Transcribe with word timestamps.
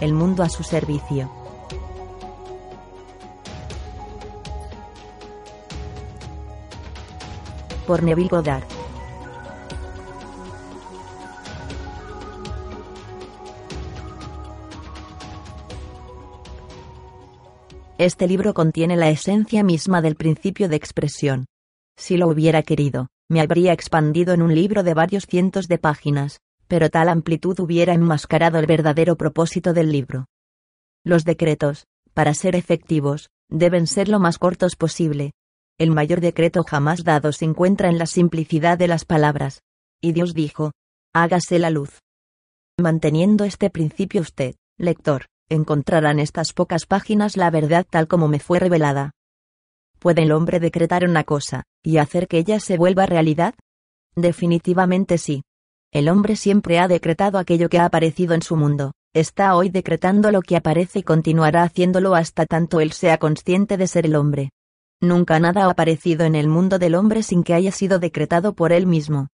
el 0.00 0.12
mundo 0.12 0.42
a 0.42 0.48
su 0.48 0.62
servicio. 0.62 1.30
Por 7.86 8.02
Neville 8.02 8.28
Goddard. 8.28 8.64
Este 17.98 18.26
libro 18.26 18.54
contiene 18.54 18.96
la 18.96 19.08
esencia 19.08 19.62
misma 19.62 20.02
del 20.02 20.16
principio 20.16 20.68
de 20.68 20.76
expresión. 20.76 21.46
Si 21.96 22.16
lo 22.16 22.26
hubiera 22.26 22.62
querido, 22.62 23.06
me 23.28 23.40
habría 23.40 23.72
expandido 23.72 24.34
en 24.34 24.42
un 24.42 24.54
libro 24.54 24.82
de 24.82 24.94
varios 24.94 25.26
cientos 25.26 25.68
de 25.68 25.78
páginas, 25.78 26.40
pero 26.74 26.90
tal 26.90 27.08
amplitud 27.08 27.60
hubiera 27.60 27.94
enmascarado 27.94 28.58
el 28.58 28.66
verdadero 28.66 29.14
propósito 29.14 29.72
del 29.72 29.92
libro. 29.92 30.26
Los 31.04 31.24
decretos, 31.24 31.86
para 32.14 32.34
ser 32.34 32.56
efectivos, 32.56 33.28
deben 33.48 33.86
ser 33.86 34.08
lo 34.08 34.18
más 34.18 34.38
cortos 34.38 34.74
posible, 34.74 35.34
el 35.78 35.92
mayor 35.92 36.20
decreto 36.20 36.64
jamás 36.64 37.04
dado 37.04 37.30
se 37.30 37.44
encuentra 37.44 37.90
en 37.90 37.96
la 37.96 38.06
simplicidad 38.06 38.76
de 38.76 38.88
las 38.88 39.04
palabras. 39.04 39.60
Y 40.02 40.14
Dios 40.14 40.34
dijo, 40.34 40.72
hágase 41.12 41.60
la 41.60 41.70
luz. 41.70 42.00
Manteniendo 42.76 43.44
este 43.44 43.70
principio 43.70 44.22
usted, 44.22 44.56
lector, 44.76 45.26
encontrará 45.48 46.10
en 46.10 46.18
estas 46.18 46.52
pocas 46.52 46.86
páginas 46.86 47.36
la 47.36 47.52
verdad 47.52 47.86
tal 47.88 48.08
como 48.08 48.26
me 48.26 48.40
fue 48.40 48.58
revelada. 48.58 49.12
¿Puede 50.00 50.24
el 50.24 50.32
hombre 50.32 50.58
decretar 50.58 51.04
una 51.04 51.22
cosa, 51.22 51.62
y 51.84 51.98
hacer 51.98 52.26
que 52.26 52.38
ella 52.38 52.58
se 52.58 52.78
vuelva 52.78 53.06
realidad? 53.06 53.54
Definitivamente 54.16 55.18
sí. 55.18 55.44
El 55.94 56.08
hombre 56.08 56.34
siempre 56.34 56.80
ha 56.80 56.88
decretado 56.88 57.38
aquello 57.38 57.68
que 57.68 57.78
ha 57.78 57.84
aparecido 57.84 58.34
en 58.34 58.42
su 58.42 58.56
mundo, 58.56 58.94
está 59.14 59.54
hoy 59.54 59.68
decretando 59.68 60.32
lo 60.32 60.42
que 60.42 60.56
aparece 60.56 60.98
y 60.98 61.02
continuará 61.04 61.62
haciéndolo 61.62 62.16
hasta 62.16 62.46
tanto 62.46 62.80
él 62.80 62.90
sea 62.90 63.18
consciente 63.18 63.76
de 63.76 63.86
ser 63.86 64.06
el 64.06 64.16
hombre. 64.16 64.50
Nunca 65.00 65.38
nada 65.38 65.66
ha 65.66 65.70
aparecido 65.70 66.24
en 66.24 66.34
el 66.34 66.48
mundo 66.48 66.80
del 66.80 66.96
hombre 66.96 67.22
sin 67.22 67.44
que 67.44 67.54
haya 67.54 67.70
sido 67.70 68.00
decretado 68.00 68.54
por 68.54 68.72
él 68.72 68.88
mismo. 68.88 69.28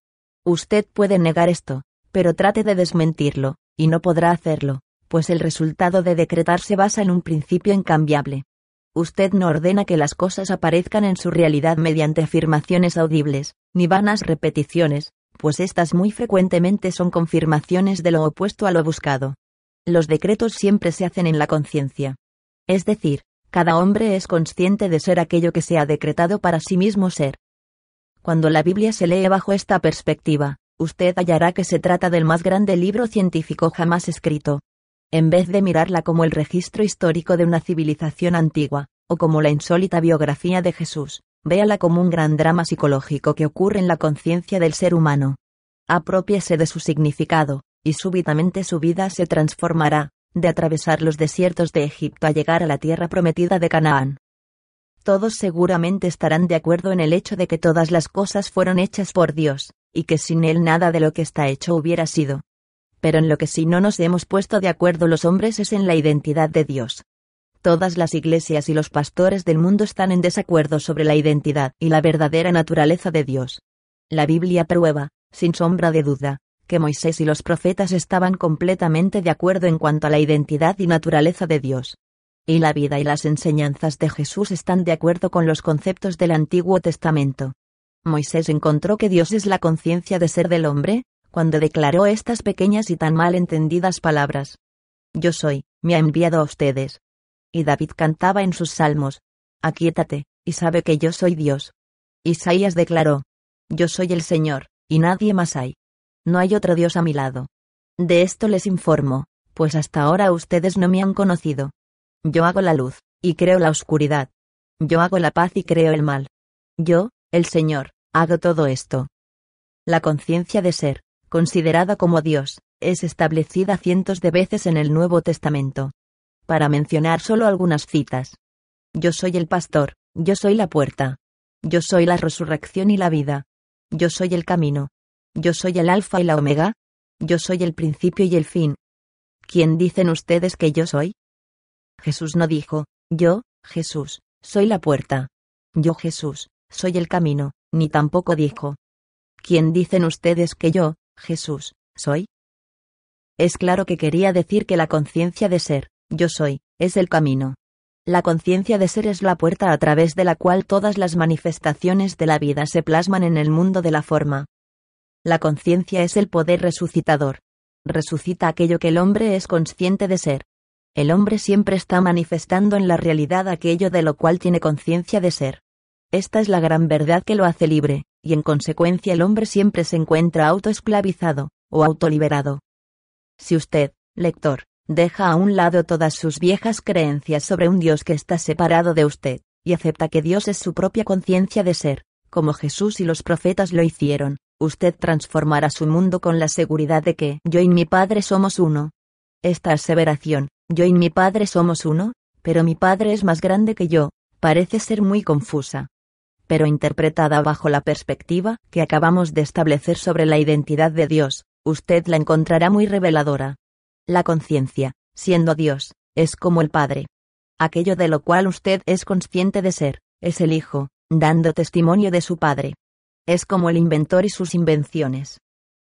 Usted 0.44 0.84
puede 0.92 1.18
negar 1.18 1.48
esto, 1.48 1.80
pero 2.12 2.34
trate 2.34 2.62
de 2.62 2.74
desmentirlo, 2.74 3.54
y 3.78 3.86
no 3.86 4.00
podrá 4.00 4.30
hacerlo, 4.30 4.80
pues 5.08 5.30
el 5.30 5.40
resultado 5.40 6.02
de 6.02 6.14
decretar 6.14 6.60
se 6.60 6.76
basa 6.76 7.00
en 7.00 7.10
un 7.10 7.22
principio 7.22 7.72
incambiable. 7.72 8.44
Usted 8.94 9.32
no 9.32 9.46
ordena 9.46 9.86
que 9.86 9.96
las 9.96 10.14
cosas 10.14 10.50
aparezcan 10.50 11.04
en 11.04 11.16
su 11.16 11.30
realidad 11.30 11.78
mediante 11.78 12.20
afirmaciones 12.20 12.98
audibles, 12.98 13.54
ni 13.72 13.86
vanas 13.86 14.20
repeticiones, 14.20 15.14
pues 15.40 15.58
estas 15.58 15.94
muy 15.94 16.10
frecuentemente 16.10 16.92
son 16.92 17.10
confirmaciones 17.10 18.02
de 18.02 18.10
lo 18.10 18.24
opuesto 18.24 18.66
a 18.66 18.72
lo 18.72 18.84
buscado. 18.84 19.34
Los 19.86 20.06
decretos 20.06 20.52
siempre 20.52 20.92
se 20.92 21.06
hacen 21.06 21.26
en 21.26 21.38
la 21.38 21.46
conciencia. 21.46 22.16
Es 22.68 22.84
decir, 22.84 23.22
cada 23.50 23.78
hombre 23.78 24.16
es 24.16 24.26
consciente 24.26 24.90
de 24.90 25.00
ser 25.00 25.18
aquello 25.18 25.52
que 25.52 25.62
se 25.62 25.78
ha 25.78 25.86
decretado 25.86 26.40
para 26.40 26.60
sí 26.60 26.76
mismo 26.76 27.08
ser. 27.08 27.36
Cuando 28.20 28.50
la 28.50 28.62
Biblia 28.62 28.92
se 28.92 29.06
lee 29.06 29.26
bajo 29.28 29.52
esta 29.52 29.78
perspectiva, 29.78 30.58
usted 30.78 31.14
hallará 31.16 31.52
que 31.52 31.64
se 31.64 31.78
trata 31.78 32.10
del 32.10 32.26
más 32.26 32.42
grande 32.42 32.76
libro 32.76 33.06
científico 33.06 33.70
jamás 33.70 34.08
escrito. 34.08 34.60
En 35.10 35.30
vez 35.30 35.48
de 35.48 35.62
mirarla 35.62 36.02
como 36.02 36.24
el 36.24 36.32
registro 36.32 36.84
histórico 36.84 37.38
de 37.38 37.46
una 37.46 37.60
civilización 37.60 38.34
antigua, 38.34 38.88
o 39.08 39.16
como 39.16 39.40
la 39.40 39.48
insólita 39.48 40.00
biografía 40.00 40.60
de 40.60 40.72
Jesús, 40.72 41.22
véala 41.44 41.78
como 41.78 42.00
un 42.00 42.10
gran 42.10 42.36
drama 42.36 42.64
psicológico 42.64 43.34
que 43.34 43.46
ocurre 43.46 43.78
en 43.78 43.88
la 43.88 43.96
conciencia 43.96 44.60
del 44.60 44.74
ser 44.74 44.94
humano. 44.94 45.36
Apropiese 45.88 46.56
de 46.56 46.66
su 46.66 46.80
significado, 46.80 47.62
y 47.82 47.94
súbitamente 47.94 48.64
su 48.64 48.78
vida 48.78 49.10
se 49.10 49.26
transformará, 49.26 50.10
de 50.34 50.48
atravesar 50.48 51.02
los 51.02 51.16
desiertos 51.16 51.72
de 51.72 51.84
Egipto 51.84 52.26
a 52.26 52.30
llegar 52.30 52.62
a 52.62 52.66
la 52.66 52.78
tierra 52.78 53.08
prometida 53.08 53.58
de 53.58 53.68
Canaán. 53.68 54.16
Todos 55.02 55.34
seguramente 55.34 56.06
estarán 56.06 56.46
de 56.46 56.54
acuerdo 56.54 56.92
en 56.92 57.00
el 57.00 57.12
hecho 57.12 57.34
de 57.36 57.46
que 57.46 57.58
todas 57.58 57.90
las 57.90 58.08
cosas 58.08 58.50
fueron 58.50 58.78
hechas 58.78 59.12
por 59.12 59.32
Dios, 59.32 59.72
y 59.92 60.04
que 60.04 60.18
sin 60.18 60.44
Él 60.44 60.62
nada 60.62 60.92
de 60.92 61.00
lo 61.00 61.12
que 61.12 61.22
está 61.22 61.48
hecho 61.48 61.74
hubiera 61.74 62.06
sido. 62.06 62.42
Pero 63.00 63.18
en 63.18 63.28
lo 63.28 63.38
que 63.38 63.46
sí 63.46 63.64
no 63.64 63.80
nos 63.80 63.98
hemos 63.98 64.26
puesto 64.26 64.60
de 64.60 64.68
acuerdo 64.68 65.06
los 65.06 65.24
hombres 65.24 65.58
es 65.58 65.72
en 65.72 65.86
la 65.86 65.94
identidad 65.94 66.50
de 66.50 66.64
Dios. 66.64 67.02
Todas 67.62 67.98
las 67.98 68.14
iglesias 68.14 68.70
y 68.70 68.74
los 68.74 68.88
pastores 68.88 69.44
del 69.44 69.58
mundo 69.58 69.84
están 69.84 70.12
en 70.12 70.22
desacuerdo 70.22 70.80
sobre 70.80 71.04
la 71.04 71.14
identidad 71.14 71.72
y 71.78 71.90
la 71.90 72.00
verdadera 72.00 72.52
naturaleza 72.52 73.10
de 73.10 73.22
Dios. 73.22 73.60
La 74.08 74.24
Biblia 74.24 74.64
prueba, 74.64 75.10
sin 75.30 75.54
sombra 75.54 75.90
de 75.90 76.02
duda, 76.02 76.38
que 76.66 76.78
Moisés 76.78 77.20
y 77.20 77.26
los 77.26 77.42
profetas 77.42 77.92
estaban 77.92 78.34
completamente 78.34 79.20
de 79.20 79.28
acuerdo 79.28 79.66
en 79.66 79.76
cuanto 79.76 80.06
a 80.06 80.10
la 80.10 80.18
identidad 80.18 80.78
y 80.78 80.86
naturaleza 80.86 81.46
de 81.46 81.60
Dios. 81.60 81.96
Y 82.46 82.60
la 82.60 82.72
vida 82.72 82.98
y 82.98 83.04
las 83.04 83.26
enseñanzas 83.26 83.98
de 83.98 84.08
Jesús 84.08 84.52
están 84.52 84.82
de 84.84 84.92
acuerdo 84.92 85.30
con 85.30 85.46
los 85.46 85.60
conceptos 85.60 86.16
del 86.16 86.30
Antiguo 86.30 86.80
Testamento. 86.80 87.52
Moisés 88.04 88.48
encontró 88.48 88.96
que 88.96 89.10
Dios 89.10 89.32
es 89.32 89.44
la 89.44 89.58
conciencia 89.58 90.18
de 90.18 90.28
ser 90.28 90.48
del 90.48 90.64
hombre, 90.64 91.02
cuando 91.30 91.60
declaró 91.60 92.06
estas 92.06 92.42
pequeñas 92.42 92.88
y 92.88 92.96
tan 92.96 93.14
mal 93.14 93.34
entendidas 93.34 94.00
palabras. 94.00 94.56
Yo 95.12 95.34
soy, 95.34 95.64
me 95.82 95.94
ha 95.94 95.98
enviado 95.98 96.40
a 96.40 96.42
ustedes. 96.42 97.00
Y 97.52 97.64
David 97.64 97.90
cantaba 97.96 98.42
en 98.42 98.52
sus 98.52 98.70
salmos, 98.70 99.20
Aquíétate, 99.62 100.24
y 100.44 100.52
sabe 100.52 100.82
que 100.82 100.98
yo 100.98 101.12
soy 101.12 101.34
Dios. 101.34 101.72
Isaías 102.24 102.74
declaró, 102.74 103.22
Yo 103.68 103.88
soy 103.88 104.12
el 104.12 104.22
Señor, 104.22 104.66
y 104.88 104.98
nadie 104.98 105.34
más 105.34 105.56
hay. 105.56 105.76
No 106.24 106.38
hay 106.38 106.54
otro 106.54 106.74
Dios 106.74 106.96
a 106.96 107.02
mi 107.02 107.12
lado. 107.12 107.46
De 107.98 108.22
esto 108.22 108.48
les 108.48 108.66
informo, 108.66 109.24
pues 109.54 109.74
hasta 109.74 110.02
ahora 110.02 110.32
ustedes 110.32 110.78
no 110.78 110.88
me 110.88 111.02
han 111.02 111.14
conocido. 111.14 111.70
Yo 112.24 112.44
hago 112.44 112.60
la 112.60 112.74
luz, 112.74 112.98
y 113.22 113.34
creo 113.34 113.58
la 113.58 113.70
oscuridad. 113.70 114.30
Yo 114.80 115.00
hago 115.00 115.18
la 115.18 115.30
paz 115.30 115.52
y 115.54 115.64
creo 115.64 115.92
el 115.92 116.02
mal. 116.02 116.28
Yo, 116.78 117.10
el 117.32 117.44
Señor, 117.44 117.90
hago 118.14 118.38
todo 118.38 118.66
esto. 118.66 119.08
La 119.86 120.00
conciencia 120.00 120.62
de 120.62 120.72
ser, 120.72 121.02
considerada 121.28 121.96
como 121.96 122.22
Dios, 122.22 122.60
es 122.80 123.04
establecida 123.04 123.76
cientos 123.76 124.20
de 124.20 124.30
veces 124.30 124.66
en 124.66 124.76
el 124.76 124.92
Nuevo 124.92 125.20
Testamento. 125.20 125.92
Para 126.50 126.68
mencionar 126.68 127.20
solo 127.20 127.46
algunas 127.46 127.86
citas. 127.86 128.34
Yo 128.92 129.12
soy 129.12 129.36
el 129.36 129.46
pastor, 129.46 129.92
yo 130.16 130.34
soy 130.34 130.56
la 130.56 130.66
puerta. 130.66 131.18
Yo 131.62 131.78
soy 131.80 132.06
la 132.06 132.16
resurrección 132.16 132.90
y 132.90 132.96
la 132.96 133.08
vida. 133.08 133.44
Yo 133.92 134.10
soy 134.10 134.34
el 134.34 134.44
camino, 134.44 134.88
yo 135.32 135.54
soy 135.54 135.78
el 135.78 135.88
alfa 135.88 136.20
y 136.20 136.24
la 136.24 136.34
omega. 136.34 136.72
Yo 137.20 137.38
soy 137.38 137.62
el 137.62 137.72
principio 137.72 138.24
y 138.24 138.34
el 138.34 138.44
fin. 138.44 138.74
¿Quién 139.46 139.78
dicen 139.78 140.08
ustedes 140.10 140.56
que 140.56 140.72
yo 140.72 140.88
soy? 140.88 141.14
Jesús 142.02 142.34
no 142.34 142.48
dijo, 142.48 142.86
yo, 143.10 143.42
Jesús, 143.64 144.18
soy 144.42 144.66
la 144.66 144.80
puerta. 144.80 145.28
Yo 145.72 145.94
Jesús, 145.94 146.48
soy 146.68 146.98
el 146.98 147.06
camino, 147.06 147.52
ni 147.72 147.88
tampoco 147.88 148.34
dijo. 148.34 148.74
¿Quién 149.36 149.72
dicen 149.72 150.04
ustedes 150.04 150.56
que 150.56 150.72
yo, 150.72 150.96
Jesús, 151.16 151.74
soy? 151.96 152.26
Es 153.38 153.56
claro 153.56 153.86
que 153.86 153.96
quería 153.96 154.32
decir 154.32 154.66
que 154.66 154.76
la 154.76 154.88
conciencia 154.88 155.48
de 155.48 155.60
ser, 155.60 155.89
yo 156.10 156.28
soy, 156.28 156.60
es 156.78 156.96
el 156.96 157.08
camino. 157.08 157.54
La 158.06 158.22
conciencia 158.22 158.78
de 158.78 158.88
ser 158.88 159.06
es 159.06 159.22
la 159.22 159.36
puerta 159.36 159.72
a 159.72 159.78
través 159.78 160.14
de 160.14 160.24
la 160.24 160.34
cual 160.34 160.66
todas 160.66 160.98
las 160.98 161.16
manifestaciones 161.16 162.16
de 162.16 162.26
la 162.26 162.38
vida 162.38 162.66
se 162.66 162.82
plasman 162.82 163.22
en 163.22 163.36
el 163.36 163.50
mundo 163.50 163.82
de 163.82 163.90
la 163.90 164.02
forma. 164.02 164.46
La 165.24 165.38
conciencia 165.38 166.02
es 166.02 166.16
el 166.16 166.28
poder 166.28 166.62
resucitador. 166.62 167.38
Resucita 167.84 168.48
aquello 168.48 168.78
que 168.78 168.88
el 168.88 168.98
hombre 168.98 169.36
es 169.36 169.46
consciente 169.46 170.08
de 170.08 170.18
ser. 170.18 170.44
El 170.94 171.12
hombre 171.12 171.38
siempre 171.38 171.76
está 171.76 172.00
manifestando 172.00 172.76
en 172.76 172.88
la 172.88 172.96
realidad 172.96 173.48
aquello 173.48 173.90
de 173.90 174.02
lo 174.02 174.14
cual 174.14 174.38
tiene 174.38 174.60
conciencia 174.60 175.20
de 175.20 175.30
ser. 175.30 175.60
Esta 176.10 176.40
es 176.40 176.48
la 176.48 176.58
gran 176.58 176.88
verdad 176.88 177.22
que 177.22 177.36
lo 177.36 177.44
hace 177.44 177.68
libre, 177.68 178.04
y 178.22 178.32
en 178.32 178.42
consecuencia 178.42 179.12
el 179.12 179.22
hombre 179.22 179.46
siempre 179.46 179.84
se 179.84 179.96
encuentra 179.96 180.48
autoesclavizado, 180.48 181.50
o 181.70 181.84
autoliberado. 181.84 182.58
Si 183.38 183.54
usted, 183.54 183.92
lector, 184.16 184.64
deja 184.90 185.30
a 185.30 185.36
un 185.36 185.54
lado 185.54 185.84
todas 185.84 186.14
sus 186.14 186.40
viejas 186.40 186.80
creencias 186.80 187.44
sobre 187.44 187.68
un 187.68 187.78
Dios 187.78 188.02
que 188.02 188.12
está 188.12 188.38
separado 188.38 188.92
de 188.92 189.04
usted, 189.04 189.40
y 189.64 189.72
acepta 189.72 190.08
que 190.08 190.20
Dios 190.20 190.48
es 190.48 190.58
su 190.58 190.74
propia 190.74 191.04
conciencia 191.04 191.62
de 191.62 191.74
ser, 191.74 192.02
como 192.28 192.52
Jesús 192.54 192.98
y 192.98 193.04
los 193.04 193.22
profetas 193.22 193.72
lo 193.72 193.84
hicieron, 193.84 194.38
usted 194.60 194.92
transformará 194.98 195.70
su 195.70 195.86
mundo 195.86 196.20
con 196.20 196.40
la 196.40 196.48
seguridad 196.48 197.04
de 197.04 197.14
que 197.14 197.38
yo 197.44 197.60
y 197.60 197.68
mi 197.68 197.84
Padre 197.84 198.20
somos 198.20 198.58
uno. 198.58 198.90
Esta 199.42 199.72
aseveración, 199.72 200.48
yo 200.68 200.84
y 200.84 200.92
mi 200.92 201.08
Padre 201.08 201.46
somos 201.46 201.86
uno, 201.86 202.12
pero 202.42 202.64
mi 202.64 202.74
Padre 202.74 203.12
es 203.12 203.22
más 203.22 203.40
grande 203.40 203.76
que 203.76 203.86
yo, 203.86 204.10
parece 204.40 204.80
ser 204.80 205.02
muy 205.02 205.22
confusa. 205.22 205.86
Pero 206.48 206.66
interpretada 206.66 207.42
bajo 207.42 207.68
la 207.68 207.80
perspectiva 207.80 208.56
que 208.70 208.82
acabamos 208.82 209.34
de 209.34 209.42
establecer 209.42 209.96
sobre 209.96 210.26
la 210.26 210.38
identidad 210.38 210.90
de 210.90 211.06
Dios, 211.06 211.44
usted 211.64 212.08
la 212.08 212.16
encontrará 212.16 212.70
muy 212.70 212.86
reveladora. 212.86 213.54
La 214.10 214.24
conciencia, 214.24 214.94
siendo 215.14 215.54
Dios, 215.54 215.94
es 216.16 216.34
como 216.34 216.62
el 216.62 216.70
Padre. 216.70 217.06
Aquello 217.60 217.94
de 217.94 218.08
lo 218.08 218.24
cual 218.24 218.48
usted 218.48 218.82
es 218.84 219.04
consciente 219.04 219.62
de 219.62 219.70
ser, 219.70 220.00
es 220.20 220.40
el 220.40 220.52
Hijo, 220.52 220.88
dando 221.08 221.52
testimonio 221.52 222.10
de 222.10 222.20
su 222.20 222.36
Padre. 222.36 222.74
Es 223.24 223.46
como 223.46 223.70
el 223.70 223.76
inventor 223.76 224.24
y 224.24 224.28
sus 224.28 224.56
invenciones. 224.56 225.38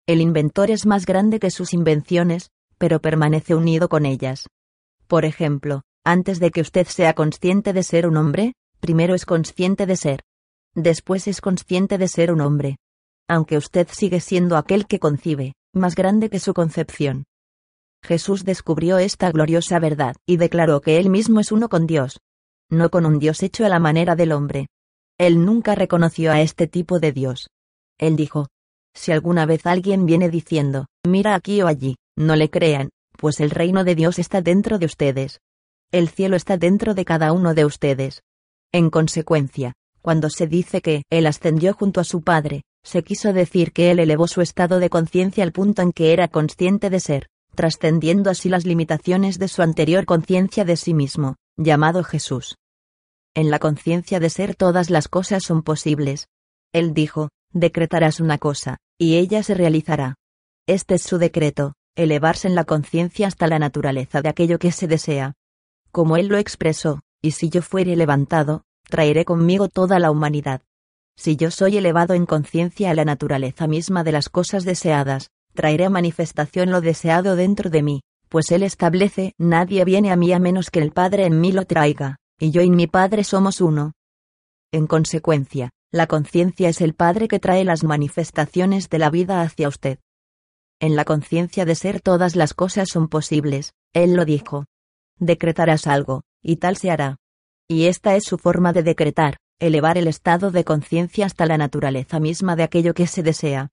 El 0.08 0.20
inventor 0.20 0.72
es 0.72 0.86
más 0.86 1.06
grande 1.06 1.38
que 1.38 1.52
sus 1.52 1.72
invenciones, 1.72 2.50
pero 2.78 3.00
permanece 3.00 3.54
unido 3.54 3.88
con 3.88 4.04
ellas. 4.04 4.48
Por 5.06 5.24
ejemplo, 5.24 5.82
antes 6.04 6.40
de 6.40 6.50
que 6.50 6.62
usted 6.62 6.88
sea 6.88 7.14
consciente 7.14 7.72
de 7.72 7.84
ser 7.84 8.08
un 8.08 8.16
hombre, 8.16 8.54
primero 8.80 9.14
es 9.14 9.24
consciente 9.24 9.86
de 9.86 9.94
ser. 9.94 10.24
Después 10.74 11.28
es 11.28 11.40
consciente 11.40 11.96
de 11.96 12.08
ser 12.08 12.32
un 12.32 12.40
hombre. 12.40 12.78
Aunque 13.28 13.56
usted 13.56 13.86
sigue 13.92 14.18
siendo 14.18 14.56
aquel 14.56 14.88
que 14.88 14.98
concibe, 14.98 15.52
más 15.72 15.94
grande 15.94 16.28
que 16.28 16.40
su 16.40 16.54
concepción. 16.54 17.24
Jesús 18.06 18.44
descubrió 18.44 18.98
esta 18.98 19.30
gloriosa 19.32 19.78
verdad 19.80 20.14
y 20.26 20.36
declaró 20.36 20.80
que 20.80 20.98
él 20.98 21.10
mismo 21.10 21.40
es 21.40 21.50
uno 21.52 21.68
con 21.68 21.86
Dios. 21.86 22.20
No 22.70 22.88
con 22.88 23.04
un 23.04 23.18
Dios 23.18 23.42
hecho 23.42 23.66
a 23.66 23.68
la 23.68 23.80
manera 23.80 24.14
del 24.16 24.32
hombre. 24.32 24.68
Él 25.18 25.44
nunca 25.44 25.74
reconoció 25.74 26.32
a 26.32 26.40
este 26.40 26.68
tipo 26.68 27.00
de 27.00 27.12
Dios. 27.12 27.48
Él 27.98 28.16
dijo, 28.16 28.48
si 28.94 29.12
alguna 29.12 29.44
vez 29.44 29.66
alguien 29.66 30.06
viene 30.06 30.30
diciendo, 30.30 30.86
mira 31.06 31.34
aquí 31.34 31.60
o 31.62 31.66
allí, 31.66 31.96
no 32.16 32.36
le 32.36 32.48
crean, 32.48 32.90
pues 33.18 33.40
el 33.40 33.50
reino 33.50 33.84
de 33.84 33.94
Dios 33.94 34.18
está 34.18 34.40
dentro 34.40 34.78
de 34.78 34.86
ustedes. 34.86 35.40
El 35.90 36.08
cielo 36.08 36.36
está 36.36 36.56
dentro 36.56 36.94
de 36.94 37.04
cada 37.04 37.32
uno 37.32 37.54
de 37.54 37.64
ustedes. 37.64 38.22
En 38.72 38.90
consecuencia, 38.90 39.74
cuando 40.00 40.30
se 40.30 40.46
dice 40.46 40.80
que 40.80 41.02
Él 41.10 41.26
ascendió 41.26 41.74
junto 41.74 42.00
a 42.00 42.04
su 42.04 42.22
Padre, 42.22 42.62
se 42.84 43.02
quiso 43.02 43.32
decir 43.32 43.72
que 43.72 43.90
Él 43.90 43.98
elevó 43.98 44.28
su 44.28 44.42
estado 44.42 44.78
de 44.78 44.90
conciencia 44.90 45.42
al 45.42 45.52
punto 45.52 45.82
en 45.82 45.92
que 45.92 46.12
era 46.12 46.28
consciente 46.28 46.88
de 46.90 47.00
ser, 47.00 47.26
trascendiendo 47.56 48.30
así 48.30 48.48
las 48.48 48.64
limitaciones 48.64 49.40
de 49.40 49.48
su 49.48 49.62
anterior 49.62 50.04
conciencia 50.04 50.64
de 50.64 50.76
sí 50.76 50.94
mismo, 50.94 51.34
llamado 51.56 52.04
Jesús. 52.04 52.56
En 53.34 53.50
la 53.50 53.58
conciencia 53.58 54.20
de 54.20 54.30
ser 54.30 54.54
todas 54.54 54.88
las 54.88 55.08
cosas 55.08 55.42
son 55.42 55.62
posibles. 55.62 56.28
Él 56.72 56.94
dijo, 56.94 57.30
decretarás 57.52 58.20
una 58.20 58.38
cosa, 58.38 58.78
y 58.98 59.16
ella 59.16 59.42
se 59.42 59.54
realizará. 59.54 60.14
Este 60.66 60.94
es 60.94 61.02
su 61.02 61.18
decreto, 61.18 61.74
elevarse 61.96 62.46
en 62.46 62.54
la 62.54 62.64
conciencia 62.64 63.26
hasta 63.26 63.46
la 63.46 63.58
naturaleza 63.58 64.22
de 64.22 64.28
aquello 64.28 64.58
que 64.58 64.70
se 64.70 64.86
desea. 64.86 65.34
Como 65.90 66.16
él 66.16 66.28
lo 66.28 66.38
expresó, 66.38 67.00
y 67.22 67.32
si 67.32 67.48
yo 67.48 67.62
fuere 67.62 67.96
levantado, 67.96 68.62
traeré 68.88 69.24
conmigo 69.24 69.68
toda 69.68 69.98
la 69.98 70.10
humanidad. 70.10 70.62
Si 71.16 71.36
yo 71.36 71.50
soy 71.50 71.78
elevado 71.78 72.14
en 72.14 72.26
conciencia 72.26 72.90
a 72.90 72.94
la 72.94 73.04
naturaleza 73.04 73.66
misma 73.66 74.04
de 74.04 74.12
las 74.12 74.28
cosas 74.28 74.64
deseadas, 74.64 75.30
traeré 75.56 75.86
a 75.86 75.90
manifestación 75.90 76.70
lo 76.70 76.80
deseado 76.80 77.34
dentro 77.34 77.68
de 77.68 77.82
mí, 77.82 78.02
pues 78.28 78.52
él 78.52 78.62
establece, 78.62 79.34
nadie 79.38 79.84
viene 79.84 80.12
a 80.12 80.16
mí 80.16 80.32
a 80.32 80.38
menos 80.38 80.70
que 80.70 80.78
el 80.78 80.92
Padre 80.92 81.26
en 81.26 81.40
mí 81.40 81.50
lo 81.50 81.64
traiga 81.64 82.18
y 82.38 82.50
yo 82.50 82.62
y 82.62 82.70
mi 82.70 82.86
Padre 82.86 83.24
somos 83.24 83.60
uno. 83.60 83.92
En 84.72 84.86
consecuencia, 84.86 85.70
la 85.90 86.06
conciencia 86.06 86.68
es 86.68 86.80
el 86.80 86.94
Padre 86.94 87.28
que 87.28 87.38
trae 87.38 87.64
las 87.64 87.84
manifestaciones 87.84 88.90
de 88.90 88.98
la 88.98 89.10
vida 89.10 89.40
hacia 89.42 89.68
usted. 89.68 89.98
En 90.78 90.96
la 90.96 91.04
conciencia 91.04 91.64
de 91.64 91.74
ser 91.74 92.02
todas 92.02 92.36
las 92.36 92.52
cosas 92.52 92.88
son 92.90 93.08
posibles, 93.08 93.72
Él 93.94 94.14
lo 94.14 94.26
dijo. 94.26 94.66
Decretarás 95.18 95.86
algo, 95.86 96.24
y 96.42 96.56
tal 96.56 96.76
se 96.76 96.90
hará. 96.90 97.16
Y 97.66 97.86
esta 97.86 98.14
es 98.16 98.24
su 98.24 98.36
forma 98.36 98.74
de 98.74 98.82
decretar, 98.82 99.38
elevar 99.58 99.96
el 99.96 100.06
estado 100.06 100.50
de 100.50 100.64
conciencia 100.64 101.24
hasta 101.24 101.46
la 101.46 101.56
naturaleza 101.56 102.20
misma 102.20 102.56
de 102.56 102.64
aquello 102.64 102.92
que 102.92 103.06
se 103.06 103.22
desea. 103.22 103.70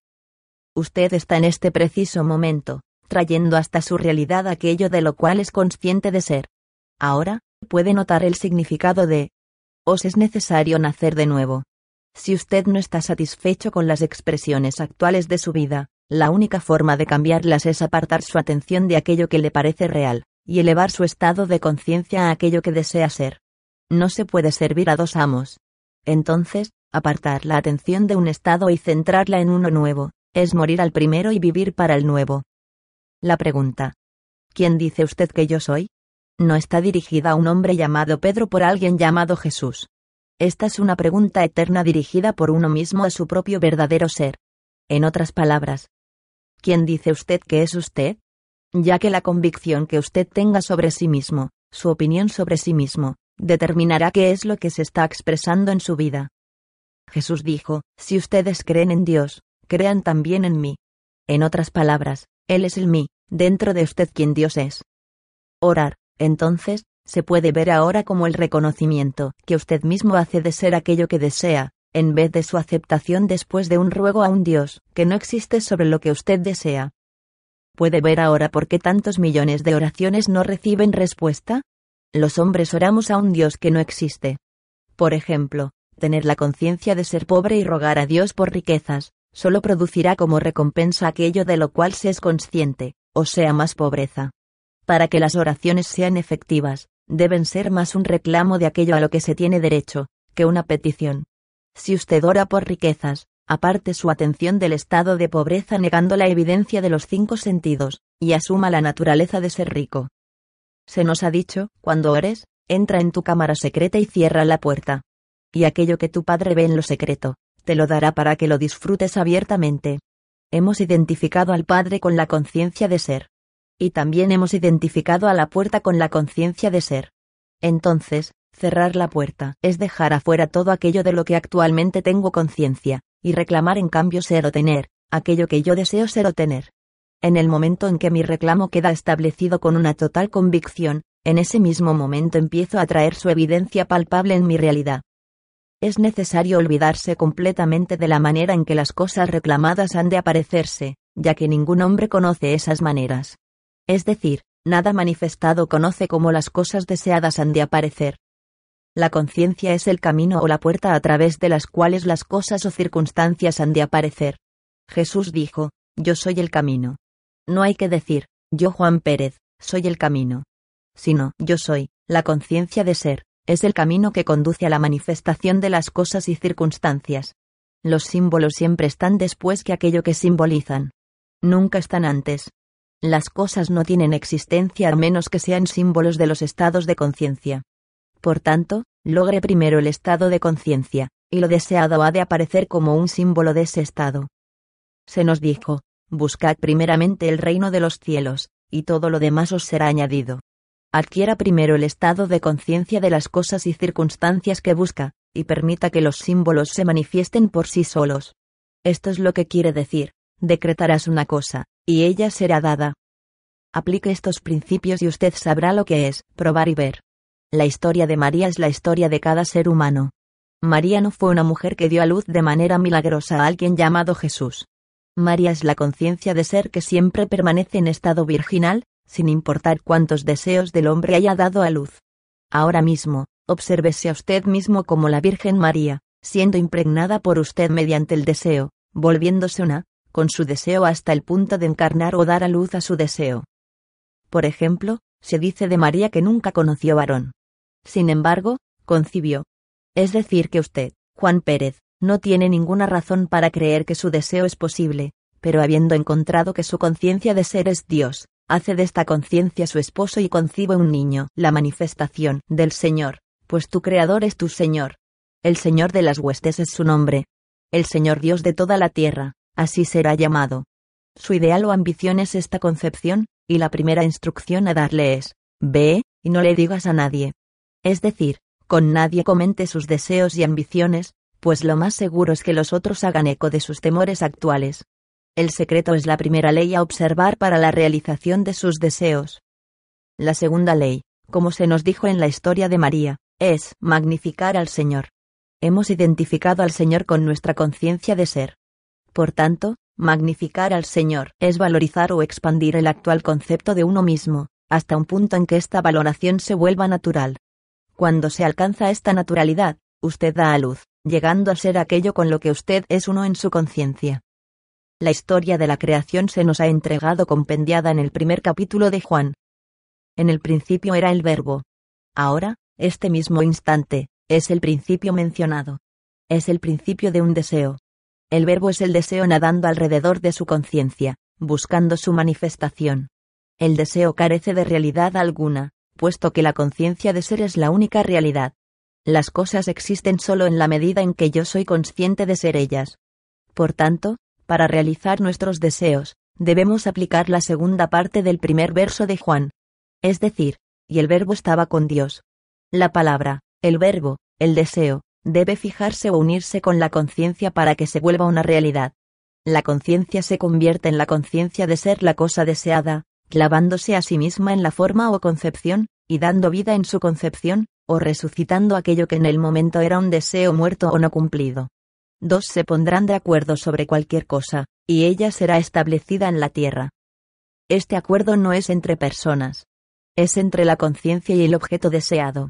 Usted 0.75 1.13
está 1.13 1.37
en 1.37 1.43
este 1.43 1.71
preciso 1.71 2.23
momento, 2.23 2.81
trayendo 3.07 3.57
hasta 3.57 3.79
su 3.81 3.95
realidad 3.95 4.47
aquello 4.47 4.89
de 4.89 5.01
lo 5.01 5.15
cual 5.15 5.39
es 5.39 5.51
consciente 5.51 6.09
de 6.09 6.21
ser. 6.21 6.47
Ahora, 6.99 7.41
puede 7.69 7.93
notar 7.93 8.23
el 8.23 8.33
significado 8.33 9.05
de 9.05 9.29
os 9.85 10.03
es 10.03 10.17
necesario 10.17 10.79
nacer 10.79 11.13
de 11.13 11.27
nuevo. 11.27 11.63
Si 12.15 12.33
usted 12.33 12.65
no 12.65 12.79
está 12.79 13.01
satisfecho 13.01 13.69
con 13.69 13.85
las 13.85 14.01
expresiones 14.01 14.79
actuales 14.79 15.27
de 15.27 15.37
su 15.37 15.51
vida, 15.51 15.89
la 16.09 16.31
única 16.31 16.59
forma 16.59 16.97
de 16.97 17.05
cambiarlas 17.05 17.67
es 17.67 17.83
apartar 17.83 18.23
su 18.23 18.39
atención 18.39 18.87
de 18.87 18.95
aquello 18.95 19.27
que 19.27 19.39
le 19.39 19.51
parece 19.51 19.87
real, 19.87 20.23
y 20.45 20.59
elevar 20.59 20.89
su 20.89 21.03
estado 21.03 21.45
de 21.45 21.59
conciencia 21.59 22.27
a 22.27 22.31
aquello 22.31 22.63
que 22.63 22.71
desea 22.71 23.09
ser. 23.09 23.41
No 23.91 24.09
se 24.09 24.25
puede 24.25 24.51
servir 24.51 24.89
a 24.89 24.95
dos 24.95 25.15
amos. 25.15 25.59
Entonces, 26.05 26.71
apartar 26.91 27.45
la 27.45 27.57
atención 27.57 28.07
de 28.07 28.15
un 28.15 28.27
estado 28.27 28.69
y 28.69 28.77
centrarla 28.77 29.39
en 29.39 29.49
uno 29.49 29.69
nuevo, 29.69 30.11
es 30.33 30.53
morir 30.53 30.81
al 30.81 30.91
primero 30.91 31.31
y 31.31 31.39
vivir 31.39 31.73
para 31.73 31.95
el 31.95 32.05
nuevo. 32.05 32.43
La 33.21 33.37
pregunta. 33.37 33.93
¿Quién 34.53 34.77
dice 34.77 35.03
usted 35.03 35.29
que 35.29 35.47
yo 35.47 35.59
soy? 35.59 35.89
no 36.39 36.55
está 36.55 36.81
dirigida 36.81 37.31
a 37.31 37.35
un 37.35 37.47
hombre 37.47 37.75
llamado 37.75 38.19
Pedro 38.19 38.47
por 38.47 38.63
alguien 38.63 38.97
llamado 38.97 39.35
Jesús. 39.35 39.87
Esta 40.39 40.65
es 40.65 40.79
una 40.79 40.95
pregunta 40.95 41.43
eterna 41.43 41.83
dirigida 41.83 42.33
por 42.33 42.51
uno 42.51 42.69
mismo 42.69 43.03
a 43.03 43.09
su 43.09 43.27
propio 43.27 43.59
verdadero 43.59 44.09
ser. 44.09 44.37
En 44.89 45.05
otras 45.05 45.31
palabras, 45.31 45.89
¿quién 46.61 46.85
dice 46.85 47.11
usted 47.11 47.39
que 47.39 47.61
es 47.61 47.75
usted? 47.75 48.17
Ya 48.73 48.99
que 48.99 49.09
la 49.09 49.21
convicción 49.21 49.85
que 49.85 49.99
usted 49.99 50.27
tenga 50.27 50.61
sobre 50.61 50.91
sí 50.91 51.07
mismo, 51.07 51.51
su 51.71 51.89
opinión 51.89 52.29
sobre 52.29 52.57
sí 52.57 52.73
mismo, 52.73 53.15
determinará 53.37 54.11
qué 54.11 54.31
es 54.31 54.43
lo 54.43 54.57
que 54.57 54.71
se 54.71 54.81
está 54.81 55.05
expresando 55.05 55.71
en 55.71 55.79
su 55.79 55.95
vida. 55.95 56.29
Jesús 57.09 57.43
dijo, 57.43 57.81
si 57.97 58.17
ustedes 58.17 58.63
creen 58.63 58.89
en 58.89 59.05
Dios, 59.05 59.41
crean 59.73 60.03
también 60.03 60.45
en 60.45 60.61
mí. 60.61 60.75
En 61.27 61.41
otras 61.41 61.71
palabras, 61.71 62.27
Él 62.47 62.63
es 62.63 62.77
el 62.77 62.85
mí, 62.85 63.07
dentro 63.31 63.73
de 63.73 63.81
usted 63.81 64.07
quien 64.13 64.35
Dios 64.35 64.55
es. 64.55 64.83
Orar, 65.59 65.95
entonces, 66.19 66.83
se 67.07 67.23
puede 67.23 67.51
ver 67.51 67.71
ahora 67.71 68.03
como 68.03 68.27
el 68.27 68.35
reconocimiento 68.35 69.31
que 69.47 69.55
usted 69.55 69.81
mismo 69.81 70.13
hace 70.13 70.41
de 70.41 70.51
ser 70.51 70.75
aquello 70.75 71.07
que 71.07 71.17
desea, 71.17 71.71
en 71.91 72.13
vez 72.13 72.31
de 72.31 72.43
su 72.43 72.57
aceptación 72.57 73.25
después 73.25 73.67
de 73.67 73.79
un 73.79 73.89
ruego 73.89 74.23
a 74.23 74.29
un 74.29 74.43
Dios 74.43 74.83
que 74.93 75.07
no 75.07 75.15
existe 75.15 75.59
sobre 75.59 75.85
lo 75.85 75.99
que 75.99 76.11
usted 76.11 76.39
desea. 76.39 76.91
¿Puede 77.75 77.99
ver 77.99 78.19
ahora 78.19 78.49
por 78.49 78.67
qué 78.67 78.77
tantos 78.77 79.17
millones 79.17 79.63
de 79.63 79.73
oraciones 79.73 80.29
no 80.29 80.43
reciben 80.43 80.93
respuesta? 80.93 81.63
Los 82.13 82.37
hombres 82.37 82.75
oramos 82.75 83.09
a 83.09 83.17
un 83.17 83.33
Dios 83.33 83.57
que 83.57 83.71
no 83.71 83.79
existe. 83.79 84.37
Por 84.95 85.15
ejemplo, 85.15 85.71
tener 85.97 86.25
la 86.25 86.35
conciencia 86.35 86.93
de 86.93 87.05
ser 87.05 87.25
pobre 87.25 87.55
y 87.57 87.63
rogar 87.63 87.97
a 87.97 88.05
Dios 88.05 88.33
por 88.33 88.51
riquezas, 88.51 89.13
solo 89.33 89.61
producirá 89.61 90.15
como 90.15 90.39
recompensa 90.39 91.07
aquello 91.07 91.43
de 91.43 91.57
lo 91.57 91.69
cual 91.69 91.93
se 91.93 92.09
es 92.09 92.21
consciente, 92.21 92.93
o 93.13 93.25
sea 93.25 93.51
más 93.51 93.75
pobreza. 93.75 94.31
Para 94.85 95.07
que 95.07 95.19
las 95.19 95.35
oraciones 95.35 95.87
sean 95.87 96.17
efectivas, 96.17 96.87
deben 97.07 97.45
ser 97.45 97.71
más 97.71 97.95
un 97.95 98.05
reclamo 98.05 98.59
de 98.59 98.65
aquello 98.65 98.95
a 98.95 98.99
lo 98.99 99.09
que 99.09 99.19
se 99.19 99.35
tiene 99.35 99.59
derecho, 99.59 100.07
que 100.33 100.45
una 100.45 100.63
petición. 100.63 101.25
Si 101.75 101.95
usted 101.95 102.23
ora 102.23 102.45
por 102.45 102.65
riquezas, 102.65 103.27
aparte 103.47 103.93
su 103.93 104.09
atención 104.09 104.59
del 104.59 104.73
estado 104.73 105.17
de 105.17 105.29
pobreza 105.29 105.77
negando 105.77 106.15
la 106.15 106.27
evidencia 106.27 106.81
de 106.81 106.89
los 106.89 107.07
cinco 107.07 107.37
sentidos, 107.37 108.01
y 108.19 108.33
asuma 108.33 108.69
la 108.69 108.81
naturaleza 108.81 109.41
de 109.41 109.49
ser 109.49 109.73
rico. 109.73 110.09
Se 110.87 111.03
nos 111.03 111.23
ha 111.23 111.31
dicho, 111.31 111.69
cuando 111.81 112.11
ores, 112.11 112.45
entra 112.67 112.99
en 112.99 113.11
tu 113.11 113.23
cámara 113.23 113.55
secreta 113.55 113.99
y 113.99 114.05
cierra 114.05 114.45
la 114.45 114.59
puerta. 114.59 115.01
Y 115.51 115.65
aquello 115.65 115.97
que 115.97 116.09
tu 116.09 116.23
Padre 116.23 116.55
ve 116.55 116.65
en 116.65 116.75
lo 116.75 116.81
secreto, 116.81 117.35
te 117.63 117.75
lo 117.75 117.87
dará 117.87 118.11
para 118.11 118.35
que 118.35 118.47
lo 118.47 118.57
disfrutes 118.57 119.17
abiertamente. 119.17 119.99
Hemos 120.51 120.81
identificado 120.81 121.53
al 121.53 121.65
Padre 121.65 121.99
con 121.99 122.15
la 122.15 122.27
conciencia 122.27 122.87
de 122.87 122.99
ser 122.99 123.27
y 123.83 123.91
también 123.91 124.31
hemos 124.31 124.53
identificado 124.53 125.27
a 125.27 125.33
la 125.33 125.47
puerta 125.47 125.81
con 125.81 125.99
la 125.99 126.09
conciencia 126.09 126.71
de 126.71 126.79
ser. 126.81 127.11
Entonces, 127.61 128.33
cerrar 128.53 128.95
la 128.95 129.09
puerta 129.09 129.55
es 129.61 129.77
dejar 129.77 130.13
afuera 130.13 130.47
todo 130.47 130.71
aquello 130.71 131.03
de 131.03 131.11
lo 131.11 131.25
que 131.25 131.35
actualmente 131.35 132.01
tengo 132.01 132.31
conciencia, 132.31 133.01
y 133.21 133.33
reclamar 133.33 133.77
en 133.77 133.89
cambio 133.89 134.21
ser 134.21 134.45
o 134.45 134.51
tener, 134.51 134.87
aquello 135.11 135.47
que 135.47 135.61
yo 135.63 135.75
deseo 135.75 136.07
ser 136.07 136.27
o 136.27 136.33
tener. 136.33 136.71
En 137.21 137.37
el 137.37 137.47
momento 137.47 137.87
en 137.87 137.97
que 137.97 138.11
mi 138.11 138.21
reclamo 138.21 138.69
queda 138.69 138.91
establecido 138.91 139.59
con 139.59 139.75
una 139.75 139.93
total 139.93 140.29
convicción, 140.29 141.01
en 141.25 141.37
ese 141.37 141.59
mismo 141.59 141.93
momento 141.93 142.37
empiezo 142.37 142.79
a 142.79 142.85
traer 142.85 143.15
su 143.15 143.29
evidencia 143.29 143.85
palpable 143.85 144.35
en 144.35 144.45
mi 144.45 144.57
realidad. 144.57 145.01
Es 145.83 145.99
necesario 145.99 146.59
olvidarse 146.59 147.17
completamente 147.17 147.97
de 147.97 148.07
la 148.07 148.17
manera 148.17 148.53
en 148.53 148.63
que 148.63 148.73
las 148.73 148.93
cosas 148.93 149.29
reclamadas 149.29 149.95
han 149.95 150.07
de 150.07 150.15
aparecerse, 150.15 150.95
ya 151.13 151.35
que 151.35 151.49
ningún 151.49 151.81
hombre 151.81 152.07
conoce 152.07 152.53
esas 152.53 152.81
maneras. 152.81 153.35
Es 153.85 154.05
decir, 154.05 154.43
nada 154.65 154.93
manifestado 154.93 155.67
conoce 155.67 156.07
cómo 156.07 156.31
las 156.31 156.49
cosas 156.49 156.85
deseadas 156.85 157.37
han 157.37 157.51
de 157.51 157.63
aparecer. 157.63 158.15
La 158.95 159.09
conciencia 159.09 159.73
es 159.73 159.89
el 159.89 159.99
camino 159.99 160.39
o 160.39 160.47
la 160.47 160.57
puerta 160.57 160.93
a 160.93 160.99
través 161.01 161.37
de 161.39 161.49
las 161.49 161.67
cuales 161.67 162.05
las 162.05 162.23
cosas 162.23 162.65
o 162.65 162.71
circunstancias 162.71 163.59
han 163.59 163.73
de 163.73 163.81
aparecer. 163.81 164.37
Jesús 164.89 165.33
dijo, 165.33 165.71
Yo 165.97 166.15
soy 166.15 166.39
el 166.39 166.49
camino. 166.49 166.95
No 167.45 167.61
hay 167.61 167.75
que 167.75 167.89
decir, 167.89 168.27
yo 168.53 168.71
Juan 168.71 169.01
Pérez, 169.01 169.39
soy 169.59 169.85
el 169.87 169.97
camino. 169.97 170.43
Sino, 170.95 171.33
yo 171.39 171.57
soy, 171.57 171.89
la 172.07 172.23
conciencia 172.23 172.85
de 172.85 172.95
ser, 172.95 173.23
es 173.45 173.63
el 173.63 173.73
camino 173.73 174.11
que 174.13 174.23
conduce 174.23 174.65
a 174.65 174.69
la 174.69 174.79
manifestación 174.79 175.59
de 175.59 175.69
las 175.69 175.91
cosas 175.91 176.29
y 176.29 176.35
circunstancias. 176.35 177.35
Los 177.83 178.03
símbolos 178.03 178.53
siempre 178.55 178.87
están 178.87 179.17
después 179.17 179.63
que 179.63 179.73
aquello 179.73 180.03
que 180.03 180.13
simbolizan. 180.13 180.91
Nunca 181.41 181.77
están 181.77 182.05
antes. 182.05 182.49
Las 183.01 183.29
cosas 183.29 183.69
no 183.69 183.83
tienen 183.83 184.13
existencia 184.13 184.87
a 184.87 184.95
menos 184.95 185.27
que 185.27 185.39
sean 185.39 185.67
símbolos 185.67 186.17
de 186.17 186.27
los 186.27 186.41
estados 186.41 186.85
de 186.85 186.95
conciencia. 186.95 187.63
Por 188.21 188.39
tanto, 188.39 188.85
logre 189.03 189.41
primero 189.41 189.79
el 189.79 189.87
estado 189.87 190.29
de 190.29 190.39
conciencia, 190.39 191.09
y 191.29 191.41
lo 191.41 191.49
deseado 191.49 192.01
ha 192.03 192.13
de 192.13 192.21
aparecer 192.21 192.69
como 192.69 192.95
un 192.95 193.09
símbolo 193.09 193.53
de 193.53 193.63
ese 193.63 193.81
estado. 193.81 194.27
Se 195.05 195.25
nos 195.25 195.41
dijo, 195.41 195.81
buscad 196.09 196.55
primeramente 196.55 197.27
el 197.27 197.39
reino 197.39 197.71
de 197.71 197.81
los 197.81 197.99
cielos, 197.99 198.47
y 198.71 198.83
todo 198.83 199.09
lo 199.09 199.19
demás 199.19 199.51
os 199.51 199.65
será 199.65 199.87
añadido. 199.87 200.39
Adquiera 200.93 201.35
primero 201.35 201.75
el 201.75 201.83
estado 201.83 202.27
de 202.27 202.39
conciencia 202.39 203.01
de 203.01 203.09
las 203.09 203.27
cosas 203.27 203.65
y 203.65 203.73
circunstancias 203.73 204.61
que 204.61 204.75
busca, 204.75 205.11
y 205.33 205.45
permita 205.45 205.89
que 205.89 206.01
los 206.01 206.17
símbolos 206.17 206.69
se 206.69 206.85
manifiesten 206.85 207.49
por 207.49 207.65
sí 207.65 207.83
solos. 207.83 208.35
Esto 208.85 209.09
es 209.09 209.17
lo 209.17 209.33
que 209.33 209.47
quiere 209.47 209.73
decir, 209.73 210.13
decretarás 210.39 211.07
una 211.07 211.25
cosa, 211.25 211.65
y 211.87 212.03
ella 212.03 212.29
será 212.29 212.61
dada. 212.61 212.93
Aplique 213.73 214.11
estos 214.11 214.39
principios 214.39 215.01
y 215.01 215.07
usted 215.07 215.33
sabrá 215.35 215.73
lo 215.73 215.83
que 215.83 216.07
es, 216.07 216.23
probar 216.35 216.69
y 216.69 216.75
ver. 216.75 216.99
La 217.51 217.65
historia 217.65 218.05
de 218.05 218.17
María 218.17 218.47
es 218.47 218.59
la 218.59 218.69
historia 218.69 219.09
de 219.09 219.19
cada 219.19 219.45
ser 219.45 219.67
humano. 219.67 220.11
María 220.61 221.01
no 221.01 221.09
fue 221.09 221.31
una 221.31 221.43
mujer 221.43 221.75
que 221.75 221.89
dio 221.89 222.03
a 222.03 222.05
luz 222.05 222.23
de 222.25 222.43
manera 222.43 222.77
milagrosa 222.77 223.41
a 223.41 223.47
alguien 223.47 223.75
llamado 223.75 224.13
Jesús. 224.13 224.65
María 225.15 225.49
es 225.49 225.63
la 225.63 225.73
conciencia 225.73 226.35
de 226.35 226.43
ser 226.43 226.69
que 226.69 226.81
siempre 226.81 227.25
permanece 227.25 227.79
en 227.79 227.87
estado 227.87 228.25
virginal, 228.25 228.83
sin 229.05 229.29
importar 229.29 229.81
cuántos 229.81 230.25
deseos 230.25 230.71
del 230.71 230.87
hombre 230.87 231.15
haya 231.15 231.35
dado 231.35 231.61
a 231.61 231.69
luz. 231.69 231.99
Ahora 232.51 232.81
mismo, 232.81 233.25
obsérvese 233.47 234.09
a 234.09 234.13
usted 234.13 234.45
mismo 234.45 234.83
como 234.83 235.09
la 235.09 235.21
Virgen 235.21 235.57
María, 235.57 235.99
siendo 236.21 236.57
impregnada 236.57 237.19
por 237.19 237.39
usted 237.39 237.69
mediante 237.69 238.15
el 238.15 238.25
deseo, 238.25 238.69
volviéndose 238.93 239.63
una, 239.63 239.85
con 240.11 240.29
su 240.29 240.45
deseo 240.45 240.85
hasta 240.85 241.11
el 241.11 241.23
punto 241.23 241.57
de 241.57 241.65
encarnar 241.65 242.15
o 242.15 242.25
dar 242.25 242.43
a 242.43 242.47
luz 242.47 242.75
a 242.75 242.81
su 242.81 242.95
deseo. 242.95 243.43
Por 244.29 244.45
ejemplo, 244.45 244.99
se 245.21 245.39
dice 245.39 245.67
de 245.67 245.77
María 245.77 246.09
que 246.09 246.21
nunca 246.21 246.51
conoció 246.51 246.95
varón. 246.95 247.31
Sin 247.83 248.09
embargo, 248.09 248.57
concibió. 248.85 249.43
Es 249.95 250.13
decir, 250.13 250.49
que 250.49 250.59
usted, 250.59 250.93
Juan 251.15 251.41
Pérez, 251.41 251.79
no 251.99 252.19
tiene 252.19 252.49
ninguna 252.49 252.85
razón 252.85 253.27
para 253.27 253.49
creer 253.49 253.85
que 253.85 253.95
su 253.95 254.11
deseo 254.11 254.45
es 254.45 254.55
posible, 254.55 255.11
pero 255.39 255.61
habiendo 255.61 255.95
encontrado 255.95 256.53
que 256.53 256.63
su 256.63 256.77
conciencia 256.77 257.33
de 257.33 257.43
ser 257.43 257.67
es 257.67 257.85
Dios, 257.87 258.27
hace 258.47 258.75
de 258.75 258.83
esta 258.83 259.05
conciencia 259.05 259.67
su 259.67 259.79
esposo 259.79 260.19
y 260.19 260.29
concibe 260.29 260.75
un 260.75 260.91
niño, 260.91 261.27
la 261.35 261.51
manifestación 261.51 262.41
del 262.47 262.71
Señor, 262.71 263.19
pues 263.47 263.67
tu 263.69 263.81
Creador 263.81 264.23
es 264.23 264.35
tu 264.35 264.49
Señor. 264.49 264.95
El 265.43 265.57
Señor 265.57 265.91
de 265.91 266.01
las 266.01 266.19
huestes 266.19 266.59
es 266.59 266.69
su 266.69 266.83
nombre. 266.83 267.25
El 267.71 267.85
Señor 267.85 268.19
Dios 268.19 268.43
de 268.43 268.53
toda 268.53 268.77
la 268.77 268.89
tierra, 268.89 269.33
así 269.55 269.85
será 269.85 270.15
llamado. 270.15 270.65
Su 271.15 271.33
ideal 271.33 271.65
o 271.65 271.71
ambición 271.71 272.19
es 272.19 272.35
esta 272.35 272.59
concepción, 272.59 273.25
y 273.47 273.57
la 273.57 273.69
primera 273.69 274.03
instrucción 274.03 274.67
a 274.67 274.73
darle 274.73 275.15
es, 275.15 275.35
ve, 275.59 276.03
y 276.23 276.29
no 276.29 276.41
le 276.41 276.55
digas 276.55 276.85
a 276.85 276.93
nadie. 276.93 277.33
Es 277.83 278.01
decir, 278.01 278.37
con 278.67 278.93
nadie 278.93 279.23
comente 279.23 279.67
sus 279.67 279.87
deseos 279.87 280.35
y 280.35 280.43
ambiciones, 280.43 281.13
pues 281.39 281.63
lo 281.63 281.75
más 281.75 281.93
seguro 281.93 282.31
es 282.31 282.41
que 282.41 282.53
los 282.53 282.71
otros 282.71 283.03
hagan 283.03 283.27
eco 283.27 283.49
de 283.49 283.59
sus 283.59 283.81
temores 283.81 284.21
actuales. 284.21 284.85
El 285.35 285.49
secreto 285.49 285.95
es 285.95 286.05
la 286.05 286.15
primera 286.15 286.51
ley 286.51 286.75
a 286.75 286.83
observar 286.83 287.37
para 287.37 287.57
la 287.57 287.71
realización 287.71 288.43
de 288.43 288.53
sus 288.53 288.75
deseos. 288.75 289.41
La 290.15 290.35
segunda 290.35 290.75
ley, 290.75 291.01
como 291.31 291.49
se 291.49 291.65
nos 291.65 291.83
dijo 291.83 292.05
en 292.05 292.19
la 292.19 292.27
historia 292.27 292.69
de 292.69 292.77
María, 292.77 293.17
es 293.39 293.73
magnificar 293.79 294.57
al 294.57 294.67
Señor. 294.67 295.09
Hemos 295.59 295.89
identificado 295.89 296.61
al 296.61 296.69
Señor 296.69 297.07
con 297.07 297.25
nuestra 297.25 297.55
conciencia 297.55 298.15
de 298.15 298.27
ser. 298.27 298.57
Por 299.11 299.31
tanto, 299.31 299.75
magnificar 299.97 300.71
al 300.71 300.85
Señor 300.85 301.31
es 301.39 301.57
valorizar 301.57 302.11
o 302.11 302.21
expandir 302.21 302.75
el 302.75 302.85
actual 302.85 303.23
concepto 303.23 303.73
de 303.73 303.83
uno 303.83 304.03
mismo, 304.03 304.49
hasta 304.69 304.95
un 304.95 305.05
punto 305.05 305.35
en 305.35 305.47
que 305.47 305.57
esta 305.57 305.81
valoración 305.81 306.39
se 306.39 306.53
vuelva 306.53 306.87
natural. 306.87 307.37
Cuando 307.95 308.29
se 308.29 308.45
alcanza 308.45 308.91
esta 308.91 309.13
naturalidad, 309.13 309.77
usted 309.99 310.35
da 310.35 310.53
a 310.53 310.59
luz, 310.59 310.83
llegando 311.03 311.49
a 311.49 311.55
ser 311.55 311.79
aquello 311.79 312.13
con 312.13 312.29
lo 312.29 312.39
que 312.39 312.51
usted 312.51 312.85
es 312.87 313.07
uno 313.07 313.25
en 313.25 313.35
su 313.35 313.49
conciencia. 313.49 314.22
La 315.03 315.11
historia 315.11 315.57
de 315.57 315.67
la 315.67 315.75
creación 315.75 316.29
se 316.29 316.45
nos 316.45 316.61
ha 316.61 316.67
entregado 316.67 317.25
compendiada 317.25 317.91
en 317.91 317.99
el 317.99 318.09
primer 318.09 318.41
capítulo 318.41 318.89
de 318.89 319.01
Juan. 319.01 319.33
En 320.15 320.29
el 320.29 320.39
principio 320.39 320.95
era 320.95 321.11
el 321.11 321.21
verbo. 321.21 321.63
Ahora, 322.15 322.55
este 322.77 323.09
mismo 323.09 323.43
instante, 323.43 324.07
es 324.29 324.49
el 324.49 324.61
principio 324.61 325.11
mencionado. 325.11 325.79
Es 326.29 326.47
el 326.47 326.61
principio 326.61 327.11
de 327.11 327.21
un 327.21 327.33
deseo. 327.33 327.79
El 328.29 328.45
verbo 328.45 328.69
es 328.69 328.79
el 328.79 328.93
deseo 328.93 329.27
nadando 329.27 329.67
alrededor 329.67 330.21
de 330.21 330.31
su 330.31 330.45
conciencia, 330.45 331.15
buscando 331.37 331.97
su 331.97 332.13
manifestación. 332.13 333.09
El 333.59 333.75
deseo 333.75 334.13
carece 334.13 334.53
de 334.53 334.63
realidad 334.63 335.17
alguna, 335.17 335.71
puesto 335.97 336.31
que 336.31 336.43
la 336.43 336.53
conciencia 336.53 337.11
de 337.11 337.23
ser 337.23 337.41
es 337.41 337.57
la 337.57 337.71
única 337.71 338.03
realidad. 338.03 338.53
Las 339.03 339.31
cosas 339.31 339.67
existen 339.67 340.17
solo 340.21 340.45
en 340.45 340.57
la 340.57 340.69
medida 340.69 341.01
en 341.01 341.13
que 341.13 341.29
yo 341.29 341.43
soy 341.43 341.65
consciente 341.65 342.25
de 342.25 342.37
ser 342.37 342.55
ellas. 342.55 342.99
Por 343.53 343.73
tanto, 343.73 344.15
para 344.53 344.67
realizar 344.67 345.19
nuestros 345.19 345.59
deseos, 345.59 346.15
debemos 346.37 346.85
aplicar 346.85 347.27
la 347.27 347.41
segunda 347.41 347.87
parte 347.87 348.21
del 348.21 348.37
primer 348.37 348.71
verso 348.71 349.07
de 349.07 349.17
Juan. 349.17 349.49
Es 350.03 350.19
decir, 350.19 350.57
y 350.87 350.99
el 350.99 351.07
verbo 351.07 351.33
estaba 351.33 351.65
con 351.65 351.87
Dios, 351.87 352.21
la 352.71 352.89
palabra, 352.89 353.39
el 353.63 353.79
verbo, 353.79 354.17
el 354.37 354.53
deseo, 354.53 355.01
debe 355.23 355.55
fijarse 355.55 356.11
o 356.11 356.19
unirse 356.19 356.61
con 356.61 356.77
la 356.77 356.91
conciencia 356.91 357.49
para 357.49 357.73
que 357.73 357.87
se 357.87 357.99
vuelva 357.99 358.27
una 358.27 358.43
realidad. 358.43 358.93
La 359.43 359.63
conciencia 359.63 360.21
se 360.21 360.37
convierte 360.37 360.87
en 360.87 360.99
la 360.99 361.07
conciencia 361.07 361.65
de 361.65 361.75
ser 361.75 362.03
la 362.03 362.13
cosa 362.13 362.45
deseada, 362.45 363.05
clavándose 363.29 363.95
a 363.95 364.03
sí 364.03 364.19
misma 364.19 364.53
en 364.53 364.61
la 364.61 364.69
forma 364.69 365.09
o 365.09 365.19
concepción, 365.19 365.87
y 366.07 366.19
dando 366.19 366.51
vida 366.51 366.75
en 366.75 366.85
su 366.85 366.99
concepción, 366.99 367.65
o 367.87 367.97
resucitando 367.97 368.75
aquello 368.75 369.07
que 369.07 369.15
en 369.15 369.25
el 369.25 369.39
momento 369.39 369.79
era 369.79 369.97
un 369.97 370.11
deseo 370.11 370.53
muerto 370.53 370.89
o 370.89 370.99
no 370.99 371.09
cumplido. 371.09 371.69
Dos 372.25 372.45
se 372.45 372.63
pondrán 372.63 373.05
de 373.05 373.15
acuerdo 373.15 373.57
sobre 373.57 373.85
cualquier 373.85 374.25
cosa, 374.25 374.63
y 374.87 375.03
ella 375.03 375.29
será 375.29 375.57
establecida 375.57 376.29
en 376.29 376.39
la 376.39 376.47
tierra. 376.47 376.91
Este 377.69 377.97
acuerdo 377.97 378.37
no 378.37 378.53
es 378.53 378.69
entre 378.69 378.95
personas. 378.95 379.65
Es 380.15 380.37
entre 380.37 380.63
la 380.63 380.77
conciencia 380.77 381.35
y 381.35 381.43
el 381.43 381.53
objeto 381.53 381.89
deseado. 381.89 382.47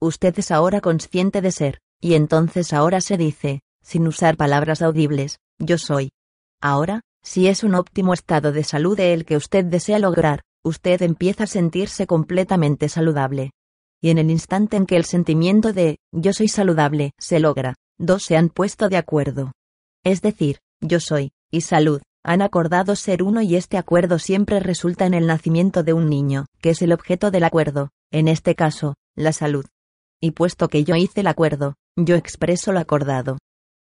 Usted 0.00 0.36
es 0.36 0.50
ahora 0.50 0.80
consciente 0.80 1.40
de 1.40 1.52
ser, 1.52 1.78
y 2.00 2.14
entonces 2.14 2.72
ahora 2.72 3.00
se 3.00 3.16
dice, 3.16 3.60
sin 3.80 4.08
usar 4.08 4.36
palabras 4.36 4.82
audibles, 4.82 5.38
yo 5.60 5.78
soy. 5.78 6.10
Ahora, 6.60 7.02
si 7.22 7.46
es 7.46 7.62
un 7.62 7.76
óptimo 7.76 8.14
estado 8.14 8.50
de 8.50 8.64
salud 8.64 8.98
el 8.98 9.24
que 9.24 9.36
usted 9.36 9.64
desea 9.64 10.00
lograr, 10.00 10.40
usted 10.64 11.00
empieza 11.00 11.44
a 11.44 11.46
sentirse 11.46 12.08
completamente 12.08 12.88
saludable. 12.88 13.52
Y 14.02 14.10
en 14.10 14.18
el 14.18 14.30
instante 14.30 14.76
en 14.76 14.84
que 14.84 14.96
el 14.96 15.04
sentimiento 15.04 15.72
de 15.72 15.98
yo 16.12 16.32
soy 16.32 16.48
saludable 16.48 17.12
se 17.18 17.40
logra, 17.40 17.76
dos 17.98 18.24
se 18.24 18.36
han 18.36 18.48
puesto 18.50 18.88
de 18.88 18.96
acuerdo. 18.98 19.52
Es 20.04 20.20
decir, 20.20 20.58
yo 20.80 21.00
soy, 21.00 21.32
y 21.50 21.62
salud, 21.62 22.02
han 22.24 22.42
acordado 22.42 22.96
ser 22.96 23.22
uno 23.22 23.40
y 23.40 23.56
este 23.56 23.78
acuerdo 23.78 24.18
siempre 24.18 24.60
resulta 24.60 25.06
en 25.06 25.14
el 25.14 25.26
nacimiento 25.26 25.82
de 25.82 25.92
un 25.92 26.10
niño, 26.10 26.46
que 26.60 26.70
es 26.70 26.82
el 26.82 26.92
objeto 26.92 27.30
del 27.30 27.44
acuerdo, 27.44 27.90
en 28.10 28.28
este 28.28 28.54
caso, 28.54 28.96
la 29.14 29.32
salud 29.32 29.64
y 30.22 30.30
puesto 30.30 30.68
que 30.68 30.84
yo 30.84 30.94
hice 30.94 31.20
el 31.20 31.26
acuerdo, 31.26 31.74
yo 31.96 32.14
expreso 32.14 32.72
lo 32.72 32.78
acordado. 32.78 33.38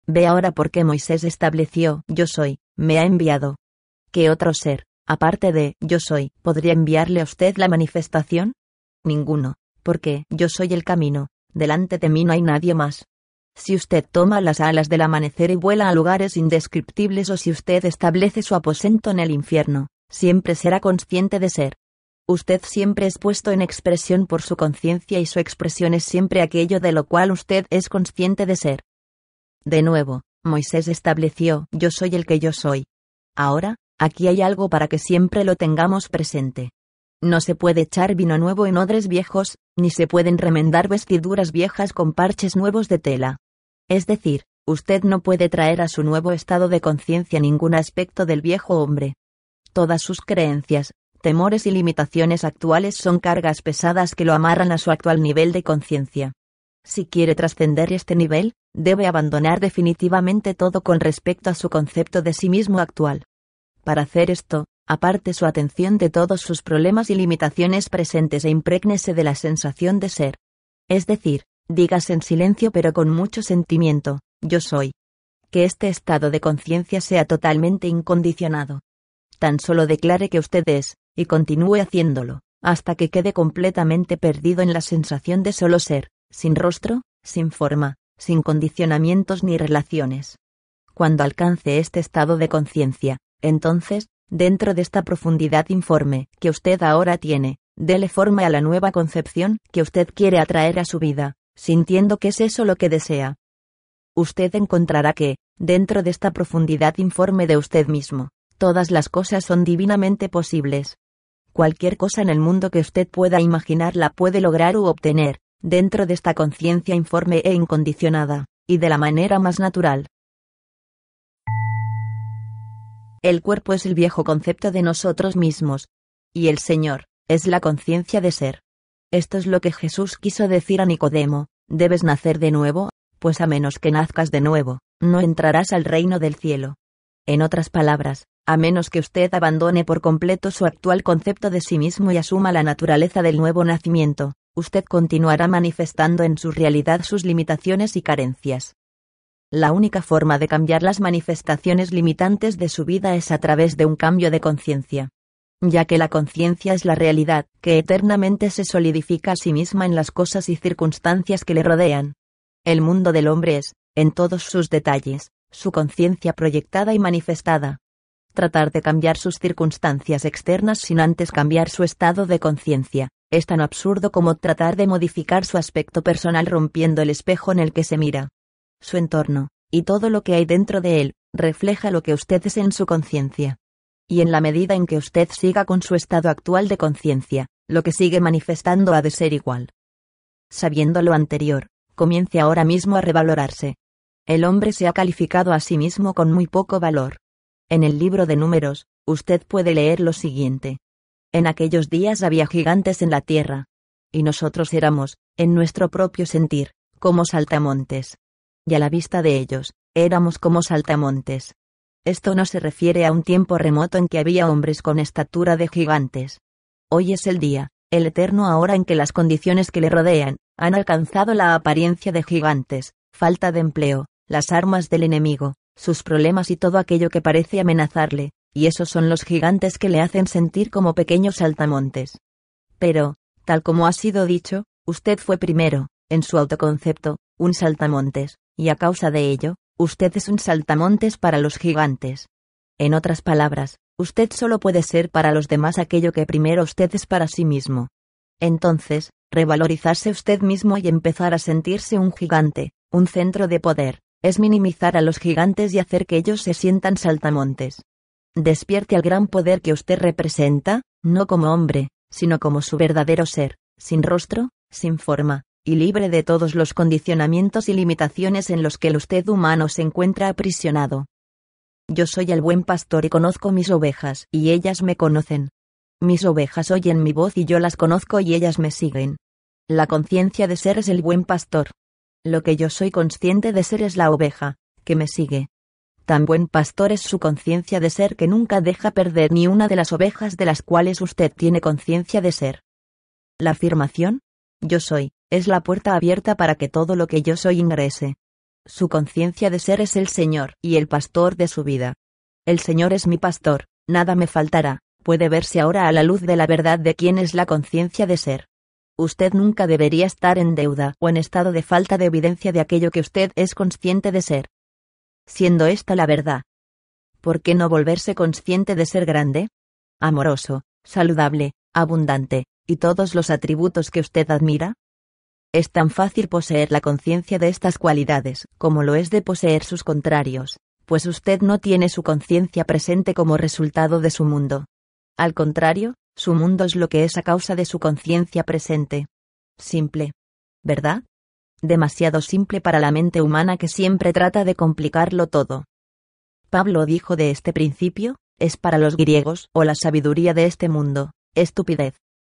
Ve 0.05 0.27
ahora 0.27 0.51
por 0.51 0.69
qué 0.69 0.83
Moisés 0.83 1.23
estableció, 1.23 2.03
yo 2.07 2.27
soy, 2.27 2.59
me 2.75 2.99
ha 2.99 3.05
enviado. 3.05 3.55
¿Qué 4.11 4.29
otro 4.29 4.53
ser, 4.53 4.83
aparte 5.07 5.53
de, 5.53 5.75
yo 5.79 5.99
soy, 5.99 6.31
podría 6.41 6.73
enviarle 6.73 7.21
a 7.21 7.23
usted 7.23 7.55
la 7.55 7.69
manifestación? 7.69 8.51
Ninguno, 9.05 9.55
porque, 9.85 10.25
yo 10.29 10.49
soy 10.49 10.73
el 10.73 10.83
camino, 10.83 11.27
delante 11.53 11.99
de 11.99 12.09
mí 12.09 12.25
no 12.25 12.33
hay 12.33 12.41
nadie 12.41 12.73
más. 12.73 13.05
Si 13.55 13.75
usted 13.75 14.03
toma 14.11 14.41
las 14.41 14.59
alas 14.59 14.89
del 14.89 15.01
amanecer 15.01 15.51
y 15.51 15.55
vuela 15.55 15.87
a 15.87 15.93
lugares 15.93 16.35
indescriptibles 16.35 17.29
o 17.29 17.37
si 17.37 17.51
usted 17.51 17.85
establece 17.85 18.41
su 18.41 18.55
aposento 18.55 19.11
en 19.11 19.19
el 19.19 19.29
infierno, 19.29 19.87
siempre 20.09 20.55
será 20.55 20.79
consciente 20.79 21.39
de 21.39 21.49
ser, 21.49 21.77
Usted 22.27 22.61
siempre 22.63 23.05
es 23.05 23.19
puesto 23.19 23.51
en 23.51 23.61
expresión 23.61 24.25
por 24.25 24.41
su 24.41 24.57
conciencia 24.57 25.19
y 25.19 25.27
su 25.27 25.37
expresión 25.37 25.93
es 25.93 26.03
siempre 26.05 26.41
aquello 26.41 26.79
de 26.79 26.91
lo 26.91 27.03
cual 27.03 27.31
usted 27.31 27.67
es 27.69 27.87
consciente 27.87 28.47
de 28.47 28.55
ser. 28.55 28.81
De 29.63 29.83
nuevo, 29.83 30.23
Moisés 30.43 30.87
estableció, 30.87 31.67
yo 31.71 31.91
soy 31.91 32.15
el 32.15 32.25
que 32.25 32.39
yo 32.39 32.51
soy. 32.51 32.87
Ahora, 33.35 33.75
aquí 33.99 34.27
hay 34.27 34.41
algo 34.41 34.69
para 34.69 34.87
que 34.87 34.97
siempre 34.97 35.43
lo 35.43 35.55
tengamos 35.55 36.09
presente. 36.09 36.71
No 37.25 37.41
se 37.41 37.55
puede 37.55 37.81
echar 37.81 38.13
vino 38.13 38.37
nuevo 38.37 38.67
en 38.67 38.77
odres 38.77 39.07
viejos, 39.07 39.57
ni 39.75 39.89
se 39.89 40.05
pueden 40.05 40.37
remendar 40.37 40.87
vestiduras 40.87 41.51
viejas 41.51 41.91
con 41.91 42.13
parches 42.13 42.55
nuevos 42.55 42.87
de 42.87 42.99
tela. 42.99 43.37
Es 43.89 44.05
decir, 44.05 44.43
usted 44.67 45.01
no 45.01 45.21
puede 45.21 45.49
traer 45.49 45.81
a 45.81 45.87
su 45.87 46.03
nuevo 46.03 46.33
estado 46.33 46.69
de 46.69 46.81
conciencia 46.81 47.39
ningún 47.39 47.73
aspecto 47.73 48.27
del 48.27 48.43
viejo 48.43 48.79
hombre. 48.79 49.15
Todas 49.73 50.03
sus 50.03 50.21
creencias, 50.21 50.93
temores 51.19 51.65
y 51.65 51.71
limitaciones 51.71 52.43
actuales 52.43 52.95
son 52.95 53.17
cargas 53.17 53.63
pesadas 53.63 54.13
que 54.13 54.23
lo 54.23 54.33
amarran 54.33 54.71
a 54.71 54.77
su 54.77 54.91
actual 54.91 55.19
nivel 55.19 55.51
de 55.51 55.63
conciencia. 55.63 56.33
Si 56.83 57.07
quiere 57.07 57.33
trascender 57.33 57.91
este 57.91 58.15
nivel, 58.15 58.53
debe 58.75 59.07
abandonar 59.07 59.59
definitivamente 59.59 60.53
todo 60.53 60.81
con 60.81 60.99
respecto 60.99 61.49
a 61.49 61.55
su 61.55 61.71
concepto 61.71 62.21
de 62.21 62.33
sí 62.33 62.49
mismo 62.49 62.77
actual. 62.77 63.23
Para 63.83 64.03
hacer 64.03 64.29
esto, 64.29 64.65
aparte 64.87 65.33
su 65.33 65.45
atención 65.45 65.97
de 65.97 66.09
todos 66.09 66.41
sus 66.41 66.61
problemas 66.61 67.09
y 67.09 67.15
limitaciones 67.15 67.89
presentes 67.89 68.45
e 68.45 68.49
imprégnese 68.49 69.13
de 69.13 69.23
la 69.23 69.35
sensación 69.35 69.99
de 69.99 70.09
ser. 70.09 70.35
Es 70.87 71.05
decir, 71.07 71.43
digas 71.67 72.09
en 72.09 72.21
silencio 72.21 72.71
pero 72.71 72.93
con 72.93 73.09
mucho 73.09 73.41
sentimiento, 73.41 74.19
yo 74.41 74.61
soy. 74.61 74.93
Que 75.49 75.63
este 75.63 75.87
estado 75.89 76.31
de 76.31 76.41
conciencia 76.41 77.01
sea 77.01 77.25
totalmente 77.25 77.87
incondicionado. 77.87 78.81
Tan 79.39 79.59
solo 79.59 79.87
declare 79.87 80.29
que 80.29 80.39
usted 80.39 80.63
es, 80.67 80.95
y 81.15 81.25
continúe 81.25 81.75
haciéndolo, 81.81 82.41
hasta 82.61 82.95
que 82.95 83.09
quede 83.09 83.33
completamente 83.33 84.17
perdido 84.17 84.61
en 84.61 84.73
la 84.73 84.81
sensación 84.81 85.43
de 85.43 85.53
solo 85.53 85.79
ser, 85.79 86.09
sin 86.31 86.55
rostro, 86.55 87.01
sin 87.23 87.51
forma, 87.51 87.95
sin 88.17 88.41
condicionamientos 88.41 89.43
ni 89.43 89.57
relaciones. 89.57 90.37
Cuando 90.93 91.23
alcance 91.23 91.79
este 91.79 91.99
estado 91.99 92.37
de 92.37 92.49
conciencia, 92.49 93.17
entonces, 93.41 94.07
dentro 94.29 94.73
de 94.73 94.81
esta 94.81 95.03
profundidad 95.03 95.69
informe 95.69 96.27
que 96.39 96.49
usted 96.49 96.81
ahora 96.83 97.17
tiene, 97.17 97.57
dele 97.75 98.09
forma 98.09 98.45
a 98.45 98.49
la 98.49 98.61
nueva 98.61 98.91
concepción 98.91 99.59
que 99.71 99.81
usted 99.81 100.09
quiere 100.13 100.39
atraer 100.39 100.79
a 100.79 100.85
su 100.85 100.99
vida, 100.99 101.35
sintiendo 101.55 102.17
que 102.17 102.29
es 102.29 102.41
eso 102.41 102.65
lo 102.65 102.75
que 102.75 102.89
desea. 102.89 103.35
Usted 104.15 104.55
encontrará 104.55 105.13
que, 105.13 105.35
dentro 105.57 106.03
de 106.03 106.09
esta 106.09 106.31
profundidad 106.31 106.97
informe 106.97 107.47
de 107.47 107.57
usted 107.57 107.87
mismo, 107.87 108.29
todas 108.57 108.91
las 108.91 109.09
cosas 109.09 109.43
son 109.45 109.63
divinamente 109.63 110.29
posibles. 110.29 110.97
Cualquier 111.51 111.97
cosa 111.97 112.21
en 112.21 112.29
el 112.29 112.39
mundo 112.39 112.69
que 112.69 112.79
usted 112.79 113.07
pueda 113.07 113.41
imaginar 113.41 113.95
la 113.95 114.09
puede 114.09 114.41
lograr 114.41 114.77
u 114.77 114.85
obtener, 114.85 115.39
dentro 115.61 116.05
de 116.05 116.13
esta 116.13 116.33
conciencia 116.33 116.95
informe 116.95 117.41
e 117.45 117.53
incondicionada, 117.53 118.45
y 118.67 118.77
de 118.77 118.89
la 118.89 118.97
manera 118.97 119.39
más 119.39 119.59
natural. 119.59 120.07
El 123.25 123.41
cuerpo 123.41 123.73
es 123.73 123.87
el 123.87 123.95
viejo 123.95 124.23
concepto 124.23 124.69
de 124.69 124.83
nosotros 124.83 125.35
mismos, 125.35 125.87
y 126.31 126.49
el 126.49 126.59
Señor, 126.59 127.05
es 127.27 127.47
la 127.47 127.59
conciencia 127.59 128.21
de 128.21 128.31
ser. 128.31 128.61
Esto 129.11 129.39
es 129.39 129.47
lo 129.47 129.61
que 129.61 129.71
Jesús 129.71 130.19
quiso 130.19 130.47
decir 130.47 130.79
a 130.79 130.85
Nicodemo, 130.85 131.47
debes 131.67 132.03
nacer 132.03 132.37
de 132.37 132.51
nuevo, 132.51 132.91
pues 133.17 133.41
a 133.41 133.47
menos 133.47 133.79
que 133.79 133.89
nazcas 133.89 134.29
de 134.29 134.41
nuevo, 134.41 134.77
no 135.01 135.21
entrarás 135.21 135.73
al 135.73 135.85
reino 135.85 136.19
del 136.19 136.35
cielo. 136.35 136.75
En 137.25 137.41
otras 137.41 137.71
palabras, 137.71 138.25
a 138.45 138.57
menos 138.57 138.91
que 138.91 138.99
usted 138.99 139.33
abandone 139.33 139.85
por 139.85 140.01
completo 140.01 140.51
su 140.51 140.67
actual 140.67 141.01
concepto 141.01 141.49
de 141.49 141.61
sí 141.61 141.79
mismo 141.79 142.11
y 142.11 142.17
asuma 142.17 142.51
la 142.51 142.61
naturaleza 142.61 143.23
del 143.23 143.37
nuevo 143.37 143.63
nacimiento, 143.63 144.33
usted 144.55 144.85
continuará 144.85 145.47
manifestando 145.47 146.21
en 146.21 146.37
su 146.37 146.51
realidad 146.51 147.01
sus 147.01 147.25
limitaciones 147.25 147.95
y 147.95 148.03
carencias. 148.03 148.75
La 149.51 149.71
única 149.71 150.01
forma 150.01 150.39
de 150.39 150.47
cambiar 150.47 150.81
las 150.81 150.99
manifestaciones 150.99 151.91
limitantes 151.93 152.57
de 152.57 152.67
su 152.67 152.83
vida 152.83 153.15
es 153.15 153.29
a 153.31 153.37
través 153.37 153.77
de 153.77 153.85
un 153.85 153.95
cambio 153.95 154.31
de 154.31 154.39
conciencia. 154.39 155.09
Ya 155.61 155.85
que 155.85 155.97
la 155.97 156.09
conciencia 156.09 156.73
es 156.73 156.83
la 156.83 156.95
realidad, 156.95 157.45
que 157.61 157.77
eternamente 157.77 158.49
se 158.49 158.65
solidifica 158.65 159.33
a 159.33 159.35
sí 159.35 159.53
misma 159.53 159.85
en 159.85 159.95
las 159.95 160.11
cosas 160.11 160.49
y 160.49 160.55
circunstancias 160.55 161.45
que 161.45 161.53
le 161.53 161.63
rodean. 161.63 162.13
El 162.63 162.81
mundo 162.81 163.11
del 163.11 163.27
hombre 163.27 163.57
es, 163.57 163.73
en 163.93 164.11
todos 164.11 164.43
sus 164.43 164.69
detalles, 164.69 165.31
su 165.51 165.71
conciencia 165.71 166.33
proyectada 166.33 166.93
y 166.93 166.99
manifestada. 166.99 167.77
Tratar 168.33 168.71
de 168.71 168.81
cambiar 168.81 169.17
sus 169.17 169.39
circunstancias 169.39 170.25
externas 170.25 170.79
sin 170.79 170.99
antes 170.99 171.31
cambiar 171.31 171.69
su 171.69 171.83
estado 171.83 172.25
de 172.25 172.39
conciencia, 172.39 173.09
es 173.31 173.45
tan 173.45 173.61
absurdo 173.61 174.11
como 174.11 174.35
tratar 174.35 174.75
de 174.75 174.87
modificar 174.87 175.45
su 175.45 175.57
aspecto 175.57 176.01
personal 176.01 176.47
rompiendo 176.47 177.01
el 177.01 177.09
espejo 177.09 177.51
en 177.51 177.59
el 177.59 177.71
que 177.71 177.83
se 177.83 177.97
mira. 177.97 178.27
Su 178.85 178.97
entorno, 178.97 179.47
y 179.71 179.81
todo 179.81 180.11
lo 180.11 180.21
que 180.21 180.35
hay 180.35 180.45
dentro 180.45 180.79
de 180.79 181.01
él, 181.01 181.13
refleja 181.33 181.89
lo 181.89 182.03
que 182.03 182.13
usted 182.13 182.45
es 182.45 182.55
en 182.57 182.71
su 182.71 182.85
conciencia. 182.85 183.57
Y 184.07 184.21
en 184.21 184.31
la 184.31 184.41
medida 184.41 184.75
en 184.75 184.85
que 184.85 184.97
usted 184.97 185.27
siga 185.31 185.65
con 185.65 185.81
su 185.81 185.95
estado 185.95 186.29
actual 186.29 186.67
de 186.67 186.77
conciencia, 186.77 187.47
lo 187.67 187.81
que 187.81 187.91
sigue 187.91 188.21
manifestando 188.21 188.93
ha 188.93 189.01
de 189.01 189.09
ser 189.09 189.33
igual. 189.33 189.71
Sabiendo 190.51 191.01
lo 191.01 191.13
anterior, 191.13 191.65
comience 191.95 192.39
ahora 192.39 192.63
mismo 192.63 192.95
a 192.95 193.01
revalorarse, 193.01 193.73
el 194.27 194.43
hombre 194.43 194.71
se 194.71 194.85
ha 194.85 194.93
calificado 194.93 195.51
a 195.51 195.59
sí 195.61 195.79
mismo 195.79 196.13
con 196.13 196.31
muy 196.31 196.45
poco 196.45 196.79
valor. 196.79 197.17
En 197.67 197.83
el 197.83 197.97
libro 197.97 198.27
de 198.27 198.35
números, 198.35 198.85
usted 199.07 199.41
puede 199.47 199.73
leer 199.73 199.99
lo 199.99 200.13
siguiente. 200.13 200.77
En 201.31 201.47
aquellos 201.47 201.89
días 201.89 202.21
había 202.21 202.45
gigantes 202.45 203.01
en 203.01 203.09
la 203.09 203.21
tierra. 203.21 203.65
Y 204.11 204.21
nosotros 204.21 204.75
éramos, 204.75 205.17
en 205.37 205.55
nuestro 205.55 205.89
propio 205.89 206.27
sentir, 206.27 206.73
como 206.99 207.25
saltamontes. 207.25 208.19
Y 208.67 208.73
a 208.73 208.79
la 208.79 208.89
vista 208.89 209.21
de 209.21 209.37
ellos, 209.37 209.73
éramos 209.93 210.39
como 210.39 210.63
saltamontes. 210.63 211.53
Esto 212.03 212.33
no 212.33 212.45
se 212.45 212.59
refiere 212.59 213.05
a 213.05 213.11
un 213.11 213.21
tiempo 213.21 213.57
remoto 213.57 213.97
en 213.99 214.07
que 214.07 214.17
había 214.17 214.49
hombres 214.49 214.81
con 214.81 214.97
estatura 214.97 215.55
de 215.55 215.67
gigantes. 215.67 216.39
Hoy 216.89 217.13
es 217.13 217.27
el 217.27 217.37
día, 217.37 217.69
el 217.91 218.07
eterno 218.07 218.47
ahora 218.47 218.75
en 218.75 218.83
que 218.83 218.95
las 218.95 219.11
condiciones 219.11 219.69
que 219.69 219.81
le 219.81 219.89
rodean, 219.89 220.37
han 220.57 220.73
alcanzado 220.73 221.33
la 221.33 221.53
apariencia 221.53 222.11
de 222.11 222.23
gigantes, 222.23 222.93
falta 223.13 223.51
de 223.51 223.59
empleo, 223.59 224.05
las 224.27 224.51
armas 224.51 224.89
del 224.89 225.03
enemigo, 225.03 225.53
sus 225.75 226.01
problemas 226.01 226.49
y 226.49 226.57
todo 226.57 226.77
aquello 226.77 227.09
que 227.09 227.21
parece 227.21 227.59
amenazarle, 227.59 228.31
y 228.53 228.65
esos 228.65 228.89
son 228.89 229.09
los 229.09 229.23
gigantes 229.23 229.77
que 229.77 229.89
le 229.89 230.01
hacen 230.01 230.27
sentir 230.27 230.71
como 230.71 230.95
pequeños 230.95 231.35
saltamontes. 231.35 232.17
Pero, 232.79 233.15
tal 233.45 233.61
como 233.61 233.85
ha 233.85 233.91
sido 233.91 234.25
dicho, 234.25 234.63
usted 234.87 235.19
fue 235.19 235.37
primero, 235.37 235.87
en 236.09 236.23
su 236.23 236.37
autoconcepto, 236.37 237.17
un 237.37 237.53
saltamontes, 237.53 238.37
y 238.57 238.69
a 238.69 238.75
causa 238.75 239.11
de 239.11 239.29
ello, 239.29 239.55
usted 239.77 240.15
es 240.15 240.29
un 240.29 240.39
saltamontes 240.39 241.17
para 241.17 241.39
los 241.39 241.57
gigantes. 241.57 242.27
En 242.77 242.93
otras 242.93 243.21
palabras, 243.21 243.77
usted 243.97 244.31
solo 244.31 244.59
puede 244.59 244.83
ser 244.83 245.09
para 245.09 245.31
los 245.31 245.47
demás 245.47 245.79
aquello 245.79 246.11
que 246.11 246.25
primero 246.25 246.63
usted 246.63 246.93
es 246.93 247.05
para 247.05 247.27
sí 247.27 247.45
mismo. 247.45 247.87
Entonces, 248.39 249.11
revalorizarse 249.31 250.09
usted 250.09 250.41
mismo 250.41 250.77
y 250.77 250.87
empezar 250.87 251.33
a 251.33 251.39
sentirse 251.39 251.97
un 251.97 252.11
gigante, 252.11 252.71
un 252.91 253.07
centro 253.07 253.47
de 253.47 253.59
poder, 253.59 253.99
es 254.21 254.39
minimizar 254.39 254.97
a 254.97 255.01
los 255.01 255.19
gigantes 255.19 255.73
y 255.73 255.79
hacer 255.79 256.05
que 256.05 256.17
ellos 256.17 256.41
se 256.41 256.53
sientan 256.53 256.97
saltamontes. 256.97 257.81
Despierte 258.35 258.95
al 258.95 259.01
gran 259.01 259.27
poder 259.27 259.61
que 259.61 259.71
usted 259.71 259.99
representa, 259.99 260.81
no 261.03 261.27
como 261.27 261.53
hombre, 261.53 261.89
sino 262.11 262.39
como 262.39 262.61
su 262.61 262.77
verdadero 262.77 263.25
ser, 263.25 263.55
sin 263.77 264.03
rostro, 264.03 264.49
sin 264.69 264.99
forma, 264.99 265.43
y 265.65 265.75
libre 265.75 266.09
de 266.09 266.23
todos 266.23 266.55
los 266.55 266.73
condicionamientos 266.73 267.67
y 267.67 267.73
limitaciones 267.73 268.49
en 268.49 268.63
los 268.63 268.77
que 268.77 268.87
el 268.87 268.95
usted 268.95 269.27
humano 269.27 269.67
se 269.67 269.81
encuentra 269.81 270.29
aprisionado. 270.29 271.07
Yo 271.89 272.07
soy 272.07 272.31
el 272.31 272.41
buen 272.41 272.63
pastor 272.63 273.03
y 273.03 273.09
conozco 273.09 273.51
mis 273.51 273.69
ovejas, 273.71 274.27
y 274.31 274.51
ellas 274.51 274.81
me 274.83 274.95
conocen. 274.95 275.49
Mis 275.99 276.23
ovejas 276.23 276.71
oyen 276.71 277.03
mi 277.03 277.11
voz 277.11 277.35
y 277.35 277.45
yo 277.45 277.59
las 277.59 277.75
conozco 277.75 278.19
y 278.19 278.35
ellas 278.35 278.59
me 278.59 278.71
siguen. 278.71 279.17
La 279.67 279.87
conciencia 279.87 280.47
de 280.47 280.55
ser 280.55 280.77
es 280.77 280.87
el 280.87 281.01
buen 281.01 281.25
pastor, 281.25 281.71
lo 282.25 282.41
que 282.41 282.55
yo 282.55 282.71
soy 282.71 282.89
consciente 282.89 283.53
de 283.53 283.61
ser 283.61 283.83
es 283.83 283.97
la 283.97 284.09
oveja, 284.09 284.55
que 284.83 284.95
me 284.95 285.07
sigue. 285.07 285.47
Tan 286.05 286.25
buen 286.25 286.47
pastor 286.47 286.91
es 286.91 287.01
su 287.01 287.19
conciencia 287.19 287.79
de 287.79 287.91
ser 287.91 288.15
que 288.15 288.27
nunca 288.27 288.61
deja 288.61 288.89
perder 288.91 289.31
ni 289.31 289.45
una 289.45 289.67
de 289.67 289.75
las 289.75 289.93
ovejas 289.93 290.35
de 290.35 290.45
las 290.45 290.63
cuales 290.63 291.01
usted 291.01 291.31
tiene 291.31 291.61
conciencia 291.61 292.21
de 292.21 292.31
ser. 292.31 292.61
La 293.39 293.51
afirmación, 293.51 294.21
yo 294.59 294.79
soy, 294.79 295.11
es 295.29 295.47
la 295.47 295.61
puerta 295.61 295.95
abierta 295.95 296.35
para 296.35 296.55
que 296.55 296.69
todo 296.69 296.95
lo 296.95 297.07
que 297.07 297.21
yo 297.21 297.37
soy 297.37 297.59
ingrese. 297.59 298.15
Su 298.65 298.89
conciencia 298.89 299.49
de 299.49 299.59
ser 299.59 299.81
es 299.81 299.95
el 299.95 300.07
Señor 300.07 300.53
y 300.61 300.77
el 300.77 300.87
pastor 300.87 301.35
de 301.35 301.47
su 301.47 301.63
vida. 301.63 301.93
El 302.45 302.59
Señor 302.59 302.93
es 302.93 303.07
mi 303.07 303.17
pastor, 303.17 303.65
nada 303.87 304.15
me 304.15 304.27
faltará, 304.27 304.79
puede 305.03 305.29
verse 305.29 305.59
ahora 305.59 305.87
a 305.87 305.91
la 305.91 306.03
luz 306.03 306.21
de 306.21 306.35
la 306.35 306.47
verdad 306.47 306.79
de 306.79 306.95
quién 306.95 307.17
es 307.17 307.33
la 307.33 307.45
conciencia 307.45 308.07
de 308.07 308.17
ser. 308.17 308.47
Usted 308.97 309.33
nunca 309.33 309.67
debería 309.67 310.05
estar 310.05 310.37
en 310.37 310.55
deuda 310.55 310.93
o 310.99 311.09
en 311.09 311.17
estado 311.17 311.51
de 311.51 311.61
falta 311.61 311.97
de 311.97 312.05
evidencia 312.05 312.51
de 312.51 312.61
aquello 312.61 312.91
que 312.91 313.01
usted 313.01 313.31
es 313.35 313.53
consciente 313.53 314.11
de 314.11 314.21
ser. 314.21 314.49
Siendo 315.27 315.65
esta 315.65 315.95
la 315.95 316.05
verdad. 316.05 316.43
¿Por 317.19 317.41
qué 317.41 317.55
no 317.55 317.67
volverse 317.67 318.15
consciente 318.15 318.75
de 318.75 318.85
ser 318.85 319.05
grande? 319.05 319.49
Amoroso, 319.99 320.61
saludable, 320.83 321.53
abundante, 321.73 322.45
y 322.65 322.77
todos 322.77 323.15
los 323.15 323.29
atributos 323.29 323.91
que 323.91 323.99
usted 323.99 324.29
admira? 324.31 324.75
Es 325.55 325.71
tan 325.71 325.89
fácil 325.89 326.27
poseer 326.27 326.69
la 326.69 326.81
conciencia 326.81 327.39
de 327.39 327.47
estas 327.47 327.77
cualidades 327.77 328.45
como 328.57 328.83
lo 328.83 328.93
es 328.93 329.09
de 329.09 329.21
poseer 329.21 329.63
sus 329.63 329.85
contrarios, 329.85 330.57
pues 330.85 331.05
usted 331.05 331.39
no 331.39 331.59
tiene 331.59 331.87
su 331.87 332.03
conciencia 332.03 332.65
presente 332.65 333.13
como 333.13 333.37
resultado 333.37 334.01
de 334.01 334.09
su 334.09 334.25
mundo. 334.25 334.65
Al 335.15 335.33
contrario, 335.33 335.93
su 336.13 336.33
mundo 336.33 336.65
es 336.65 336.75
lo 336.75 336.89
que 336.89 337.05
es 337.05 337.15
a 337.15 337.21
causa 337.21 337.55
de 337.55 337.63
su 337.63 337.79
conciencia 337.79 338.43
presente. 338.43 339.05
Simple. 339.57 340.11
¿Verdad? 340.61 341.03
Demasiado 341.61 342.19
simple 342.19 342.59
para 342.59 342.81
la 342.81 342.91
mente 342.91 343.21
humana 343.21 343.55
que 343.55 343.69
siempre 343.69 344.11
trata 344.11 344.43
de 344.43 344.55
complicarlo 344.55 345.27
todo. 345.27 345.63
Pablo 346.49 346.85
dijo 346.85 347.15
de 347.15 347.31
este 347.31 347.53
principio, 347.53 348.17
es 348.39 348.57
para 348.57 348.77
los 348.77 348.97
griegos 348.97 349.47
o 349.53 349.63
la 349.63 349.75
sabiduría 349.75 350.33
de 350.33 350.47
este 350.47 350.67
mundo, 350.67 351.11
estupidez. 351.33 351.95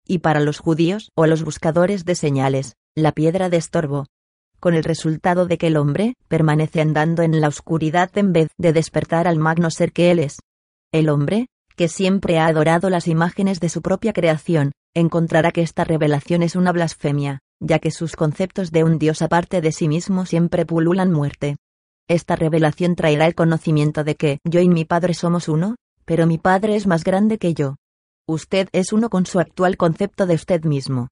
Y 0.07 0.19
para 0.19 0.41
los 0.41 0.59
judíos 0.59 1.13
o 1.15 1.27
los 1.27 1.45
buscadores 1.45 2.05
de 2.05 2.15
señales, 2.15 2.75
la 2.97 3.13
piedra 3.13 3.51
de 3.51 3.59
estorbo. 3.59 4.07
Con 4.59 4.73
el 4.73 4.83
resultado 4.83 5.47
de 5.47 5.59
que 5.59 5.67
el 5.67 5.77
hombre 5.77 6.15
permanece 6.29 6.81
andando 6.81 7.23
en 7.23 7.43
la 7.43 7.49
oscuridad 7.49 8.11
en 8.17 8.33
vez 8.33 8.49
de 8.57 8.73
despertar 8.73 9.29
al 9.29 9.39
magno 9.39 9.71
ser 9.71 9.93
que 9.93 10.11
él 10.11 10.19
es. 10.19 10.39
El 10.93 11.11
hombre, 11.11 11.49
que 11.77 11.89
siempre 11.89 12.39
ha 12.39 12.47
adorado 12.47 12.89
las 12.89 13.07
imágenes 13.07 13.61
de 13.61 13.69
su 13.69 13.83
propia 13.83 14.15
creación, 14.15 14.73
encontrará 14.95 15.53
que 15.53 15.61
esta 15.61 15.85
revelación 15.85 16.43
es 16.43 16.57
una 16.57 16.73
blasfemia, 16.73 17.41
ya 17.61 17.81
que 17.81 17.91
sus 17.91 18.17
conceptos 18.17 18.73
de 18.73 18.83
un 18.83 18.99
Dios 18.99 19.21
aparte 19.21 19.61
de 19.61 19.73
sí 19.73 19.89
mismo 19.89 20.25
siempre 20.25 20.65
pululan 20.65 21.13
muerte. 21.13 21.57
Esta 22.09 22.35
revelación 22.35 22.97
traerá 22.97 23.27
el 23.27 23.35
conocimiento 23.35 24.05
de 24.05 24.15
que 24.15 24.39
yo 24.43 24.61
y 24.61 24.71
mi 24.71 24.87
Padre 24.87 25.13
somos 25.13 25.49
uno, 25.49 25.77
pero 26.07 26.27
mi 26.27 26.39
Padre 26.39 26.77
es 26.77 26.87
más 26.87 27.05
grande 27.05 27.37
que 27.37 27.53
yo. 27.53 27.77
Usted 28.27 28.69
es 28.73 28.95
uno 28.95 29.11
con 29.11 29.27
su 29.27 29.39
actual 29.39 29.77
concepto 29.77 30.25
de 30.25 30.35
usted 30.35 30.65
mismo. 30.65 31.09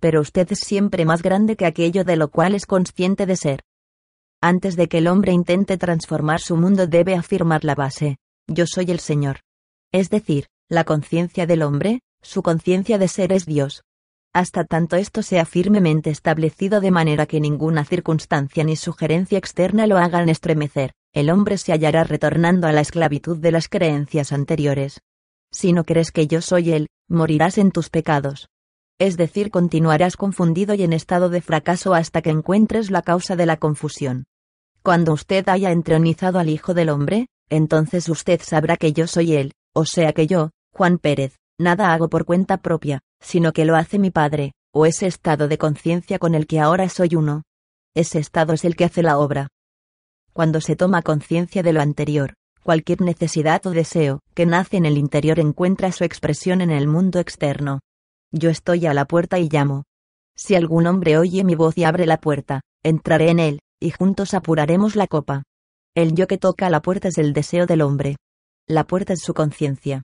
Pero 0.00 0.20
usted 0.20 0.50
es 0.52 0.60
siempre 0.60 1.04
más 1.04 1.22
grande 1.22 1.56
que 1.56 1.66
aquello 1.66 2.04
de 2.04 2.16
lo 2.16 2.28
cual 2.28 2.54
es 2.54 2.66
consciente 2.66 3.26
de 3.26 3.36
ser. 3.36 3.62
Antes 4.40 4.76
de 4.76 4.88
que 4.88 4.98
el 4.98 5.08
hombre 5.08 5.32
intente 5.32 5.78
transformar 5.78 6.40
su 6.40 6.56
mundo 6.56 6.86
debe 6.86 7.16
afirmar 7.16 7.64
la 7.64 7.74
base. 7.74 8.18
Yo 8.46 8.66
soy 8.66 8.90
el 8.90 9.00
Señor. 9.00 9.40
Es 9.92 10.10
decir, 10.10 10.46
la 10.68 10.84
conciencia 10.84 11.46
del 11.46 11.62
hombre, 11.62 12.00
su 12.22 12.42
conciencia 12.42 12.98
de 12.98 13.08
ser 13.08 13.32
es 13.32 13.46
Dios. 13.46 13.82
Hasta 14.32 14.64
tanto 14.64 14.96
esto 14.96 15.22
sea 15.22 15.44
firmemente 15.44 16.10
establecido 16.10 16.80
de 16.80 16.90
manera 16.90 17.26
que 17.26 17.40
ninguna 17.40 17.84
circunstancia 17.84 18.62
ni 18.62 18.76
sugerencia 18.76 19.38
externa 19.38 19.86
lo 19.86 19.96
hagan 19.96 20.28
estremecer, 20.28 20.92
el 21.12 21.30
hombre 21.30 21.58
se 21.58 21.72
hallará 21.72 22.04
retornando 22.04 22.66
a 22.66 22.72
la 22.72 22.82
esclavitud 22.82 23.38
de 23.38 23.52
las 23.52 23.68
creencias 23.68 24.32
anteriores. 24.32 25.00
Si 25.50 25.72
no 25.72 25.84
crees 25.84 26.12
que 26.12 26.26
yo 26.26 26.42
soy 26.42 26.72
Él, 26.72 26.88
morirás 27.08 27.58
en 27.58 27.72
tus 27.72 27.88
pecados. 27.88 28.48
Es 28.98 29.16
decir, 29.16 29.50
continuarás 29.50 30.16
confundido 30.16 30.74
y 30.74 30.82
en 30.82 30.92
estado 30.92 31.28
de 31.28 31.40
fracaso 31.40 31.94
hasta 31.94 32.20
que 32.20 32.30
encuentres 32.30 32.90
la 32.90 33.02
causa 33.02 33.36
de 33.36 33.46
la 33.46 33.56
confusión. 33.56 34.24
Cuando 34.82 35.12
usted 35.12 35.48
haya 35.48 35.70
entronizado 35.70 36.38
al 36.40 36.48
Hijo 36.48 36.74
del 36.74 36.88
Hombre, 36.88 37.28
entonces 37.48 38.08
usted 38.08 38.40
sabrá 38.42 38.76
que 38.76 38.92
yo 38.92 39.06
soy 39.06 39.36
Él, 39.36 39.52
o 39.72 39.84
sea 39.84 40.12
que 40.12 40.26
yo, 40.26 40.50
Juan 40.72 40.98
Pérez, 40.98 41.36
nada 41.58 41.92
hago 41.92 42.08
por 42.08 42.24
cuenta 42.24 42.56
propia, 42.56 43.00
sino 43.20 43.52
que 43.52 43.64
lo 43.64 43.76
hace 43.76 43.98
mi 43.98 44.10
Padre, 44.10 44.52
o 44.72 44.84
ese 44.84 45.06
estado 45.06 45.46
de 45.46 45.58
conciencia 45.58 46.18
con 46.18 46.34
el 46.34 46.46
que 46.46 46.58
ahora 46.58 46.88
soy 46.88 47.14
uno. 47.14 47.42
Ese 47.94 48.18
estado 48.18 48.52
es 48.52 48.64
el 48.64 48.76
que 48.76 48.84
hace 48.84 49.02
la 49.02 49.18
obra. 49.18 49.48
Cuando 50.32 50.60
se 50.60 50.76
toma 50.76 51.02
conciencia 51.02 51.62
de 51.62 51.72
lo 51.72 51.80
anterior, 51.80 52.34
cualquier 52.62 53.00
necesidad 53.00 53.64
o 53.66 53.70
deseo 53.70 54.20
que 54.34 54.46
nace 54.46 54.76
en 54.76 54.86
el 54.86 54.98
interior 54.98 55.38
encuentra 55.38 55.92
su 55.92 56.04
expresión 56.04 56.60
en 56.60 56.70
el 56.70 56.86
mundo 56.86 57.18
externo. 57.18 57.80
Yo 58.32 58.50
estoy 58.50 58.84
a 58.86 58.92
la 58.92 59.06
puerta 59.06 59.38
y 59.38 59.48
llamo. 59.48 59.84
Si 60.36 60.54
algún 60.54 60.86
hombre 60.86 61.16
oye 61.16 61.44
mi 61.44 61.54
voz 61.54 61.78
y 61.78 61.84
abre 61.84 62.04
la 62.04 62.18
puerta, 62.18 62.60
entraré 62.82 63.30
en 63.30 63.38
él, 63.38 63.60
y 63.80 63.90
juntos 63.90 64.34
apuraremos 64.34 64.96
la 64.96 65.06
copa. 65.06 65.44
El 65.94 66.14
yo 66.14 66.26
que 66.26 66.36
toca 66.36 66.68
la 66.68 66.82
puerta 66.82 67.08
es 67.08 67.18
el 67.18 67.32
deseo 67.32 67.66
del 67.66 67.80
hombre. 67.80 68.16
La 68.68 68.84
puerta 68.84 69.14
es 69.14 69.20
su 69.22 69.32
conciencia. 69.32 70.02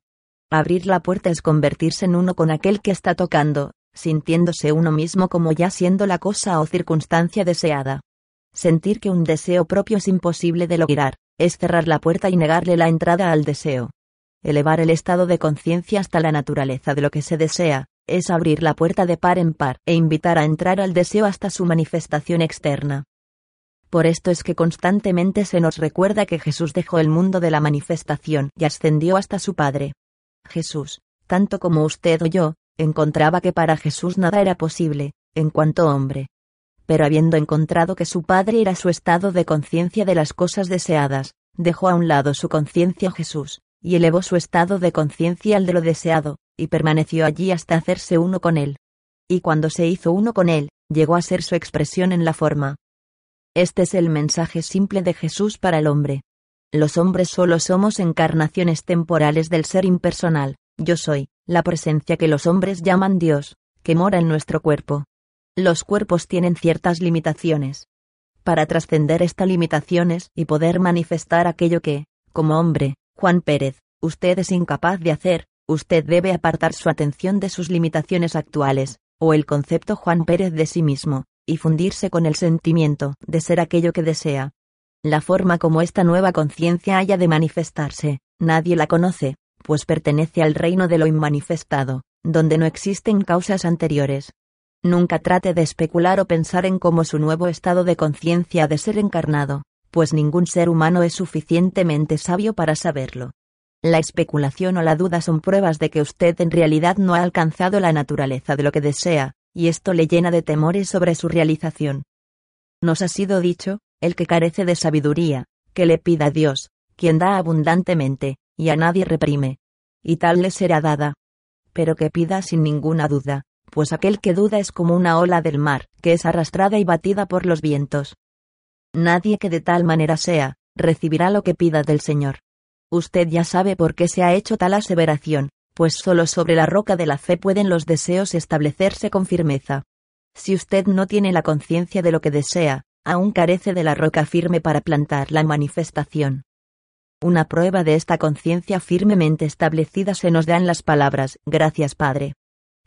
Abrir 0.50 0.87
la 0.87 1.00
puerta 1.00 1.28
es 1.28 1.42
convertirse 1.42 2.06
en 2.06 2.16
uno 2.16 2.34
con 2.34 2.50
aquel 2.50 2.80
que 2.80 2.90
está 2.90 3.14
tocando, 3.14 3.72
sintiéndose 3.92 4.72
uno 4.72 4.90
mismo 4.90 5.28
como 5.28 5.52
ya 5.52 5.68
siendo 5.68 6.06
la 6.06 6.18
cosa 6.18 6.60
o 6.60 6.66
circunstancia 6.66 7.44
deseada. 7.44 8.00
Sentir 8.54 9.00
que 9.00 9.10
un 9.10 9.24
deseo 9.24 9.66
propio 9.66 9.98
es 9.98 10.08
imposible 10.08 10.66
de 10.66 10.78
lograr, 10.78 11.16
es 11.38 11.58
cerrar 11.58 11.88
la 11.88 11.98
puerta 11.98 12.30
y 12.30 12.37
negarle 12.37 12.76
la 12.76 12.88
entrada 12.88 13.32
al 13.32 13.44
deseo. 13.44 13.90
Elevar 14.42 14.80
el 14.80 14.90
estado 14.90 15.26
de 15.26 15.38
conciencia 15.38 16.00
hasta 16.00 16.20
la 16.20 16.32
naturaleza 16.32 16.94
de 16.94 17.02
lo 17.02 17.10
que 17.10 17.22
se 17.22 17.37
desea, 17.37 17.87
es 18.06 18.30
abrir 18.30 18.62
la 18.62 18.74
puerta 18.74 19.06
de 19.06 19.16
par 19.16 19.38
en 19.38 19.54
par 19.54 19.78
e 19.86 19.94
invitar 19.94 20.38
a 20.38 20.44
entrar 20.44 20.80
al 20.80 20.92
deseo 20.94 21.26
hasta 21.26 21.50
su 21.50 21.64
manifestación 21.64 22.42
externa. 22.42 23.04
Por 23.90 24.06
esto 24.06 24.30
es 24.30 24.42
que 24.42 24.54
constantemente 24.54 25.44
se 25.44 25.60
nos 25.60 25.78
recuerda 25.78 26.26
que 26.26 26.38
Jesús 26.38 26.72
dejó 26.72 26.98
el 26.98 27.08
mundo 27.08 27.40
de 27.40 27.50
la 27.50 27.60
manifestación 27.60 28.50
y 28.56 28.64
ascendió 28.64 29.16
hasta 29.16 29.38
su 29.38 29.54
Padre. 29.54 29.92
Jesús, 30.48 31.00
tanto 31.26 31.58
como 31.58 31.84
usted 31.84 32.20
o 32.22 32.26
yo, 32.26 32.54
encontraba 32.76 33.40
que 33.40 33.52
para 33.52 33.76
Jesús 33.76 34.18
nada 34.18 34.40
era 34.40 34.56
posible, 34.56 35.12
en 35.34 35.50
cuanto 35.50 35.88
hombre. 35.88 36.26
Pero 36.86 37.04
habiendo 37.04 37.36
encontrado 37.36 37.94
que 37.94 38.04
su 38.04 38.24
Padre 38.24 38.60
era 38.60 38.74
su 38.74 38.88
estado 38.88 39.32
de 39.32 39.44
conciencia 39.44 40.04
de 40.04 40.14
las 40.14 40.32
cosas 40.32 40.68
deseadas, 40.68 41.34
dejó 41.56 41.88
a 41.88 41.94
un 41.94 42.08
lado 42.08 42.34
su 42.34 42.48
conciencia 42.48 43.10
Jesús, 43.10 43.60
y 43.84 43.96
elevó 43.96 44.22
su 44.22 44.34
estado 44.36 44.78
de 44.78 44.92
conciencia 44.92 45.58
al 45.58 45.66
de 45.66 45.74
lo 45.74 45.82
deseado, 45.82 46.38
y 46.56 46.68
permaneció 46.68 47.26
allí 47.26 47.50
hasta 47.52 47.76
hacerse 47.76 48.16
uno 48.16 48.40
con 48.40 48.56
él. 48.56 48.78
Y 49.28 49.42
cuando 49.42 49.68
se 49.68 49.86
hizo 49.86 50.10
uno 50.10 50.32
con 50.32 50.48
él, 50.48 50.70
llegó 50.88 51.16
a 51.16 51.22
ser 51.22 51.42
su 51.42 51.54
expresión 51.54 52.10
en 52.10 52.24
la 52.24 52.32
forma. 52.32 52.76
Este 53.54 53.82
es 53.82 53.92
el 53.92 54.08
mensaje 54.08 54.62
simple 54.62 55.02
de 55.02 55.12
Jesús 55.12 55.58
para 55.58 55.78
el 55.78 55.86
hombre. 55.86 56.22
Los 56.72 56.96
hombres 56.96 57.28
solo 57.28 57.60
somos 57.60 58.00
encarnaciones 58.00 58.84
temporales 58.84 59.50
del 59.50 59.66
ser 59.66 59.84
impersonal, 59.84 60.56
yo 60.78 60.96
soy, 60.96 61.28
la 61.46 61.62
presencia 61.62 62.16
que 62.16 62.26
los 62.26 62.46
hombres 62.46 62.82
llaman 62.82 63.18
Dios, 63.18 63.56
que 63.82 63.94
mora 63.94 64.18
en 64.18 64.28
nuestro 64.28 64.62
cuerpo. 64.62 65.04
Los 65.56 65.84
cuerpos 65.84 66.26
tienen 66.26 66.56
ciertas 66.56 67.00
limitaciones. 67.00 67.86
Para 68.44 68.64
trascender 68.64 69.22
estas 69.22 69.46
limitaciones 69.46 70.30
y 70.34 70.46
poder 70.46 70.80
manifestar 70.80 71.46
aquello 71.46 71.82
que, 71.82 72.06
como 72.32 72.58
hombre, 72.58 72.94
Juan 73.16 73.40
Pérez, 73.40 73.81
usted 74.03 74.38
es 74.38 74.50
incapaz 74.53 75.00
de 75.00 75.12
hacer, 75.12 75.46
usted 75.68 76.05
debe 76.05 76.33
apartar 76.33 76.72
su 76.72 76.88
atención 76.88 77.40
de 77.40 77.48
sus 77.48 77.70
limitaciones 77.70 78.37
actuales, 78.37 78.98
o 79.20 79.35
el 79.35 79.46
concepto 79.46 79.96
Juan 79.96 80.24
Pérez 80.24 80.53
de 80.53 80.66
sí 80.66 80.83
mismo, 80.83 81.24
y 81.46 81.57
fundirse 81.57 82.11
con 82.11 82.27
el 82.27 82.35
sentimiento 82.35 83.14
de 83.27 83.40
ser 83.40 83.61
aquello 83.61 83.92
que 83.92 84.03
desea, 84.03 84.53
la 85.05 85.20
forma 85.20 85.59
como 85.59 85.83
esta 85.83 86.03
nueva 86.03 86.33
conciencia 86.33 86.96
haya 86.96 87.18
de 87.18 87.29
manifestarse, 87.29 88.20
nadie 88.40 88.74
la 88.74 88.87
conoce, 88.87 89.37
pues 89.62 89.85
pertenece 89.85 90.42
al 90.42 90.55
reino 90.55 90.88
de 90.88 90.96
lo 90.96 91.07
inmanifestado, 91.07 92.00
donde 92.24 92.57
no 92.57 92.64
existen 92.64 93.20
causas 93.20 93.66
anteriores. 93.66 94.33
Nunca 94.83 95.18
trate 95.18 95.53
de 95.53 95.61
especular 95.61 96.20
o 96.20 96.24
pensar 96.24 96.64
en 96.64 96.79
cómo 96.79 97.05
su 97.05 97.18
nuevo 97.18 97.48
estado 97.48 97.85
de 97.85 97.96
conciencia 97.96 98.64
ha 98.64 98.66
de 98.66 98.79
ser 98.79 98.96
encarnado, 98.96 99.62
pues 99.94 100.12
ningún 100.12 100.48
ser 100.48 100.68
humano 100.68 101.04
es 101.04 101.14
suficientemente 101.14 102.18
sabio 102.18 102.52
para 102.52 102.74
saberlo. 102.74 103.30
La 103.80 104.00
especulación 104.00 104.76
o 104.76 104.83
la 104.83 104.96
duda 104.96 105.20
son 105.20 105.40
pruebas 105.40 105.78
de 105.78 105.88
que 105.88 106.00
usted 106.00 106.40
en 106.40 106.50
realidad 106.50 106.96
no 106.96 107.14
ha 107.14 107.22
alcanzado 107.22 107.78
la 107.78 107.92
naturaleza 107.92 108.57
de 108.57 108.64
lo 108.64 108.72
que 108.72 108.80
desea, 108.80 109.35
y 109.54 109.68
esto 109.68 109.92
le 109.92 110.09
llena 110.09 110.33
de 110.33 110.42
temores 110.42 110.88
sobre 110.88 111.14
su 111.14 111.28
realización. 111.28 112.02
Nos 112.83 113.02
ha 113.02 113.09
sido 113.09 113.38
dicho, 113.38 113.78
el 114.00 114.16
que 114.16 114.26
carece 114.26 114.64
de 114.64 114.74
sabiduría, 114.74 115.44
que 115.74 115.87
le 115.87 115.98
pida 115.98 116.24
a 116.24 116.30
Dios, 116.33 116.70
quien 116.96 117.20
da 117.20 117.37
abundantemente, 117.37 118.38
y 118.57 118.70
a 118.70 118.76
nadie 118.76 119.04
reprime. 119.04 119.59
Y 120.02 120.16
tal 120.16 120.42
le 120.42 120.50
será 120.50 120.80
dada. 120.80 121.14
Pero 121.72 121.94
que 121.94 122.11
pida 122.11 122.42
sin 122.42 122.64
ninguna 122.64 123.07
duda, 123.07 123.42
pues 123.70 123.92
aquel 123.92 124.18
que 124.18 124.35
duda 124.35 124.59
es 124.59 124.72
como 124.72 124.96
una 124.96 125.20
ola 125.20 125.40
del 125.40 125.59
mar, 125.59 125.87
que 126.02 126.14
es 126.14 126.26
arrastrada 126.26 126.80
y 126.80 126.85
batida 126.85 127.26
por 127.26 127.46
los 127.46 127.61
vientos. 127.61 128.16
Nadie 128.94 129.38
que 129.38 129.50
de 129.50 129.61
tal 129.61 129.83
manera 129.83 130.16
sea, 130.16 130.54
recibirá 130.76 131.30
lo 131.30 131.42
que 131.42 131.54
pida 131.54 131.83
del 131.83 132.00
Señor. 132.00 132.38
Usted 132.92 133.26
ya 133.26 133.42
sabe 133.42 133.74
por 133.74 133.96
qué 133.96 134.07
se 134.07 134.22
ha 134.22 134.35
hecho 134.35 134.57
tal 134.57 134.74
aseveración, 134.74 135.50
pues 135.74 135.94
solo 135.94 136.28
sobre 136.28 136.54
la 136.54 136.66
roca 136.66 136.96
de 136.96 137.07
la 137.07 137.18
fe 137.18 137.37
pueden 137.37 137.68
los 137.68 137.87
deseos 137.87 138.35
establecerse 138.35 139.11
con 139.11 139.26
firmeza. 139.26 139.83
Si 140.37 140.54
usted 140.54 140.87
no 140.87 141.09
tiene 141.09 141.33
la 141.33 141.42
conciencia 141.42 142.02
de 142.02 142.12
lo 142.12 142.20
que 142.20 142.30
desea, 142.30 142.83
aún 143.04 143.33
carece 143.33 143.74
de 143.74 143.83
la 143.83 143.96
roca 143.96 144.24
firme 144.26 144.61
para 144.61 144.80
plantar 144.80 145.33
la 145.33 145.42
manifestación. 145.42 146.44
Una 147.20 147.46
prueba 147.46 147.83
de 147.83 147.96
esta 147.96 148.18
conciencia 148.18 148.78
firmemente 148.78 149.44
establecida 149.44 150.14
se 150.14 150.30
nos 150.30 150.46
da 150.46 150.57
en 150.57 150.66
las 150.66 150.83
palabras, 150.83 151.38
gracias 151.46 151.96
Padre. 151.96 152.35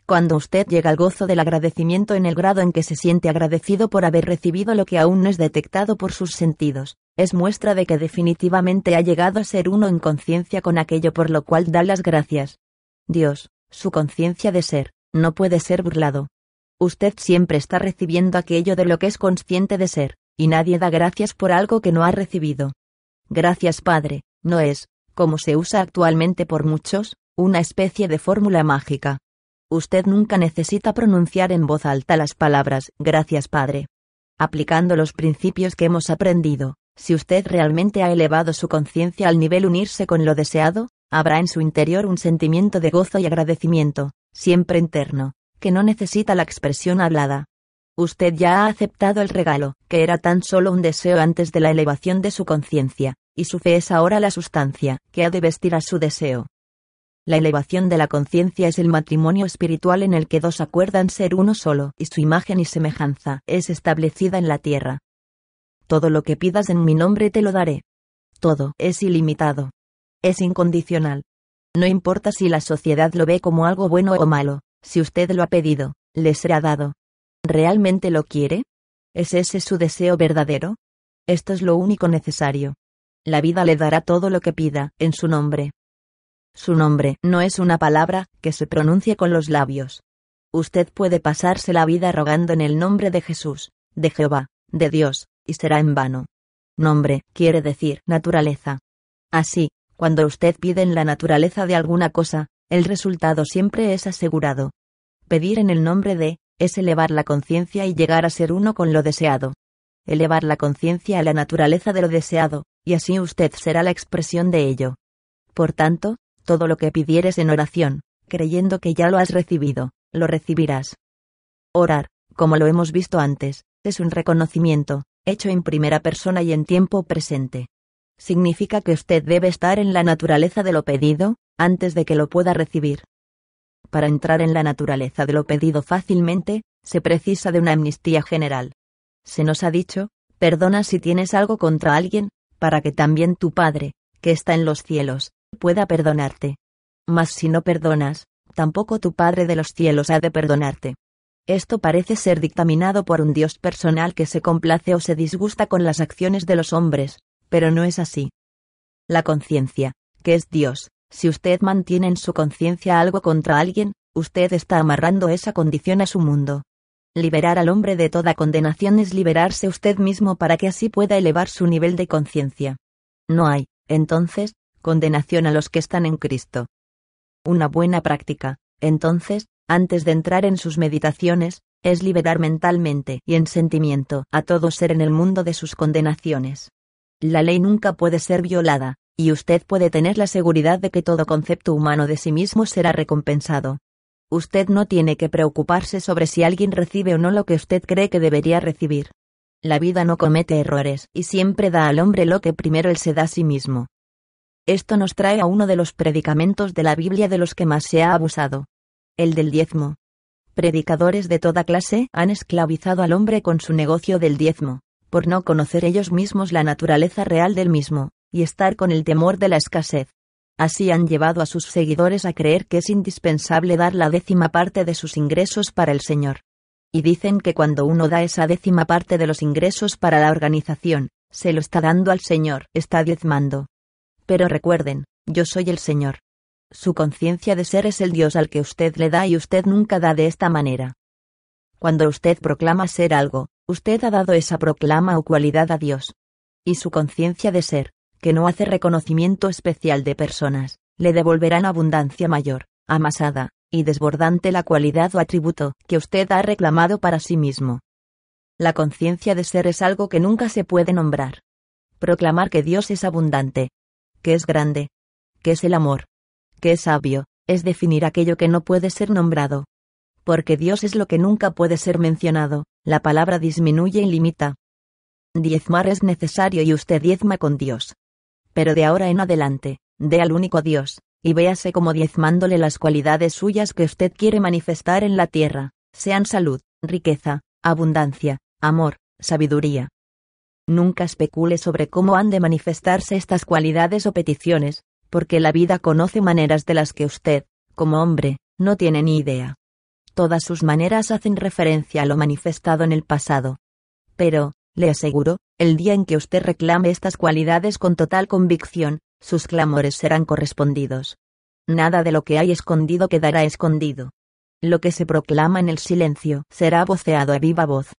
Cuando 0.08 0.36
usted 0.36 0.66
llega 0.66 0.88
al 0.88 0.96
gozo 0.96 1.26
del 1.26 1.38
agradecimiento 1.38 2.14
en 2.14 2.24
el 2.24 2.34
grado 2.34 2.62
en 2.62 2.72
que 2.72 2.82
se 2.82 2.96
siente 2.96 3.28
agradecido 3.28 3.90
por 3.90 4.06
haber 4.06 4.24
recibido 4.24 4.74
lo 4.74 4.86
que 4.86 4.98
aún 4.98 5.22
no 5.22 5.28
es 5.28 5.36
detectado 5.36 5.98
por 5.98 6.12
sus 6.12 6.30
sentidos, 6.30 6.96
es 7.18 7.34
muestra 7.34 7.74
de 7.74 7.84
que 7.84 7.98
definitivamente 7.98 8.96
ha 8.96 9.02
llegado 9.02 9.38
a 9.38 9.44
ser 9.44 9.68
uno 9.68 9.86
en 9.86 9.98
conciencia 9.98 10.62
con 10.62 10.78
aquello 10.78 11.12
por 11.12 11.28
lo 11.28 11.42
cual 11.42 11.70
da 11.70 11.82
las 11.82 12.00
gracias. 12.00 12.58
Dios, 13.06 13.50
su 13.70 13.90
conciencia 13.90 14.50
de 14.50 14.62
ser, 14.62 14.92
no 15.12 15.34
puede 15.34 15.60
ser 15.60 15.82
burlado. 15.82 16.28
Usted 16.80 17.12
siempre 17.18 17.58
está 17.58 17.78
recibiendo 17.78 18.38
aquello 18.38 18.76
de 18.76 18.86
lo 18.86 18.98
que 18.98 19.08
es 19.08 19.18
consciente 19.18 19.76
de 19.76 19.88
ser, 19.88 20.14
y 20.38 20.48
nadie 20.48 20.78
da 20.78 20.88
gracias 20.88 21.34
por 21.34 21.52
algo 21.52 21.82
que 21.82 21.92
no 21.92 22.02
ha 22.02 22.12
recibido. 22.12 22.72
Gracias 23.28 23.82
Padre, 23.82 24.22
no 24.42 24.58
es, 24.58 24.88
como 25.12 25.36
se 25.36 25.56
usa 25.56 25.82
actualmente 25.82 26.46
por 26.46 26.64
muchos, 26.64 27.14
una 27.36 27.60
especie 27.60 28.08
de 28.08 28.18
fórmula 28.18 28.64
mágica. 28.64 29.18
Usted 29.70 30.06
nunca 30.06 30.38
necesita 30.38 30.94
pronunciar 30.94 31.52
en 31.52 31.66
voz 31.66 31.84
alta 31.84 32.16
las 32.16 32.34
palabras, 32.34 32.90
gracias 32.98 33.48
Padre. 33.48 33.86
Aplicando 34.38 34.96
los 34.96 35.12
principios 35.12 35.76
que 35.76 35.84
hemos 35.84 36.08
aprendido, 36.08 36.76
si 36.96 37.14
usted 37.14 37.46
realmente 37.46 38.02
ha 38.02 38.10
elevado 38.10 38.54
su 38.54 38.66
conciencia 38.68 39.28
al 39.28 39.38
nivel 39.38 39.66
unirse 39.66 40.06
con 40.06 40.24
lo 40.24 40.34
deseado, 40.34 40.88
habrá 41.10 41.38
en 41.38 41.48
su 41.48 41.60
interior 41.60 42.06
un 42.06 42.16
sentimiento 42.16 42.80
de 42.80 42.88
gozo 42.88 43.18
y 43.18 43.26
agradecimiento, 43.26 44.12
siempre 44.32 44.78
interno, 44.78 45.34
que 45.60 45.70
no 45.70 45.82
necesita 45.82 46.34
la 46.34 46.44
expresión 46.44 47.02
hablada. 47.02 47.44
Usted 47.94 48.32
ya 48.34 48.64
ha 48.64 48.68
aceptado 48.68 49.20
el 49.20 49.28
regalo, 49.28 49.74
que 49.88 50.02
era 50.02 50.16
tan 50.16 50.42
solo 50.42 50.72
un 50.72 50.80
deseo 50.80 51.20
antes 51.20 51.52
de 51.52 51.60
la 51.60 51.70
elevación 51.70 52.22
de 52.22 52.30
su 52.30 52.46
conciencia, 52.46 53.16
y 53.36 53.44
su 53.44 53.58
fe 53.58 53.76
es 53.76 53.90
ahora 53.90 54.18
la 54.18 54.30
sustancia, 54.30 54.96
que 55.12 55.26
ha 55.26 55.30
de 55.30 55.40
vestir 55.40 55.74
a 55.74 55.82
su 55.82 55.98
deseo. 55.98 56.46
La 57.28 57.36
elevación 57.36 57.90
de 57.90 57.98
la 57.98 58.08
conciencia 58.08 58.68
es 58.68 58.78
el 58.78 58.88
matrimonio 58.88 59.44
espiritual 59.44 60.02
en 60.02 60.14
el 60.14 60.28
que 60.28 60.40
dos 60.40 60.62
acuerdan 60.62 61.10
ser 61.10 61.34
uno 61.34 61.54
solo, 61.54 61.92
y 61.98 62.06
su 62.06 62.22
imagen 62.22 62.58
y 62.58 62.64
semejanza 62.64 63.42
es 63.46 63.68
establecida 63.68 64.38
en 64.38 64.48
la 64.48 64.56
tierra. 64.56 65.00
Todo 65.86 66.08
lo 66.08 66.22
que 66.22 66.38
pidas 66.38 66.70
en 66.70 66.82
mi 66.86 66.94
nombre 66.94 67.28
te 67.28 67.42
lo 67.42 67.52
daré. 67.52 67.82
Todo 68.40 68.72
es 68.78 69.02
ilimitado. 69.02 69.72
Es 70.22 70.40
incondicional. 70.40 71.22
No 71.76 71.84
importa 71.84 72.32
si 72.32 72.48
la 72.48 72.62
sociedad 72.62 73.12
lo 73.12 73.26
ve 73.26 73.40
como 73.40 73.66
algo 73.66 73.90
bueno 73.90 74.14
o 74.14 74.24
malo, 74.24 74.60
si 74.80 75.02
usted 75.02 75.30
lo 75.32 75.42
ha 75.42 75.48
pedido, 75.48 75.92
le 76.14 76.32
será 76.32 76.62
dado. 76.62 76.94
¿Realmente 77.42 78.10
lo 78.10 78.24
quiere? 78.24 78.62
¿Es 79.14 79.34
ese 79.34 79.60
su 79.60 79.76
deseo 79.76 80.16
verdadero? 80.16 80.76
Esto 81.26 81.52
es 81.52 81.60
lo 81.60 81.76
único 81.76 82.08
necesario. 82.08 82.72
La 83.26 83.42
vida 83.42 83.66
le 83.66 83.76
dará 83.76 84.00
todo 84.00 84.30
lo 84.30 84.40
que 84.40 84.54
pida, 84.54 84.92
en 84.98 85.12
su 85.12 85.28
nombre. 85.28 85.72
Su 86.54 86.74
nombre 86.74 87.16
no 87.22 87.40
es 87.40 87.58
una 87.58 87.78
palabra 87.78 88.26
que 88.40 88.52
se 88.52 88.66
pronuncie 88.66 89.16
con 89.16 89.32
los 89.32 89.48
labios. 89.48 90.02
Usted 90.52 90.92
puede 90.92 91.20
pasarse 91.20 91.72
la 91.72 91.84
vida 91.84 92.10
rogando 92.12 92.52
en 92.52 92.60
el 92.60 92.78
nombre 92.78 93.10
de 93.10 93.20
Jesús, 93.20 93.70
de 93.94 94.10
Jehová, 94.10 94.46
de 94.70 94.90
Dios, 94.90 95.26
y 95.46 95.54
será 95.54 95.78
en 95.78 95.94
vano. 95.94 96.26
Nombre 96.76 97.22
quiere 97.32 97.60
decir 97.60 98.02
naturaleza. 98.06 98.78
Así, 99.30 99.68
cuando 99.96 100.26
usted 100.26 100.56
pide 100.58 100.82
en 100.82 100.94
la 100.94 101.04
naturaleza 101.04 101.66
de 101.66 101.74
alguna 101.74 102.10
cosa, 102.10 102.46
el 102.70 102.84
resultado 102.84 103.44
siempre 103.44 103.94
es 103.94 104.06
asegurado. 104.06 104.70
Pedir 105.26 105.58
en 105.58 105.70
el 105.70 105.82
nombre 105.82 106.16
de, 106.16 106.38
es 106.58 106.78
elevar 106.78 107.10
la 107.10 107.24
conciencia 107.24 107.86
y 107.86 107.94
llegar 107.94 108.24
a 108.24 108.30
ser 108.30 108.52
uno 108.52 108.74
con 108.74 108.92
lo 108.92 109.02
deseado. 109.02 109.54
Elevar 110.06 110.44
la 110.44 110.56
conciencia 110.56 111.18
a 111.18 111.22
la 111.22 111.34
naturaleza 111.34 111.92
de 111.92 112.02
lo 112.02 112.08
deseado, 112.08 112.64
y 112.84 112.94
así 112.94 113.20
usted 113.20 113.52
será 113.54 113.82
la 113.82 113.90
expresión 113.90 114.50
de 114.50 114.66
ello. 114.66 114.94
Por 115.52 115.72
tanto, 115.72 116.16
todo 116.48 116.66
lo 116.66 116.78
que 116.78 116.90
pidieres 116.90 117.36
en 117.36 117.50
oración, 117.50 118.00
creyendo 118.26 118.78
que 118.78 118.94
ya 118.94 119.10
lo 119.10 119.18
has 119.18 119.28
recibido, 119.28 119.90
lo 120.14 120.26
recibirás. 120.26 120.96
Orar, 121.74 122.06
como 122.34 122.56
lo 122.56 122.66
hemos 122.66 122.90
visto 122.90 123.18
antes, 123.18 123.64
es 123.84 124.00
un 124.00 124.10
reconocimiento, 124.10 125.02
hecho 125.26 125.50
en 125.50 125.62
primera 125.62 126.00
persona 126.00 126.40
y 126.40 126.54
en 126.54 126.64
tiempo 126.64 127.02
presente. 127.02 127.66
Significa 128.18 128.80
que 128.80 128.92
usted 128.92 129.22
debe 129.22 129.48
estar 129.48 129.78
en 129.78 129.92
la 129.92 130.02
naturaleza 130.02 130.62
de 130.62 130.72
lo 130.72 130.84
pedido, 130.84 131.36
antes 131.58 131.94
de 131.94 132.06
que 132.06 132.14
lo 132.14 132.30
pueda 132.30 132.54
recibir. 132.54 133.02
Para 133.90 134.06
entrar 134.06 134.40
en 134.40 134.54
la 134.54 134.62
naturaleza 134.62 135.26
de 135.26 135.34
lo 135.34 135.44
pedido 135.44 135.82
fácilmente, 135.82 136.62
se 136.82 137.02
precisa 137.02 137.52
de 137.52 137.58
una 137.58 137.72
amnistía 137.72 138.22
general. 138.22 138.72
Se 139.22 139.44
nos 139.44 139.64
ha 139.64 139.70
dicho, 139.70 140.08
perdona 140.38 140.82
si 140.82 140.98
tienes 140.98 141.34
algo 141.34 141.58
contra 141.58 141.94
alguien, 141.94 142.30
para 142.58 142.80
que 142.80 142.92
también 142.92 143.36
tu 143.36 143.50
Padre, 143.50 143.92
que 144.22 144.30
está 144.30 144.54
en 144.54 144.64
los 144.64 144.82
cielos, 144.82 145.30
pueda 145.58 145.86
perdonarte. 145.86 146.56
Mas 147.06 147.30
si 147.30 147.48
no 147.48 147.62
perdonas, 147.62 148.26
tampoco 148.54 148.98
tu 148.98 149.12
Padre 149.12 149.46
de 149.46 149.56
los 149.56 149.68
cielos 149.68 150.10
ha 150.10 150.20
de 150.20 150.30
perdonarte. 150.30 150.94
Esto 151.46 151.78
parece 151.78 152.16
ser 152.16 152.40
dictaminado 152.40 153.04
por 153.04 153.20
un 153.20 153.32
Dios 153.32 153.58
personal 153.58 154.14
que 154.14 154.26
se 154.26 154.42
complace 154.42 154.94
o 154.94 155.00
se 155.00 155.14
disgusta 155.14 155.66
con 155.66 155.82
las 155.82 156.00
acciones 156.00 156.44
de 156.44 156.56
los 156.56 156.72
hombres, 156.72 157.20
pero 157.48 157.70
no 157.70 157.84
es 157.84 157.98
así. 157.98 158.30
La 159.08 159.22
conciencia, 159.22 159.92
que 160.22 160.34
es 160.34 160.50
Dios, 160.50 160.90
si 161.10 161.28
usted 161.28 161.60
mantiene 161.62 162.08
en 162.08 162.16
su 162.18 162.34
conciencia 162.34 163.00
algo 163.00 163.22
contra 163.22 163.58
alguien, 163.58 163.92
usted 164.14 164.52
está 164.52 164.78
amarrando 164.78 165.30
esa 165.30 165.54
condición 165.54 166.02
a 166.02 166.06
su 166.06 166.20
mundo. 166.20 166.62
Liberar 167.14 167.58
al 167.58 167.70
hombre 167.70 167.96
de 167.96 168.10
toda 168.10 168.34
condenación 168.34 168.98
es 168.98 169.14
liberarse 169.14 169.68
usted 169.68 169.96
mismo 169.96 170.36
para 170.36 170.58
que 170.58 170.68
así 170.68 170.90
pueda 170.90 171.16
elevar 171.16 171.48
su 171.48 171.66
nivel 171.66 171.96
de 171.96 172.06
conciencia. 172.06 172.76
No 173.26 173.46
hay, 173.46 173.66
entonces, 173.88 174.52
condenación 174.80 175.46
a 175.46 175.52
los 175.52 175.68
que 175.68 175.78
están 175.78 176.06
en 176.06 176.16
Cristo. 176.16 176.66
Una 177.44 177.68
buena 177.68 178.00
práctica, 178.02 178.56
entonces, 178.80 179.46
antes 179.68 180.04
de 180.04 180.12
entrar 180.12 180.44
en 180.44 180.56
sus 180.56 180.78
meditaciones, 180.78 181.60
es 181.82 182.02
liberar 182.02 182.38
mentalmente 182.38 183.20
y 183.24 183.34
en 183.34 183.46
sentimiento 183.46 184.24
a 184.32 184.42
todo 184.42 184.70
ser 184.70 184.92
en 184.92 185.00
el 185.00 185.10
mundo 185.10 185.44
de 185.44 185.54
sus 185.54 185.76
condenaciones. 185.76 186.70
La 187.20 187.42
ley 187.42 187.60
nunca 187.60 187.92
puede 187.94 188.18
ser 188.18 188.42
violada, 188.42 188.94
y 189.16 189.32
usted 189.32 189.62
puede 189.66 189.90
tener 189.90 190.16
la 190.16 190.26
seguridad 190.26 190.78
de 190.78 190.90
que 190.90 191.02
todo 191.02 191.26
concepto 191.26 191.74
humano 191.74 192.06
de 192.06 192.16
sí 192.16 192.32
mismo 192.32 192.66
será 192.66 192.92
recompensado. 192.92 193.78
Usted 194.30 194.68
no 194.68 194.86
tiene 194.86 195.16
que 195.16 195.28
preocuparse 195.28 196.00
sobre 196.00 196.26
si 196.26 196.42
alguien 196.42 196.70
recibe 196.70 197.14
o 197.14 197.18
no 197.18 197.30
lo 197.30 197.44
que 197.44 197.54
usted 197.54 197.82
cree 197.82 198.10
que 198.10 198.20
debería 198.20 198.60
recibir. 198.60 199.10
La 199.62 199.78
vida 199.80 200.04
no 200.04 200.18
comete 200.18 200.60
errores 200.60 201.08
y 201.12 201.24
siempre 201.24 201.70
da 201.70 201.88
al 201.88 201.98
hombre 201.98 202.26
lo 202.26 202.40
que 202.40 202.52
primero 202.52 202.90
él 202.90 202.96
se 202.96 203.14
da 203.14 203.22
a 203.22 203.28
sí 203.28 203.42
mismo. 203.42 203.86
Esto 204.68 204.98
nos 204.98 205.14
trae 205.14 205.40
a 205.40 205.46
uno 205.46 205.66
de 205.66 205.76
los 205.76 205.94
predicamentos 205.94 206.74
de 206.74 206.82
la 206.82 206.94
Biblia 206.94 207.26
de 207.26 207.38
los 207.38 207.54
que 207.54 207.64
más 207.64 207.84
se 207.84 208.02
ha 208.02 208.12
abusado. 208.12 208.66
El 209.16 209.32
del 209.32 209.50
diezmo. 209.50 209.94
Predicadores 210.52 211.30
de 211.30 211.38
toda 211.38 211.64
clase 211.64 212.08
han 212.12 212.28
esclavizado 212.28 213.02
al 213.02 213.14
hombre 213.14 213.40
con 213.40 213.60
su 213.60 213.72
negocio 213.72 214.18
del 214.18 214.36
diezmo, 214.36 214.80
por 215.08 215.26
no 215.26 215.42
conocer 215.42 215.86
ellos 215.86 216.12
mismos 216.12 216.52
la 216.52 216.64
naturaleza 216.64 217.24
real 217.24 217.54
del 217.54 217.70
mismo, 217.70 218.10
y 218.30 218.42
estar 218.42 218.76
con 218.76 218.92
el 218.92 219.04
temor 219.04 219.38
de 219.38 219.48
la 219.48 219.56
escasez. 219.56 220.10
Así 220.58 220.90
han 220.90 221.06
llevado 221.06 221.40
a 221.40 221.46
sus 221.46 221.64
seguidores 221.64 222.26
a 222.26 222.34
creer 222.34 222.66
que 222.66 222.76
es 222.76 222.90
indispensable 222.90 223.78
dar 223.78 223.94
la 223.94 224.10
décima 224.10 224.50
parte 224.50 224.84
de 224.84 224.94
sus 224.94 225.16
ingresos 225.16 225.72
para 225.72 225.92
el 225.92 226.02
Señor. 226.02 226.40
Y 226.92 227.00
dicen 227.00 227.40
que 227.40 227.54
cuando 227.54 227.86
uno 227.86 228.10
da 228.10 228.22
esa 228.22 228.46
décima 228.46 228.84
parte 228.84 229.16
de 229.16 229.26
los 229.26 229.40
ingresos 229.40 229.96
para 229.96 230.20
la 230.20 230.30
organización, 230.30 231.08
se 231.30 231.54
lo 231.54 231.60
está 231.60 231.80
dando 231.80 232.10
al 232.10 232.20
Señor, 232.20 232.66
está 232.74 233.02
diezmando. 233.02 233.64
Pero 234.28 234.46
recuerden, 234.46 235.04
yo 235.24 235.46
soy 235.46 235.70
el 235.70 235.78
Señor. 235.78 236.18
Su 236.70 236.92
conciencia 236.92 237.56
de 237.56 237.64
ser 237.64 237.86
es 237.86 238.02
el 238.02 238.12
Dios 238.12 238.36
al 238.36 238.50
que 238.50 238.60
usted 238.60 238.94
le 238.96 239.08
da 239.08 239.26
y 239.26 239.34
usted 239.36 239.64
nunca 239.64 240.00
da 240.00 240.12
de 240.12 240.26
esta 240.26 240.50
manera. 240.50 240.92
Cuando 241.78 242.06
usted 242.06 242.36
proclama 242.38 242.88
ser 242.88 243.14
algo, 243.14 243.48
usted 243.66 244.04
ha 244.04 244.10
dado 244.10 244.34
esa 244.34 244.58
proclama 244.58 245.16
o 245.16 245.22
cualidad 245.22 245.72
a 245.72 245.78
Dios. 245.78 246.12
Y 246.62 246.74
su 246.74 246.90
conciencia 246.90 247.52
de 247.52 247.62
ser, 247.62 247.92
que 248.20 248.34
no 248.34 248.46
hace 248.46 248.66
reconocimiento 248.66 249.48
especial 249.48 250.04
de 250.04 250.14
personas, 250.14 250.76
le 250.98 251.14
devolverá 251.14 251.56
en 251.56 251.64
abundancia 251.64 252.28
mayor, 252.28 252.66
amasada, 252.86 253.48
y 253.70 253.84
desbordante 253.84 254.52
la 254.52 254.62
cualidad 254.62 255.14
o 255.14 255.20
atributo 255.20 255.72
que 255.86 255.96
usted 255.96 256.30
ha 256.32 256.42
reclamado 256.42 256.98
para 256.98 257.18
sí 257.18 257.38
mismo. 257.38 257.80
La 258.58 258.74
conciencia 258.74 259.34
de 259.34 259.44
ser 259.44 259.66
es 259.66 259.80
algo 259.80 260.10
que 260.10 260.20
nunca 260.20 260.50
se 260.50 260.64
puede 260.64 260.92
nombrar. 260.92 261.38
Proclamar 261.98 262.50
que 262.50 262.62
Dios 262.62 262.90
es 262.90 263.04
abundante, 263.04 263.70
que 264.22 264.34
es 264.34 264.46
grande, 264.46 264.88
que 265.42 265.52
es 265.52 265.64
el 265.64 265.74
amor, 265.74 266.04
que 266.60 266.72
es 266.72 266.82
sabio, 266.82 267.24
es 267.46 267.64
definir 267.64 268.04
aquello 268.04 268.36
que 268.36 268.48
no 268.48 268.62
puede 268.62 268.90
ser 268.90 269.10
nombrado. 269.10 269.64
Porque 270.24 270.56
Dios 270.56 270.84
es 270.84 270.94
lo 270.94 271.06
que 271.06 271.18
nunca 271.18 271.52
puede 271.52 271.76
ser 271.76 271.98
mencionado, 271.98 272.64
la 272.84 273.00
palabra 273.00 273.38
disminuye 273.38 274.02
y 274.02 274.06
limita. 274.06 274.54
Diezmar 275.34 275.86
es 275.86 276.02
necesario 276.02 276.62
y 276.62 276.74
usted 276.74 277.00
diezma 277.00 277.38
con 277.38 277.56
Dios. 277.56 277.94
Pero 278.52 278.74
de 278.74 278.84
ahora 278.84 279.08
en 279.08 279.20
adelante, 279.20 279.78
dé 279.98 280.20
al 280.20 280.32
único 280.32 280.62
Dios, 280.62 281.00
y 281.22 281.32
véase 281.32 281.72
como 281.72 281.92
diezmándole 281.92 282.58
las 282.58 282.78
cualidades 282.78 283.34
suyas 283.34 283.72
que 283.72 283.84
usted 283.84 284.12
quiere 284.14 284.40
manifestar 284.40 285.04
en 285.04 285.16
la 285.16 285.26
tierra, 285.26 285.70
sean 285.92 286.26
salud, 286.26 286.60
riqueza, 286.82 287.40
abundancia, 287.62 288.38
amor, 288.60 288.96
sabiduría, 289.18 289.88
Nunca 290.68 291.04
especule 291.04 291.56
sobre 291.56 291.88
cómo 291.88 292.16
han 292.16 292.28
de 292.28 292.40
manifestarse 292.40 293.16
estas 293.16 293.46
cualidades 293.46 294.04
o 294.04 294.12
peticiones, 294.12 294.84
porque 295.08 295.40
la 295.40 295.50
vida 295.50 295.78
conoce 295.78 296.20
maneras 296.20 296.66
de 296.66 296.74
las 296.74 296.92
que 296.92 297.06
usted, 297.06 297.46
como 297.74 298.02
hombre, 298.02 298.36
no 298.58 298.76
tiene 298.76 299.02
ni 299.02 299.16
idea. 299.16 299.54
Todas 300.12 300.44
sus 300.44 300.62
maneras 300.62 301.10
hacen 301.10 301.36
referencia 301.36 302.02
a 302.02 302.04
lo 302.04 302.18
manifestado 302.18 302.84
en 302.84 302.92
el 302.92 303.02
pasado. 303.02 303.56
Pero, 304.14 304.52
le 304.74 304.90
aseguro, 304.90 305.38
el 305.56 305.78
día 305.78 305.94
en 305.94 306.04
que 306.04 306.18
usted 306.18 306.42
reclame 306.42 306.90
estas 306.90 307.16
cualidades 307.16 307.78
con 307.78 307.96
total 307.96 308.28
convicción, 308.28 308.98
sus 309.22 309.46
clamores 309.46 309.94
serán 309.94 310.26
correspondidos. 310.26 311.16
Nada 311.66 312.02
de 312.02 312.12
lo 312.12 312.24
que 312.24 312.38
hay 312.38 312.52
escondido 312.52 313.08
quedará 313.08 313.42
escondido. 313.42 314.10
Lo 314.62 314.80
que 314.82 314.92
se 314.92 315.06
proclama 315.06 315.60
en 315.60 315.70
el 315.70 315.78
silencio 315.78 316.42
será 316.50 316.84
voceado 316.84 317.32
a 317.32 317.38
viva 317.38 317.64
voz. 317.64 317.94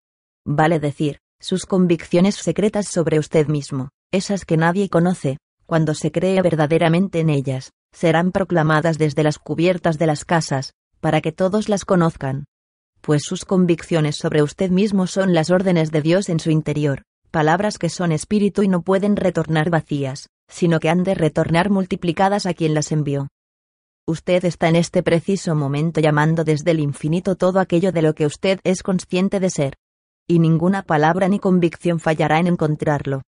Vale 0.46 0.80
decir, 0.80 1.20
sus 1.42 1.66
convicciones 1.66 2.36
secretas 2.36 2.88
sobre 2.88 3.18
usted 3.18 3.48
mismo, 3.48 3.90
esas 4.12 4.46
que 4.46 4.58
nadie 4.58 4.90
conoce, 4.90 5.38
cuando 5.66 5.94
se 5.94 6.12
cree 6.12 6.42
verdaderamente 6.42 7.20
en 7.20 7.30
ellas, 7.30 7.72
serán 7.94 8.32
proclamadas 8.32 8.98
desde 8.98 9.24
las 9.24 9.40
cubiertas 9.40 9.98
de 9.98 10.08
las 10.08 10.26
casas, 10.26 10.74
para 11.00 11.22
que 11.22 11.32
todos 11.32 11.70
las 11.70 11.86
conozcan. 11.86 12.46
Pues 13.02 13.24
sus 13.24 13.46
convicciones 13.46 14.18
sobre 14.18 14.44
usted 14.44 14.70
mismo 14.70 15.08
son 15.08 15.34
las 15.34 15.50
órdenes 15.50 15.92
de 15.92 16.02
Dios 16.02 16.28
en 16.28 16.40
su 16.40 16.52
interior, 16.52 17.04
palabras 17.32 17.78
que 17.78 17.90
son 17.90 18.12
espíritu 18.12 18.64
y 18.64 18.68
no 18.68 18.82
pueden 18.82 19.16
retornar 19.16 19.70
vacías, 19.70 20.28
sino 20.50 20.80
que 20.80 20.90
han 20.90 21.04
de 21.04 21.16
retornar 21.16 21.70
multiplicadas 21.70 22.46
a 22.46 22.54
quien 22.54 22.74
las 22.74 22.92
envió. 22.92 23.30
Usted 24.06 24.44
está 24.44 24.68
en 24.68 24.76
este 24.76 25.04
preciso 25.04 25.56
momento 25.56 26.02
llamando 26.02 26.44
desde 26.44 26.72
el 26.72 26.80
infinito 26.80 27.36
todo 27.36 27.60
aquello 27.60 27.92
de 27.92 28.02
lo 28.02 28.16
que 28.16 28.26
usted 28.26 28.60
es 28.64 28.82
consciente 28.82 29.40
de 29.40 29.52
ser, 29.52 29.76
y 30.30 30.38
ninguna 30.38 30.84
palabra 30.84 31.28
ni 31.28 31.40
convicción 31.40 32.00
fallará 32.00 32.40
en 32.40 32.46
encontrarlo. 32.46 33.24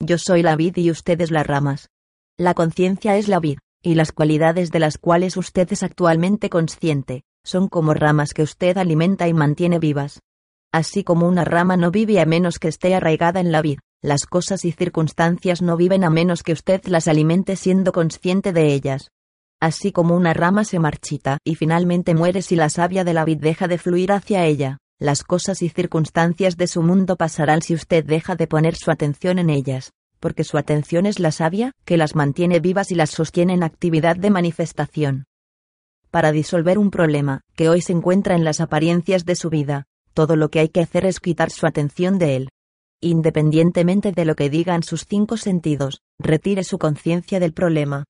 Yo 0.00 0.16
soy 0.16 0.42
la 0.42 0.56
vid 0.56 0.78
y 0.78 0.90
ustedes 0.90 1.30
las 1.30 1.46
ramas. 1.46 1.90
La 2.38 2.54
conciencia 2.54 3.18
es 3.18 3.28
la 3.28 3.40
vid, 3.40 3.58
y 3.82 3.94
las 3.94 4.10
cualidades 4.10 4.70
de 4.70 4.78
las 4.78 4.96
cuales 4.96 5.36
usted 5.36 5.70
es 5.70 5.82
actualmente 5.82 6.48
consciente, 6.48 7.24
son 7.44 7.68
como 7.68 7.92
ramas 7.92 8.32
que 8.32 8.42
usted 8.42 8.78
alimenta 8.78 9.28
y 9.28 9.34
mantiene 9.34 9.78
vivas. 9.78 10.20
Así 10.72 11.04
como 11.04 11.28
una 11.28 11.44
rama 11.44 11.76
no 11.76 11.90
vive 11.90 12.18
a 12.18 12.24
menos 12.24 12.58
que 12.58 12.68
esté 12.68 12.94
arraigada 12.94 13.40
en 13.40 13.52
la 13.52 13.60
vid, 13.60 13.80
las 14.00 14.24
cosas 14.24 14.64
y 14.64 14.72
circunstancias 14.72 15.60
no 15.60 15.76
viven 15.76 16.04
a 16.04 16.10
menos 16.10 16.42
que 16.42 16.54
usted 16.54 16.82
las 16.86 17.06
alimente 17.06 17.54
siendo 17.56 17.92
consciente 17.92 18.54
de 18.54 18.72
ellas. 18.72 19.10
Así 19.60 19.92
como 19.92 20.16
una 20.16 20.32
rama 20.32 20.64
se 20.64 20.78
marchita 20.78 21.36
y 21.44 21.54
finalmente 21.54 22.14
muere 22.14 22.40
si 22.40 22.56
la 22.56 22.70
savia 22.70 23.04
de 23.04 23.12
la 23.12 23.26
vid 23.26 23.40
deja 23.40 23.68
de 23.68 23.78
fluir 23.78 24.10
hacia 24.10 24.46
ella, 24.46 24.78
las 24.98 25.24
cosas 25.24 25.62
y 25.62 25.68
circunstancias 25.68 26.56
de 26.56 26.66
su 26.66 26.82
mundo 26.82 27.16
pasarán 27.16 27.62
si 27.62 27.74
usted 27.74 28.04
deja 28.04 28.36
de 28.36 28.46
poner 28.46 28.76
su 28.76 28.90
atención 28.90 29.38
en 29.38 29.50
ellas, 29.50 29.92
porque 30.20 30.44
su 30.44 30.56
atención 30.56 31.04
es 31.04 31.18
la 31.18 31.32
savia, 31.32 31.72
que 31.84 31.96
las 31.96 32.14
mantiene 32.14 32.60
vivas 32.60 32.90
y 32.90 32.94
las 32.94 33.10
sostiene 33.10 33.54
en 33.54 33.62
actividad 33.62 34.16
de 34.16 34.30
manifestación. 34.30 35.24
Para 36.10 36.30
disolver 36.30 36.78
un 36.78 36.90
problema, 36.90 37.40
que 37.56 37.68
hoy 37.68 37.80
se 37.82 37.92
encuentra 37.92 38.36
en 38.36 38.44
las 38.44 38.60
apariencias 38.60 39.24
de 39.24 39.34
su 39.34 39.50
vida, 39.50 39.84
todo 40.14 40.36
lo 40.36 40.48
que 40.48 40.60
hay 40.60 40.68
que 40.68 40.80
hacer 40.80 41.04
es 41.06 41.18
quitar 41.18 41.50
su 41.50 41.66
atención 41.66 42.18
de 42.18 42.36
él. 42.36 42.48
Independientemente 43.00 44.12
de 44.12 44.24
lo 44.24 44.36
que 44.36 44.48
digan 44.48 44.84
sus 44.84 45.06
cinco 45.06 45.36
sentidos, 45.36 46.00
retire 46.20 46.62
su 46.62 46.78
conciencia 46.78 47.40
del 47.40 47.52
problema. 47.52 48.04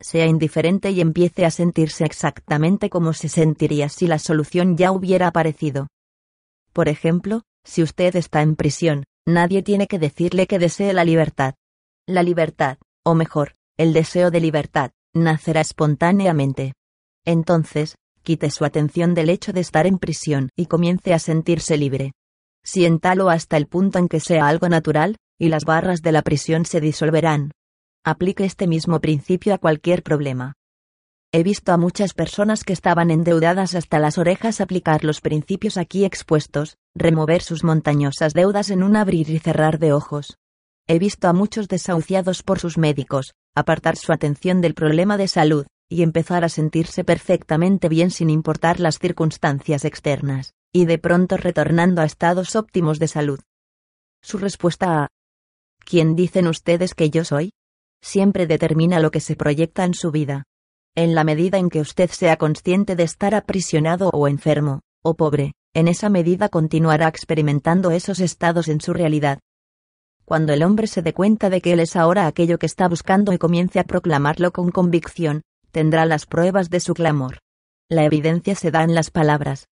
Sea 0.00 0.26
indiferente 0.26 0.92
y 0.92 1.00
empiece 1.00 1.44
a 1.44 1.50
sentirse 1.50 2.04
exactamente 2.04 2.88
como 2.88 3.12
se 3.12 3.28
sentiría 3.28 3.88
si 3.88 4.06
la 4.06 4.20
solución 4.20 4.76
ya 4.76 4.92
hubiera 4.92 5.26
aparecido. 5.26 5.88
Por 6.72 6.88
ejemplo, 6.88 7.42
si 7.64 7.82
usted 7.82 8.16
está 8.16 8.42
en 8.42 8.56
prisión, 8.56 9.04
nadie 9.26 9.62
tiene 9.62 9.86
que 9.86 9.98
decirle 9.98 10.46
que 10.46 10.58
desee 10.58 10.92
la 10.92 11.04
libertad. 11.04 11.54
La 12.06 12.22
libertad, 12.22 12.78
o 13.04 13.14
mejor, 13.14 13.52
el 13.76 13.92
deseo 13.92 14.30
de 14.30 14.40
libertad, 14.40 14.90
nacerá 15.14 15.60
espontáneamente. 15.60 16.74
Entonces, 17.24 17.96
quite 18.22 18.50
su 18.50 18.64
atención 18.64 19.14
del 19.14 19.30
hecho 19.30 19.52
de 19.52 19.60
estar 19.60 19.86
en 19.86 19.98
prisión 19.98 20.50
y 20.56 20.66
comience 20.66 21.14
a 21.14 21.18
sentirse 21.18 21.76
libre. 21.76 22.12
Siéntalo 22.64 23.30
hasta 23.30 23.56
el 23.56 23.66
punto 23.66 23.98
en 23.98 24.08
que 24.08 24.20
sea 24.20 24.46
algo 24.48 24.68
natural, 24.68 25.16
y 25.38 25.48
las 25.48 25.64
barras 25.64 26.02
de 26.02 26.12
la 26.12 26.22
prisión 26.22 26.64
se 26.64 26.80
disolverán. 26.80 27.52
Aplique 28.04 28.44
este 28.44 28.66
mismo 28.66 29.00
principio 29.00 29.54
a 29.54 29.58
cualquier 29.58 30.02
problema. 30.02 30.54
He 31.30 31.42
visto 31.42 31.72
a 31.72 31.76
muchas 31.76 32.14
personas 32.14 32.64
que 32.64 32.72
estaban 32.72 33.10
endeudadas 33.10 33.74
hasta 33.74 33.98
las 33.98 34.16
orejas 34.16 34.62
aplicar 34.62 35.04
los 35.04 35.20
principios 35.20 35.76
aquí 35.76 36.06
expuestos, 36.06 36.78
remover 36.94 37.42
sus 37.42 37.64
montañosas 37.64 38.32
deudas 38.32 38.70
en 38.70 38.82
un 38.82 38.96
abrir 38.96 39.28
y 39.28 39.38
cerrar 39.38 39.78
de 39.78 39.92
ojos. 39.92 40.38
He 40.86 40.98
visto 40.98 41.28
a 41.28 41.34
muchos 41.34 41.68
desahuciados 41.68 42.42
por 42.42 42.60
sus 42.60 42.78
médicos, 42.78 43.34
apartar 43.54 43.96
su 43.96 44.12
atención 44.12 44.62
del 44.62 44.72
problema 44.72 45.18
de 45.18 45.28
salud, 45.28 45.66
y 45.90 46.02
empezar 46.02 46.44
a 46.44 46.48
sentirse 46.48 47.04
perfectamente 47.04 47.90
bien 47.90 48.10
sin 48.10 48.30
importar 48.30 48.80
las 48.80 48.98
circunstancias 48.98 49.84
externas, 49.84 50.54
y 50.72 50.86
de 50.86 50.96
pronto 50.96 51.36
retornando 51.36 52.00
a 52.00 52.06
estados 52.06 52.56
óptimos 52.56 52.98
de 52.98 53.08
salud. 53.08 53.40
Su 54.22 54.38
respuesta 54.38 55.04
a 55.04 55.08
¿Quién 55.84 56.16
dicen 56.16 56.46
ustedes 56.46 56.94
que 56.94 57.10
yo 57.10 57.22
soy? 57.24 57.52
siempre 58.00 58.46
determina 58.46 58.98
lo 58.98 59.10
que 59.10 59.20
se 59.20 59.36
proyecta 59.36 59.84
en 59.84 59.92
su 59.92 60.10
vida. 60.10 60.44
En 60.98 61.14
la 61.14 61.22
medida 61.22 61.58
en 61.58 61.70
que 61.70 61.80
usted 61.80 62.10
sea 62.10 62.38
consciente 62.38 62.96
de 62.96 63.04
estar 63.04 63.32
aprisionado 63.32 64.10
o 64.12 64.26
enfermo, 64.26 64.80
o 65.04 65.14
pobre, 65.14 65.52
en 65.72 65.86
esa 65.86 66.08
medida 66.08 66.48
continuará 66.48 67.06
experimentando 67.06 67.92
esos 67.92 68.18
estados 68.18 68.66
en 68.66 68.80
su 68.80 68.92
realidad. 68.92 69.38
Cuando 70.24 70.52
el 70.52 70.64
hombre 70.64 70.88
se 70.88 71.00
dé 71.00 71.14
cuenta 71.14 71.50
de 71.50 71.60
que 71.60 71.72
él 71.72 71.78
es 71.78 71.94
ahora 71.94 72.26
aquello 72.26 72.58
que 72.58 72.66
está 72.66 72.88
buscando 72.88 73.32
y 73.32 73.38
comience 73.38 73.78
a 73.78 73.84
proclamarlo 73.84 74.50
con 74.50 74.72
convicción, 74.72 75.42
tendrá 75.70 76.04
las 76.04 76.26
pruebas 76.26 76.68
de 76.68 76.80
su 76.80 76.94
clamor. 76.94 77.38
La 77.88 78.02
evidencia 78.02 78.56
se 78.56 78.72
da 78.72 78.82
en 78.82 78.96
las 78.96 79.12
palabras. 79.12 79.68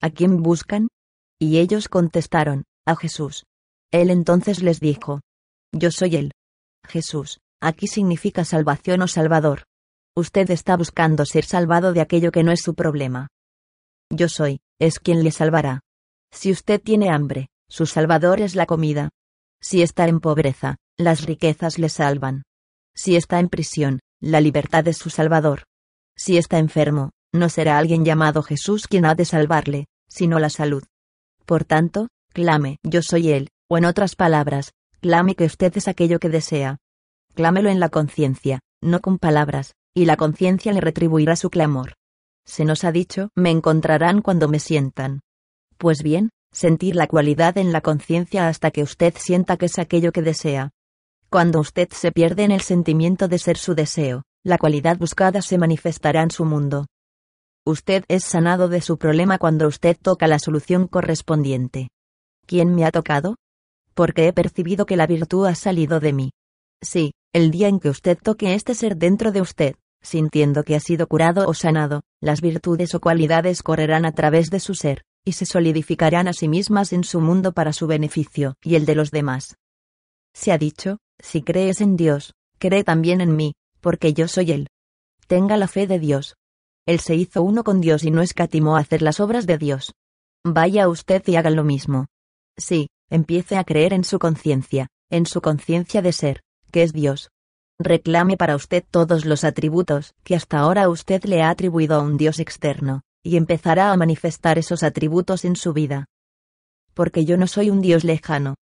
¿A 0.00 0.10
quién 0.10 0.44
buscan? 0.44 0.86
Y 1.40 1.58
ellos 1.58 1.88
contestaron, 1.88 2.66
a 2.86 2.94
Jesús. 2.94 3.46
Él 3.90 4.10
entonces 4.10 4.62
les 4.62 4.78
dijo, 4.78 5.22
Yo 5.72 5.90
soy 5.90 6.14
él. 6.14 6.30
Jesús, 6.86 7.40
aquí 7.60 7.88
significa 7.88 8.44
salvación 8.44 9.02
o 9.02 9.08
salvador. 9.08 9.64
Usted 10.14 10.50
está 10.50 10.76
buscando 10.76 11.24
ser 11.24 11.44
salvado 11.44 11.92
de 11.92 12.02
aquello 12.02 12.32
que 12.32 12.42
no 12.42 12.52
es 12.52 12.60
su 12.60 12.74
problema. 12.74 13.28
Yo 14.10 14.28
soy, 14.28 14.60
es 14.78 14.98
quien 14.98 15.24
le 15.24 15.30
salvará. 15.30 15.80
Si 16.30 16.52
usted 16.52 16.82
tiene 16.82 17.10
hambre, 17.10 17.48
su 17.68 17.86
salvador 17.86 18.40
es 18.40 18.54
la 18.54 18.66
comida. 18.66 19.10
Si 19.60 19.80
está 19.80 20.08
en 20.08 20.20
pobreza, 20.20 20.76
las 20.98 21.24
riquezas 21.24 21.78
le 21.78 21.88
salvan. 21.88 22.42
Si 22.94 23.16
está 23.16 23.40
en 23.40 23.48
prisión, 23.48 24.00
la 24.20 24.40
libertad 24.40 24.86
es 24.86 24.98
su 24.98 25.08
Salvador. 25.08 25.64
Si 26.16 26.36
está 26.36 26.58
enfermo, 26.58 27.10
no 27.32 27.48
será 27.48 27.78
alguien 27.78 28.04
llamado 28.04 28.42
Jesús 28.42 28.86
quien 28.86 29.06
ha 29.06 29.14
de 29.14 29.24
salvarle, 29.24 29.86
sino 30.08 30.38
la 30.38 30.50
salud. 30.50 30.84
Por 31.46 31.64
tanto, 31.64 32.08
clame, 32.34 32.76
yo 32.82 33.00
soy 33.02 33.30
Él, 33.30 33.48
o 33.68 33.78
en 33.78 33.86
otras 33.86 34.14
palabras, 34.14 34.72
clame 35.00 35.34
que 35.34 35.44
usted 35.44 35.76
es 35.76 35.88
aquello 35.88 36.18
que 36.18 36.28
desea. 36.28 36.76
Clámelo 37.34 37.70
en 37.70 37.80
la 37.80 37.88
conciencia, 37.88 38.60
no 38.82 39.00
con 39.00 39.18
palabras, 39.18 39.72
y 39.94 40.04
la 40.06 40.16
conciencia 40.16 40.72
le 40.72 40.80
retribuirá 40.80 41.36
su 41.36 41.50
clamor. 41.50 41.94
Se 42.44 42.64
nos 42.64 42.84
ha 42.84 42.92
dicho, 42.92 43.30
me 43.34 43.50
encontrarán 43.50 44.22
cuando 44.22 44.48
me 44.48 44.58
sientan. 44.58 45.20
Pues 45.78 46.02
bien, 46.02 46.30
sentir 46.52 46.96
la 46.96 47.06
cualidad 47.06 47.58
en 47.58 47.72
la 47.72 47.80
conciencia 47.80 48.48
hasta 48.48 48.70
que 48.70 48.82
usted 48.82 49.14
sienta 49.16 49.56
que 49.56 49.66
es 49.66 49.78
aquello 49.78 50.12
que 50.12 50.22
desea. 50.22 50.70
Cuando 51.30 51.60
usted 51.60 51.88
se 51.92 52.12
pierde 52.12 52.44
en 52.44 52.50
el 52.50 52.60
sentimiento 52.60 53.28
de 53.28 53.38
ser 53.38 53.56
su 53.56 53.74
deseo, 53.74 54.22
la 54.44 54.58
cualidad 54.58 54.98
buscada 54.98 55.40
se 55.40 55.56
manifestará 55.56 56.22
en 56.22 56.30
su 56.30 56.44
mundo. 56.44 56.86
Usted 57.64 58.04
es 58.08 58.24
sanado 58.24 58.68
de 58.68 58.80
su 58.80 58.98
problema 58.98 59.38
cuando 59.38 59.68
usted 59.68 59.96
toca 60.00 60.26
la 60.26 60.38
solución 60.38 60.88
correspondiente. 60.88 61.90
¿Quién 62.44 62.74
me 62.74 62.84
ha 62.84 62.90
tocado? 62.90 63.36
Porque 63.94 64.26
he 64.26 64.32
percibido 64.32 64.84
que 64.84 64.96
la 64.96 65.06
virtud 65.06 65.46
ha 65.46 65.54
salido 65.54 66.00
de 66.00 66.12
mí. 66.12 66.32
Sí, 66.82 67.12
el 67.32 67.52
día 67.52 67.68
en 67.68 67.78
que 67.78 67.88
usted 67.88 68.18
toque 68.20 68.54
este 68.54 68.74
ser 68.74 68.96
dentro 68.96 69.30
de 69.30 69.40
usted, 69.40 69.76
sintiendo 70.02 70.64
que 70.64 70.74
ha 70.74 70.80
sido 70.80 71.06
curado 71.06 71.48
o 71.48 71.54
sanado, 71.54 72.02
las 72.20 72.40
virtudes 72.40 72.94
o 72.94 73.00
cualidades 73.00 73.62
correrán 73.62 74.04
a 74.04 74.12
través 74.12 74.50
de 74.50 74.60
su 74.60 74.74
ser, 74.74 75.04
y 75.24 75.32
se 75.32 75.46
solidificarán 75.46 76.28
a 76.28 76.32
sí 76.32 76.48
mismas 76.48 76.92
en 76.92 77.04
su 77.04 77.20
mundo 77.20 77.52
para 77.52 77.72
su 77.72 77.86
beneficio 77.86 78.56
y 78.62 78.74
el 78.74 78.84
de 78.84 78.94
los 78.94 79.10
demás. 79.10 79.56
Se 80.34 80.52
ha 80.52 80.58
dicho, 80.58 80.98
si 81.18 81.42
crees 81.42 81.80
en 81.80 81.96
Dios, 81.96 82.34
cree 82.58 82.84
también 82.84 83.20
en 83.20 83.36
mí, 83.36 83.54
porque 83.80 84.12
yo 84.12 84.28
soy 84.28 84.52
Él. 84.52 84.68
Tenga 85.26 85.56
la 85.56 85.68
fe 85.68 85.86
de 85.86 85.98
Dios. 85.98 86.36
Él 86.86 86.98
se 87.00 87.14
hizo 87.14 87.42
uno 87.42 87.62
con 87.62 87.80
Dios 87.80 88.02
y 88.02 88.10
no 88.10 88.22
escatimó 88.22 88.76
a 88.76 88.80
hacer 88.80 89.02
las 89.02 89.20
obras 89.20 89.46
de 89.46 89.58
Dios. 89.58 89.94
Vaya 90.44 90.88
usted 90.88 91.22
y 91.26 91.36
haga 91.36 91.50
lo 91.50 91.62
mismo. 91.62 92.06
Sí, 92.56 92.88
empiece 93.08 93.56
a 93.56 93.64
creer 93.64 93.92
en 93.92 94.04
su 94.04 94.18
conciencia, 94.18 94.88
en 95.10 95.26
su 95.26 95.40
conciencia 95.40 96.02
de 96.02 96.12
ser, 96.12 96.42
que 96.72 96.82
es 96.82 96.92
Dios. 96.92 97.30
Reclame 97.84 98.36
para 98.36 98.56
usted 98.56 98.84
todos 98.90 99.24
los 99.24 99.44
atributos 99.44 100.14
que 100.24 100.34
hasta 100.34 100.58
ahora 100.58 100.88
usted 100.88 101.24
le 101.24 101.42
ha 101.42 101.50
atribuido 101.50 101.96
a 101.96 102.00
un 102.00 102.16
Dios 102.16 102.38
externo, 102.38 103.02
y 103.22 103.36
empezará 103.36 103.92
a 103.92 103.96
manifestar 103.96 104.58
esos 104.58 104.82
atributos 104.82 105.44
en 105.44 105.56
su 105.56 105.72
vida. 105.72 106.06
Porque 106.94 107.24
yo 107.24 107.36
no 107.36 107.46
soy 107.46 107.70
un 107.70 107.80
Dios 107.80 108.04
lejano, 108.04 108.56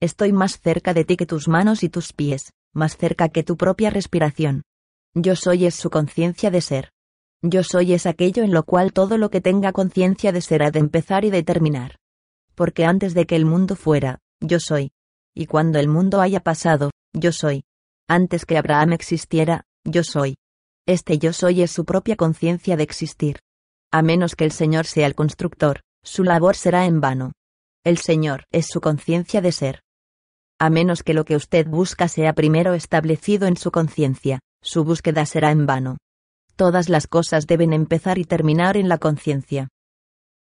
Estoy 0.00 0.30
más 0.30 0.60
cerca 0.60 0.92
de 0.92 1.04
ti 1.04 1.16
que 1.16 1.24
tus 1.24 1.48
manos 1.48 1.82
y 1.82 1.88
tus 1.88 2.12
pies, 2.12 2.52
más 2.74 2.98
cerca 2.98 3.30
que 3.30 3.42
tu 3.42 3.56
propia 3.56 3.88
respiración. 3.88 4.62
Yo 5.14 5.36
soy 5.36 5.64
es 5.64 5.74
su 5.74 5.88
conciencia 5.88 6.50
de 6.50 6.60
ser. 6.60 6.90
Yo 7.42 7.62
soy 7.62 7.94
es 7.94 8.04
aquello 8.04 8.42
en 8.42 8.52
lo 8.52 8.64
cual 8.64 8.92
todo 8.92 9.16
lo 9.16 9.30
que 9.30 9.40
tenga 9.40 9.72
conciencia 9.72 10.32
de 10.32 10.42
ser 10.42 10.62
ha 10.62 10.70
de 10.70 10.80
empezar 10.80 11.24
y 11.24 11.30
de 11.30 11.42
terminar. 11.42 11.96
Porque 12.54 12.84
antes 12.84 13.14
de 13.14 13.24
que 13.24 13.36
el 13.36 13.46
mundo 13.46 13.74
fuera, 13.74 14.18
yo 14.40 14.60
soy. 14.60 14.90
Y 15.34 15.46
cuando 15.46 15.78
el 15.78 15.88
mundo 15.88 16.20
haya 16.20 16.40
pasado, 16.40 16.90
yo 17.14 17.32
soy. 17.32 17.64
Antes 18.08 18.46
que 18.46 18.56
Abraham 18.56 18.92
existiera, 18.92 19.64
yo 19.84 20.04
soy. 20.04 20.36
Este 20.86 21.18
yo 21.18 21.32
soy 21.32 21.62
es 21.62 21.72
su 21.72 21.84
propia 21.84 22.14
conciencia 22.14 22.76
de 22.76 22.84
existir. 22.84 23.40
A 23.92 24.02
menos 24.02 24.36
que 24.36 24.44
el 24.44 24.52
Señor 24.52 24.86
sea 24.86 25.08
el 25.08 25.16
constructor, 25.16 25.80
su 26.04 26.22
labor 26.22 26.54
será 26.54 26.86
en 26.86 27.00
vano. 27.00 27.32
El 27.84 27.98
Señor 27.98 28.44
es 28.52 28.66
su 28.66 28.80
conciencia 28.80 29.40
de 29.40 29.50
ser. 29.50 29.82
A 30.60 30.70
menos 30.70 31.02
que 31.02 31.14
lo 31.14 31.24
que 31.24 31.34
usted 31.34 31.66
busca 31.66 32.06
sea 32.06 32.32
primero 32.32 32.74
establecido 32.74 33.48
en 33.48 33.56
su 33.56 33.72
conciencia, 33.72 34.38
su 34.62 34.84
búsqueda 34.84 35.26
será 35.26 35.50
en 35.50 35.66
vano. 35.66 35.98
Todas 36.54 36.88
las 36.88 37.08
cosas 37.08 37.46
deben 37.46 37.72
empezar 37.72 38.18
y 38.18 38.24
terminar 38.24 38.76
en 38.76 38.88
la 38.88 38.98
conciencia. 38.98 39.68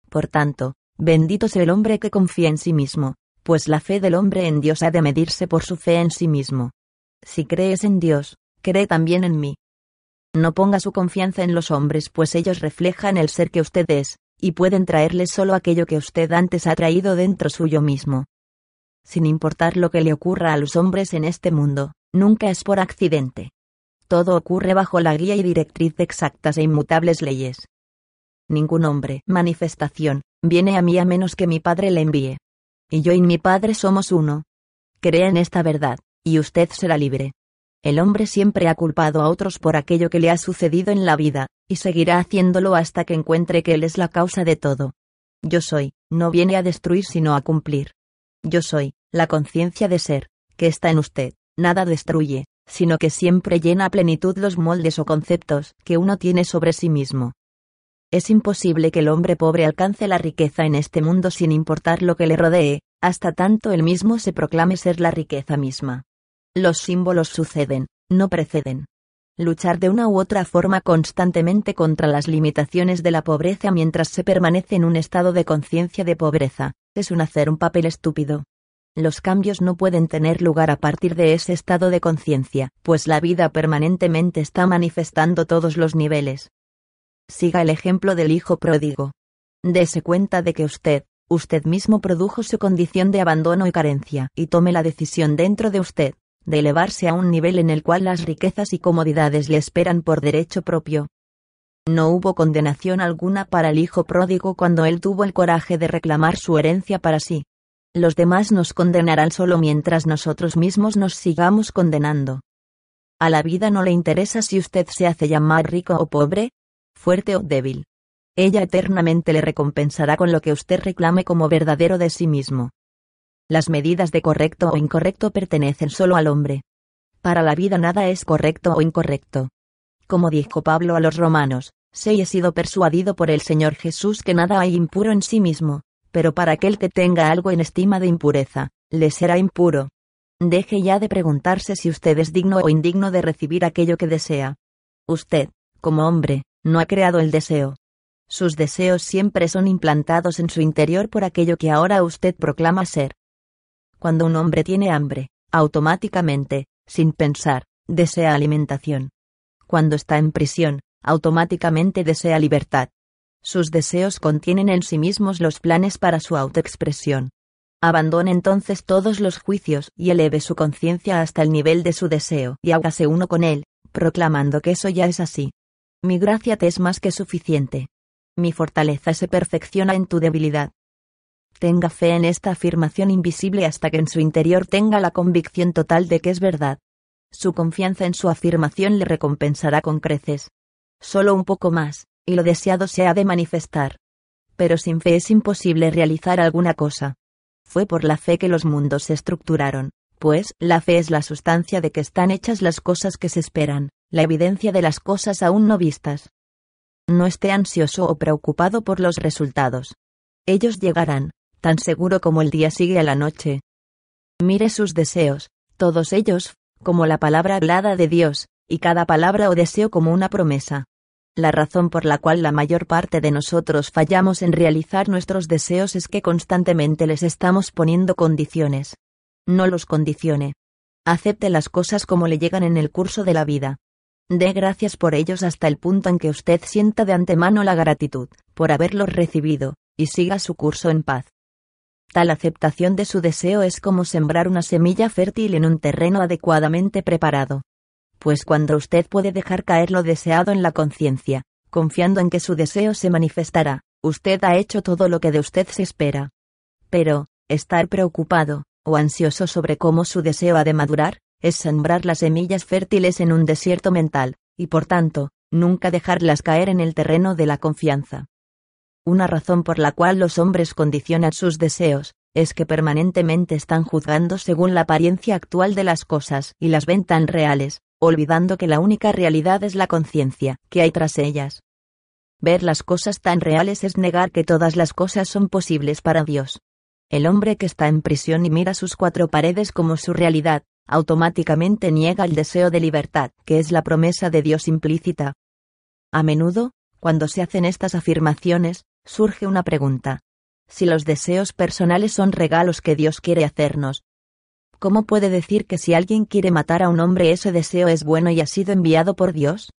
Por 0.09 0.27
tanto, 0.27 0.75
bendito 0.99 1.47
sea 1.47 1.63
el 1.63 1.71
hombre 1.71 2.01
que 2.01 2.11
confía 2.11 2.49
en 2.49 2.59
sí 2.59 2.73
mismo, 2.73 3.15
pues 3.45 3.69
la 3.69 3.79
fe 3.79 4.01
del 4.01 4.15
hombre 4.17 4.49
en 4.49 4.61
Dios 4.61 4.83
ha 4.83 4.91
de 4.91 5.01
medirse 5.01 5.47
por 5.47 5.63
su 5.63 5.77
fe 5.77 6.01
en 6.01 6.11
sí 6.11 6.27
mismo. 6.27 6.73
Si 7.23 7.45
crees 7.45 7.85
en 7.85 8.01
Dios, 8.01 8.37
cree 8.63 8.87
también 8.87 9.25
en 9.25 9.39
mí. 9.39 9.57
No 10.35 10.53
ponga 10.53 10.81
su 10.81 10.93
confianza 10.93 11.43
en 11.43 11.55
los 11.55 11.71
hombres, 11.71 12.09
pues 12.11 12.35
ellos 12.35 12.61
reflejan 12.61 13.17
el 13.17 13.29
ser 13.29 13.51
que 13.51 13.61
usted 13.61 13.85
es, 13.91 14.17
y 14.41 14.53
pueden 14.53 14.87
traerle 14.87 15.27
solo 15.27 15.55
aquello 15.55 15.87
que 15.87 15.97
usted 15.97 16.33
antes 16.33 16.67
ha 16.67 16.75
traído 16.75 17.17
dentro 17.17 17.51
suyo 17.51 17.81
mismo 17.81 18.25
sin 19.05 19.27
importar 19.27 19.77
lo 19.77 19.91
que 19.91 20.01
le 20.01 20.13
ocurra 20.13 20.53
a 20.53 20.57
los 20.57 20.77
hombres 20.77 21.15
en 21.15 21.25
este 21.25 21.51
mundo, 21.51 21.93
nunca 22.13 22.51
es 22.51 22.65
por 22.65 22.81
accidente. 22.81 23.51
Todo 24.09 24.37
ocurre 24.37 24.75
bajo 24.75 25.01
la 25.01 25.17
guía 25.17 25.35
y 25.37 25.43
directriz 25.43 25.97
de 25.97 26.05
exactas 26.05 26.59
e 26.59 26.63
inmutables 26.63 27.23
leyes. 27.23 27.69
Ningún 28.49 28.85
hombre, 28.85 29.23
manifestación, 29.27 30.23
viene 30.43 30.77
a 30.77 30.83
mí 30.83 30.99
a 30.99 31.05
menos 31.05 31.37
que 31.37 31.47
mi 31.47 31.61
Padre 31.61 31.91
le 31.91 32.03
envíe. 32.03 32.39
Y 32.91 33.01
yo 33.01 33.13
y 33.13 33.23
mi 33.23 33.39
Padre 33.39 33.75
somos 33.75 34.13
uno. 34.13 34.43
Crea 35.01 35.29
en 35.29 35.37
esta 35.37 35.63
verdad, 35.63 35.99
y 36.25 36.39
usted 36.39 36.69
será 36.73 36.97
libre. 36.97 37.33
El 37.83 37.99
hombre 37.99 38.27
siempre 38.27 38.69
ha 38.69 38.75
culpado 38.75 39.23
a 39.23 39.29
otros 39.29 39.59
por 39.59 39.77
aquello 39.77 40.09
que 40.09 40.21
le 40.21 40.31
ha 40.31 40.39
sucedido 40.39 40.93
en 40.93 41.05
la 41.05 41.17
vida, 41.17 41.49
y 41.69 41.77
seguirá 41.77 42.19
haciéndolo 42.19 42.75
hasta 42.75 43.05
que 43.05 43.15
encuentre 43.15 43.63
que 43.63 43.75
él 43.75 43.83
es 43.83 43.99
la 43.99 44.09
causa 44.09 44.45
de 44.45 44.57
todo. 44.57 44.93
Yo 45.43 45.61
soy, 45.61 45.93
no 46.11 46.31
viene 46.31 46.57
a 46.57 46.63
destruir 46.63 47.05
sino 47.05 47.35
a 47.35 47.41
cumplir. 47.41 47.93
Yo 48.45 48.63
soy, 48.63 48.95
la 49.11 49.27
conciencia 49.27 49.89
de 49.89 49.99
ser, 49.99 50.29
que 50.57 50.69
está 50.69 50.91
en 50.91 50.99
usted, 50.99 51.33
nada 51.57 51.85
destruye, 51.85 52.45
sino 52.67 52.99
que 52.99 53.11
siempre 53.11 53.59
llena 53.59 53.87
a 53.87 53.91
plenitud 53.91 54.39
los 54.39 54.59
moldes 54.59 55.01
o 55.01 55.05
conceptos 55.05 55.75
que 55.85 55.99
uno 55.99 56.17
tiene 56.17 56.45
sobre 56.45 56.73
sí 56.73 56.89
mismo. 56.89 57.33
Es 58.13 58.31
imposible 58.31 58.91
que 58.93 59.01
el 59.01 59.09
hombre 59.09 59.37
pobre 59.37 59.65
alcance 59.65 60.07
la 60.07 60.19
riqueza 60.19 60.65
en 60.65 60.75
este 60.75 61.03
mundo 61.03 61.31
sin 61.31 61.51
importar 61.51 62.03
lo 62.03 62.15
que 62.15 62.27
le 62.27 62.37
rodee, 62.37 62.81
hasta 63.01 63.33
tanto 63.33 63.73
él 63.73 63.83
mismo 63.83 64.19
se 64.19 64.33
proclame 64.33 64.77
ser 64.77 65.01
la 65.01 65.11
riqueza 65.11 65.57
misma. 65.57 66.05
Los 66.55 66.79
símbolos 66.79 67.29
suceden, 67.29 67.87
no 68.11 68.29
preceden. 68.29 68.85
Luchar 69.39 69.79
de 69.79 69.89
una 69.89 70.07
u 70.07 70.21
otra 70.21 70.45
forma 70.45 70.83
constantemente 70.83 71.73
contra 71.73 72.07
las 72.07 72.29
limitaciones 72.29 73.03
de 73.03 73.11
la 73.11 73.25
pobreza 73.25 73.71
mientras 73.71 74.09
se 74.09 74.23
permanece 74.23 74.77
en 74.77 74.85
un 74.85 74.97
estado 74.97 75.33
de 75.33 75.47
conciencia 75.47 76.05
de 76.05 76.15
pobreza, 76.15 76.75
es 76.95 77.11
un 77.11 77.23
hacer 77.23 77.49
un 77.49 77.57
papel 77.57 77.87
estúpido. 77.87 78.45
Los 78.95 79.23
cambios 79.23 79.63
no 79.63 79.77
pueden 79.77 80.09
tener 80.09 80.43
lugar 80.43 80.71
a 80.71 80.77
partir 80.77 81.15
de 81.15 81.33
ese 81.33 81.55
estado 81.55 81.89
de 81.89 82.03
conciencia, 82.03 82.69
pues 82.83 83.07
la 83.07 83.21
vida 83.21 83.49
permanentemente 83.49 84.43
está 84.43 84.67
manifestando 84.67 85.47
todos 85.47 85.79
los 85.79 85.95
niveles. 85.95 86.51
Siga 87.31 87.63
el 87.63 87.71
ejemplo 87.71 88.15
del 88.15 88.31
hijo 88.31 88.59
pródigo. 88.59 89.13
Dese 89.65 90.03
cuenta 90.03 90.43
de 90.43 90.53
que 90.53 90.67
usted, 90.67 91.05
usted 91.31 91.65
mismo 91.65 92.03
produjo 92.03 92.43
su 92.43 92.59
condición 92.59 93.11
de 93.11 93.23
abandono 93.23 93.67
y 93.67 93.73
carencia, 93.73 94.29
y 94.35 94.49
tome 94.49 94.73
la 94.73 94.83
decisión 94.83 95.37
dentro 95.37 95.71
de 95.71 95.81
usted, 95.81 96.15
de 96.45 96.59
elevarse 96.59 97.09
a 97.09 97.15
un 97.15 97.31
nivel 97.31 97.59
en 97.59 97.71
el 97.71 97.83
cual 97.83 98.05
las 98.05 98.25
riquezas 98.25 98.73
y 98.73 98.79
comodidades 98.79 99.49
le 99.49 99.57
esperan 99.57 100.03
por 100.03 100.21
derecho 100.21 100.63
propio. 100.63 101.09
No 101.89 102.09
hubo 102.11 102.35
condenación 102.35 103.01
alguna 103.01 103.45
para 103.45 103.71
el 103.71 103.79
hijo 103.79 104.05
pródigo 104.05 104.55
cuando 104.55 104.85
él 104.85 105.01
tuvo 105.01 105.25
el 105.25 105.33
coraje 105.33 105.79
de 105.79 105.89
reclamar 105.89 106.37
su 106.37 106.59
herencia 106.59 106.99
para 106.99 107.19
sí. 107.19 107.45
Los 107.95 108.15
demás 108.15 108.53
nos 108.53 108.73
condenarán 108.73 109.33
solo 109.33 109.59
mientras 109.59 110.07
nosotros 110.07 110.57
mismos 110.57 110.97
nos 110.97 111.15
sigamos 111.15 111.73
condenando. 111.73 112.41
A 113.21 113.31
la 113.31 113.43
vida 113.43 113.71
no 113.71 113.83
le 113.83 113.91
interesa 113.91 114.43
si 114.43 114.59
usted 114.59 114.87
se 114.91 115.07
hace 115.07 115.29
llamar 115.29 115.71
rico 115.71 115.95
o 115.97 116.07
pobre, 116.07 116.51
fuerte 116.95 117.37
o 117.37 117.41
débil. 117.41 117.85
Ella 118.37 118.63
eternamente 118.63 119.33
le 119.33 119.41
recompensará 119.41 120.17
con 120.17 120.33
lo 120.33 120.41
que 120.41 120.53
usted 120.53 120.81
reclame 120.81 121.25
como 121.25 121.49
verdadero 121.49 121.99
de 121.99 122.11
sí 122.11 122.27
mismo. 122.27 122.71
Las 123.49 123.69
medidas 123.69 124.13
de 124.13 124.23
correcto 124.23 124.71
o 124.71 124.77
incorrecto 124.77 125.31
pertenecen 125.31 125.91
solo 125.91 126.17
al 126.17 126.27
hombre. 126.27 126.63
Para 127.21 127.43
la 127.43 127.55
vida 127.55 127.79
nada 127.79 128.09
es 128.09 128.25
correcto 128.25 128.75
o 128.75 128.81
incorrecto. 128.81 129.49
Como 130.07 130.31
dijo 130.31 130.63
Pablo 130.63 130.97
a 130.97 131.01
los 131.01 131.17
romanos, 131.17 131.73
y 132.07 132.21
he 132.21 132.27
sido 132.27 132.53
persuadido 132.53 133.15
por 133.15 133.31
el 133.31 133.41
Señor 133.41 133.75
Jesús 133.75 134.23
que 134.23 134.35
nada 134.35 134.61
hay 134.61 134.75
impuro 134.75 135.13
en 135.13 135.23
sí 135.23 135.41
mismo, 135.41 135.83
pero 136.11 136.35
para 136.35 136.53
aquel 136.53 136.79
que 136.79 136.89
tenga 136.89 137.31
algo 137.31 137.51
en 137.51 137.61
estima 137.61 138.01
de 138.01 138.07
impureza, 138.07 138.71
le 138.91 139.11
será 139.11 139.39
impuro. 139.39 139.89
Deje 140.41 140.83
ya 140.83 140.99
de 140.99 141.09
preguntarse 141.09 141.77
si 141.77 141.89
usted 141.89 142.19
es 142.19 142.33
digno 142.33 142.59
o 142.59 142.69
indigno 142.69 143.11
de 143.11 143.23
recibir 143.23 143.65
aquello 143.65 143.97
que 143.97 144.07
desea. 144.07 144.57
Usted, 145.07 145.51
como 145.81 146.07
hombre, 146.07 146.43
no 146.65 146.81
ha 146.81 146.87
creado 146.87 147.21
el 147.21 147.31
deseo. 147.31 147.77
Sus 148.29 148.57
deseos 148.57 149.03
siempre 149.03 149.47
son 149.49 149.69
implantados 149.69 150.41
en 150.41 150.49
su 150.49 150.61
interior 150.61 151.09
por 151.11 151.23
aquello 151.23 151.57
que 151.57 151.71
ahora 151.71 152.03
usted 152.03 152.35
proclama 152.35 152.87
ser. 152.87 153.13
Cuando 154.03 154.27
un 154.27 154.35
hombre 154.35 154.65
tiene 154.65 154.91
hambre, 154.91 155.29
automáticamente, 155.53 156.67
sin 156.89 157.13
pensar, 157.13 157.67
desea 157.87 158.35
alimentación. 158.35 159.11
Cuando 159.69 159.95
está 159.95 160.19
en 160.19 160.33
prisión, 160.33 160.81
automáticamente 161.05 162.03
desea 162.03 162.41
libertad. 162.41 162.89
Sus 163.45 163.71
deseos 163.71 164.19
contienen 164.19 164.71
en 164.71 164.83
sí 164.83 164.99
mismos 164.99 165.41
los 165.41 165.61
planes 165.61 165.99
para 165.99 166.19
su 166.19 166.37
autoexpresión. 166.37 167.31
Abandone 167.81 168.33
entonces 168.33 168.85
todos 168.85 169.21
los 169.21 169.39
juicios 169.39 169.93
y 169.95 170.11
eleve 170.11 170.41
su 170.41 170.57
conciencia 170.57 171.21
hasta 171.21 171.43
el 171.43 171.53
nivel 171.53 171.85
de 171.85 171.93
su 171.93 172.09
deseo 172.09 172.57
y 172.61 172.73
hágase 172.73 173.07
uno 173.07 173.29
con 173.29 173.45
él, 173.45 173.63
proclamando 173.93 174.63
que 174.63 174.73
eso 174.73 174.89
ya 174.89 175.07
es 175.07 175.21
así. 175.21 175.53
Mi 176.03 176.19
gracia 176.19 176.57
te 176.57 176.67
es 176.67 176.81
más 176.81 176.99
que 176.99 177.13
suficiente. 177.13 177.87
Mi 178.37 178.51
fortaleza 178.51 179.15
se 179.15 179.29
perfecciona 179.29 179.95
en 179.95 180.07
tu 180.07 180.19
debilidad. 180.19 180.73
Tenga 181.63 181.91
fe 181.91 182.17
en 182.17 182.25
esta 182.25 182.51
afirmación 182.51 183.09
invisible 183.09 183.67
hasta 183.67 183.89
que 183.89 183.99
en 183.99 184.09
su 184.09 184.19
interior 184.19 184.67
tenga 184.67 184.99
la 184.99 185.13
convicción 185.13 185.73
total 185.73 186.09
de 186.09 186.19
que 186.19 186.31
es 186.31 186.41
verdad. 186.41 186.81
Su 187.31 187.53
confianza 187.53 188.05
en 188.05 188.15
su 188.15 188.29
afirmación 188.29 188.99
le 188.99 189.05
recompensará 189.05 189.81
con 189.81 190.01
creces. 190.01 190.51
Solo 191.01 191.37
un 191.37 191.45
poco 191.45 191.71
más, 191.71 192.09
y 192.27 192.35
lo 192.35 192.43
deseado 192.43 192.89
se 192.89 193.07
ha 193.07 193.15
de 193.15 193.25
manifestar. 193.25 193.99
Pero 194.57 194.77
sin 194.77 195.01
fe 195.01 195.15
es 195.15 195.31
imposible 195.31 195.93
realizar 195.93 196.41
alguna 196.41 196.75
cosa. 196.75 197.15
Fue 197.65 197.87
por 197.87 198.03
la 198.03 198.17
fe 198.17 198.39
que 198.39 198.49
los 198.49 198.65
mundos 198.65 199.05
se 199.05 199.15
estructuraron, 199.15 199.91
pues 200.19 200.55
la 200.59 200.81
fe 200.81 200.99
es 200.99 201.11
la 201.11 201.23
sustancia 201.23 201.81
de 201.81 201.93
que 201.93 202.01
están 202.01 202.33
hechas 202.33 202.61
las 202.61 202.81
cosas 202.81 203.17
que 203.17 203.29
se 203.29 203.39
esperan, 203.39 203.91
la 204.11 204.23
evidencia 204.23 204.73
de 204.73 204.83
las 204.83 204.99
cosas 204.99 205.45
aún 205.45 205.69
no 205.69 205.79
vistas. 205.79 206.31
No 207.09 207.25
esté 207.25 207.53
ansioso 207.53 208.07
o 208.07 208.19
preocupado 208.19 208.83
por 208.83 208.99
los 208.99 209.15
resultados. 209.19 209.95
Ellos 210.45 210.81
llegarán, 210.81 211.31
tan 211.63 211.79
seguro 211.79 212.21
como 212.21 212.43
el 212.43 212.51
día 212.51 212.71
sigue 212.71 212.99
a 212.99 213.05
la 213.05 213.15
noche. 213.15 213.61
Mire 214.43 214.69
sus 214.69 214.95
deseos, 214.95 215.49
todos 215.77 216.13
ellos, 216.13 216.57
como 216.83 217.07
la 217.07 217.19
palabra 217.19 217.57
hablada 217.57 217.95
de 217.95 218.09
Dios, 218.09 218.49
y 218.69 218.79
cada 218.79 219.07
palabra 219.07 219.49
o 219.49 219.55
deseo 219.55 219.89
como 219.89 220.13
una 220.13 220.29
promesa. 220.29 220.85
La 221.37 221.53
razón 221.53 221.89
por 221.89 222.05
la 222.05 222.19
cual 222.19 222.43
la 222.43 222.51
mayor 222.51 222.87
parte 222.87 223.21
de 223.21 223.31
nosotros 223.31 223.93
fallamos 223.93 224.43
en 224.43 224.53
realizar 224.53 225.09
nuestros 225.09 225.47
deseos 225.47 225.95
es 225.95 226.09
que 226.09 226.21
constantemente 226.21 227.07
les 227.07 227.23
estamos 227.23 227.71
poniendo 227.71 228.17
condiciones. 228.17 228.97
No 229.47 229.69
los 229.69 229.87
condicione. 229.87 230.55
Acepte 231.07 231.49
las 231.49 231.69
cosas 231.69 232.07
como 232.07 232.27
le 232.27 232.39
llegan 232.39 232.65
en 232.65 232.77
el 232.77 232.91
curso 232.91 233.23
de 233.23 233.35
la 233.35 233.45
vida. 233.45 233.77
Dé 234.29 234.53
gracias 234.53 234.97
por 234.97 235.15
ellos 235.15 235.45
hasta 235.45 235.69
el 235.69 235.79
punto 235.79 236.09
en 236.09 236.19
que 236.19 236.29
usted 236.29 236.61
sienta 236.65 237.05
de 237.05 237.13
antemano 237.13 237.63
la 237.63 237.77
gratitud, 237.77 238.29
por 238.53 238.73
haberlos 238.73 239.09
recibido, 239.09 239.75
y 239.97 240.07
siga 240.07 240.41
su 240.41 240.57
curso 240.57 240.91
en 240.91 241.05
paz. 241.05 241.27
Tal 242.13 242.29
aceptación 242.29 242.95
de 242.95 243.07
su 243.07 243.23
deseo 243.23 243.63
es 243.63 243.81
como 243.81 244.05
sembrar 244.05 244.47
una 244.47 244.61
semilla 244.61 245.09
fértil 245.09 245.55
en 245.55 245.65
un 245.65 245.79
terreno 245.79 246.21
adecuadamente 246.21 247.03
preparado. 247.03 247.63
Pues 248.19 248.45
cuando 248.45 248.77
usted 248.77 249.07
puede 249.09 249.33
dejar 249.33 249.65
caer 249.65 249.91
lo 249.91 250.03
deseado 250.03 250.53
en 250.53 250.61
la 250.61 250.73
conciencia, 250.73 251.43
confiando 251.71 252.21
en 252.21 252.29
que 252.29 252.39
su 252.39 252.55
deseo 252.55 252.93
se 252.93 253.09
manifestará, 253.09 253.81
usted 254.03 254.45
ha 254.45 254.57
hecho 254.57 254.83
todo 254.83 255.09
lo 255.09 255.21
que 255.21 255.33
de 255.33 255.39
usted 255.39 255.67
se 255.69 255.83
espera. 255.83 256.29
Pero, 256.91 257.29
estar 257.49 257.89
preocupado, 257.89 258.65
o 258.85 258.97
ansioso 258.97 259.47
sobre 259.47 259.79
cómo 259.79 260.05
su 260.05 260.21
deseo 260.21 260.59
ha 260.59 260.65
de 260.65 260.75
madurar, 260.75 261.19
es 261.41 261.57
sembrar 261.57 262.05
las 262.05 262.19
semillas 262.19 262.67
fértiles 262.67 263.21
en 263.21 263.33
un 263.33 263.47
desierto 263.47 263.91
mental, 263.91 264.37
y 264.59 264.67
por 264.67 264.85
tanto, 264.85 265.31
nunca 265.51 265.91
dejarlas 265.91 266.43
caer 266.43 266.69
en 266.69 266.81
el 266.81 266.95
terreno 266.95 267.35
de 267.35 267.47
la 267.47 267.57
confianza. 267.57 268.27
Una 269.05 269.27
razón 269.27 269.65
por 269.65 269.81
la 269.81 269.91
cual 269.91 270.21
los 270.21 270.39
hombres 270.39 270.75
condicionan 270.75 271.33
sus 271.33 271.59
deseos, 271.59 272.15
es 272.35 272.55
que 272.55 272.67
permanentemente 272.67 273.57
están 273.57 273.83
juzgando 273.83 274.39
según 274.39 274.75
la 274.75 274.83
apariencia 274.83 275.35
actual 275.35 275.75
de 275.75 275.83
las 275.83 276.05
cosas 276.05 276.55
y 276.61 276.69
las 276.69 276.87
ven 276.87 277.05
tan 277.05 277.27
reales, 277.27 277.81
olvidando 277.99 278.57
que 278.57 278.69
la 278.69 278.79
única 278.79 279.11
realidad 279.11 279.65
es 279.65 279.75
la 279.75 279.89
conciencia 279.89 280.57
que 280.69 280.83
hay 280.83 280.93
tras 280.93 281.19
ellas. 281.19 281.63
Ver 282.41 282.63
las 282.63 282.83
cosas 282.85 283.21
tan 283.21 283.41
reales 283.41 283.83
es 283.83 283.97
negar 283.97 284.31
que 284.31 284.45
todas 284.45 284.77
las 284.77 284.93
cosas 284.93 285.29
son 285.29 285.49
posibles 285.49 286.01
para 286.01 286.23
Dios. 286.23 286.61
El 287.11 287.27
hombre 287.27 287.57
que 287.57 287.67
está 287.67 287.89
en 287.89 288.03
prisión 288.03 288.47
y 288.47 288.51
mira 288.51 288.73
sus 288.73 288.97
cuatro 288.97 289.29
paredes 289.29 289.73
como 289.73 289.97
su 289.97 290.13
realidad, 290.13 290.63
automáticamente 290.87 291.93
niega 291.93 292.25
el 292.25 292.35
deseo 292.35 292.71
de 292.71 292.81
libertad, 292.81 293.33
que 293.45 293.59
es 293.59 293.73
la 293.73 293.83
promesa 293.83 294.31
de 294.31 294.43
Dios 294.43 294.69
implícita. 294.69 295.35
A 296.13 296.23
menudo, 296.23 296.71
cuando 297.01 297.29
se 297.29 297.43
hacen 297.43 297.65
estas 297.65 297.95
afirmaciones, 297.95 298.85
surge 299.05 299.47
una 299.47 299.63
pregunta. 299.63 300.21
Si 300.69 300.87
los 300.87 301.05
deseos 301.05 301.53
personales 301.53 302.13
son 302.13 302.33
regalos 302.33 302.81
que 302.81 302.97
Dios 302.97 303.21
quiere 303.21 303.45
hacernos, 303.45 304.05
¿cómo 304.79 305.05
puede 305.05 305.29
decir 305.29 305.67
que 305.67 305.79
si 305.79 305.95
alguien 305.95 306.25
quiere 306.25 306.51
matar 306.51 306.83
a 306.83 306.89
un 306.89 307.01
hombre 307.01 307.31
ese 307.31 307.53
deseo 307.53 307.89
es 307.89 308.05
bueno 308.05 308.31
y 308.31 308.41
ha 308.41 308.47
sido 308.47 308.73
enviado 308.73 309.15
por 309.15 309.33
Dios? 309.33 309.71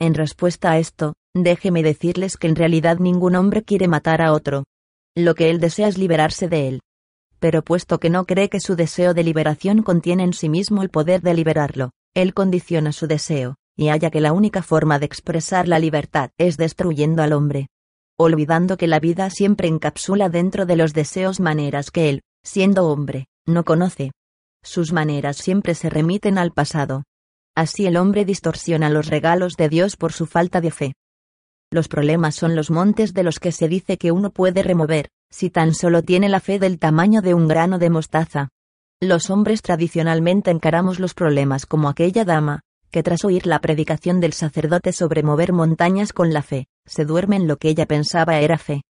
En 0.00 0.14
respuesta 0.14 0.72
a 0.72 0.78
esto, 0.78 1.14
déjeme 1.34 1.82
decirles 1.82 2.36
que 2.36 2.46
en 2.46 2.56
realidad 2.56 2.98
ningún 2.98 3.34
hombre 3.34 3.62
quiere 3.62 3.88
matar 3.88 4.22
a 4.22 4.32
otro. 4.32 4.64
Lo 5.16 5.34
que 5.34 5.50
él 5.50 5.60
desea 5.60 5.88
es 5.88 5.98
liberarse 5.98 6.48
de 6.48 6.68
él. 6.68 6.80
Pero 7.40 7.62
puesto 7.62 7.98
que 7.98 8.10
no 8.10 8.24
cree 8.24 8.48
que 8.48 8.60
su 8.60 8.74
deseo 8.74 9.14
de 9.14 9.22
liberación 9.22 9.82
contiene 9.82 10.24
en 10.24 10.32
sí 10.32 10.48
mismo 10.48 10.82
el 10.82 10.90
poder 10.90 11.20
de 11.20 11.34
liberarlo, 11.34 11.90
él 12.14 12.34
condiciona 12.34 12.92
su 12.92 13.06
deseo, 13.06 13.56
y 13.76 13.88
halla 13.88 14.10
que 14.10 14.20
la 14.20 14.32
única 14.32 14.62
forma 14.62 14.98
de 14.98 15.06
expresar 15.06 15.68
la 15.68 15.78
libertad 15.78 16.30
es 16.38 16.56
destruyendo 16.56 17.22
al 17.22 17.32
hombre 17.32 17.68
olvidando 18.18 18.76
que 18.76 18.88
la 18.88 18.98
vida 18.98 19.30
siempre 19.30 19.68
encapsula 19.68 20.28
dentro 20.28 20.66
de 20.66 20.76
los 20.76 20.92
deseos 20.92 21.38
maneras 21.38 21.90
que 21.90 22.08
él, 22.08 22.22
siendo 22.42 22.88
hombre, 22.88 23.26
no 23.46 23.64
conoce. 23.64 24.10
Sus 24.62 24.92
maneras 24.92 25.36
siempre 25.36 25.74
se 25.74 25.88
remiten 25.88 26.36
al 26.36 26.52
pasado. 26.52 27.04
Así 27.56 27.86
el 27.86 27.96
hombre 27.96 28.24
distorsiona 28.24 28.90
los 28.90 29.06
regalos 29.06 29.54
de 29.54 29.68
Dios 29.68 29.96
por 29.96 30.12
su 30.12 30.26
falta 30.26 30.60
de 30.60 30.72
fe. 30.72 30.94
Los 31.70 31.86
problemas 31.86 32.34
son 32.34 32.56
los 32.56 32.70
montes 32.70 33.14
de 33.14 33.22
los 33.22 33.38
que 33.38 33.52
se 33.52 33.68
dice 33.68 33.98
que 33.98 34.10
uno 34.10 34.30
puede 34.30 34.62
remover, 34.62 35.08
si 35.30 35.48
tan 35.48 35.74
solo 35.74 36.02
tiene 36.02 36.28
la 36.28 36.40
fe 36.40 36.58
del 36.58 36.78
tamaño 36.78 37.22
de 37.22 37.34
un 37.34 37.46
grano 37.46 37.78
de 37.78 37.90
mostaza. 37.90 38.48
Los 39.00 39.30
hombres 39.30 39.62
tradicionalmente 39.62 40.50
encaramos 40.50 40.98
los 40.98 41.14
problemas 41.14 41.66
como 41.66 41.88
aquella 41.88 42.24
dama, 42.24 42.60
que 42.90 43.02
tras 43.02 43.24
oír 43.24 43.46
la 43.46 43.60
predicación 43.60 44.18
del 44.18 44.32
sacerdote 44.32 44.92
sobre 44.92 45.22
mover 45.22 45.52
montañas 45.52 46.12
con 46.12 46.32
la 46.32 46.42
fe, 46.42 46.66
se 46.88 47.04
duerme 47.04 47.36
en 47.36 47.46
lo 47.46 47.56
que 47.56 47.68
ella 47.68 47.86
pensaba 47.86 48.40
era 48.40 48.58
fe. 48.58 48.82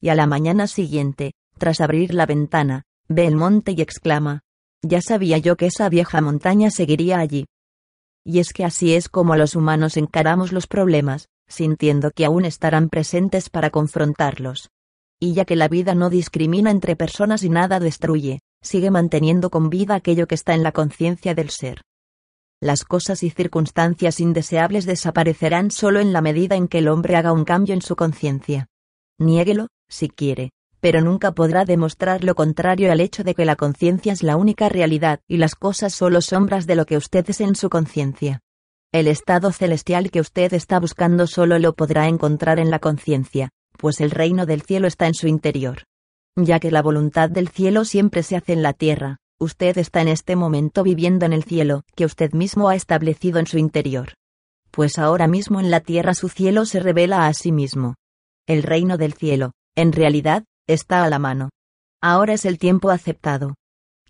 Y 0.00 0.10
a 0.10 0.14
la 0.14 0.26
mañana 0.26 0.66
siguiente, 0.66 1.32
tras 1.58 1.80
abrir 1.80 2.14
la 2.14 2.26
ventana, 2.26 2.84
ve 3.08 3.26
el 3.26 3.36
monte 3.36 3.72
y 3.72 3.80
exclama, 3.80 4.42
ya 4.82 5.00
sabía 5.00 5.38
yo 5.38 5.56
que 5.56 5.66
esa 5.66 5.88
vieja 5.88 6.20
montaña 6.20 6.70
seguiría 6.70 7.18
allí. 7.18 7.46
Y 8.24 8.40
es 8.40 8.52
que 8.52 8.64
así 8.64 8.94
es 8.94 9.08
como 9.08 9.36
los 9.36 9.56
humanos 9.56 9.96
encaramos 9.96 10.52
los 10.52 10.66
problemas, 10.66 11.28
sintiendo 11.48 12.10
que 12.10 12.24
aún 12.24 12.44
estarán 12.44 12.88
presentes 12.88 13.50
para 13.50 13.70
confrontarlos. 13.70 14.70
Y 15.18 15.32
ya 15.32 15.44
que 15.44 15.56
la 15.56 15.68
vida 15.68 15.94
no 15.94 16.10
discrimina 16.10 16.70
entre 16.70 16.94
personas 16.94 17.42
y 17.42 17.48
nada 17.48 17.80
destruye, 17.80 18.40
sigue 18.62 18.90
manteniendo 18.90 19.50
con 19.50 19.70
vida 19.70 19.94
aquello 19.94 20.26
que 20.26 20.34
está 20.34 20.54
en 20.54 20.62
la 20.62 20.72
conciencia 20.72 21.34
del 21.34 21.50
ser 21.50 21.82
las 22.60 22.84
cosas 22.84 23.22
y 23.22 23.30
circunstancias 23.30 24.18
indeseables 24.18 24.86
desaparecerán 24.86 25.70
solo 25.70 26.00
en 26.00 26.12
la 26.12 26.22
medida 26.22 26.56
en 26.56 26.68
que 26.68 26.78
el 26.78 26.88
hombre 26.88 27.16
haga 27.16 27.32
un 27.32 27.44
cambio 27.44 27.74
en 27.74 27.82
su 27.82 27.96
conciencia. 27.96 28.68
Niéguelo, 29.18 29.68
si 29.88 30.08
quiere, 30.08 30.52
pero 30.80 31.02
nunca 31.02 31.32
podrá 31.32 31.64
demostrar 31.64 32.24
lo 32.24 32.34
contrario 32.34 32.90
al 32.90 33.00
hecho 33.00 33.24
de 33.24 33.34
que 33.34 33.44
la 33.44 33.56
conciencia 33.56 34.12
es 34.12 34.22
la 34.22 34.36
única 34.36 34.68
realidad 34.68 35.20
y 35.28 35.36
las 35.36 35.54
cosas 35.54 35.94
solo 35.94 36.22
sombras 36.22 36.66
de 36.66 36.76
lo 36.76 36.86
que 36.86 36.96
usted 36.96 37.28
es 37.28 37.40
en 37.40 37.56
su 37.56 37.68
conciencia. 37.68 38.40
El 38.92 39.08
estado 39.08 39.52
celestial 39.52 40.10
que 40.10 40.20
usted 40.20 40.54
está 40.54 40.80
buscando 40.80 41.26
solo 41.26 41.58
lo 41.58 41.74
podrá 41.74 42.08
encontrar 42.08 42.58
en 42.58 42.70
la 42.70 42.78
conciencia, 42.78 43.50
pues 43.76 44.00
el 44.00 44.10
reino 44.10 44.46
del 44.46 44.62
cielo 44.62 44.86
está 44.86 45.06
en 45.06 45.14
su 45.14 45.26
interior. 45.26 45.82
Ya 46.36 46.58
que 46.60 46.70
la 46.70 46.82
voluntad 46.82 47.28
del 47.28 47.48
cielo 47.48 47.84
siempre 47.84 48.22
se 48.22 48.36
hace 48.36 48.54
en 48.54 48.62
la 48.62 48.72
tierra, 48.72 49.18
Usted 49.38 49.76
está 49.76 50.00
en 50.00 50.08
este 50.08 50.34
momento 50.34 50.82
viviendo 50.82 51.26
en 51.26 51.34
el 51.34 51.44
cielo, 51.44 51.82
que 51.94 52.06
usted 52.06 52.32
mismo 52.32 52.70
ha 52.70 52.74
establecido 52.74 53.38
en 53.38 53.46
su 53.46 53.58
interior. 53.58 54.14
Pues 54.70 54.98
ahora 54.98 55.26
mismo 55.26 55.60
en 55.60 55.70
la 55.70 55.80
tierra 55.80 56.14
su 56.14 56.28
cielo 56.28 56.64
se 56.64 56.80
revela 56.80 57.26
a 57.26 57.32
sí 57.34 57.52
mismo. 57.52 57.96
El 58.46 58.62
reino 58.62 58.96
del 58.96 59.12
cielo, 59.12 59.52
en 59.74 59.92
realidad, 59.92 60.44
está 60.66 61.04
a 61.04 61.10
la 61.10 61.18
mano. 61.18 61.50
Ahora 62.02 62.32
es 62.34 62.46
el 62.46 62.58
tiempo 62.58 62.90
aceptado. 62.90 63.54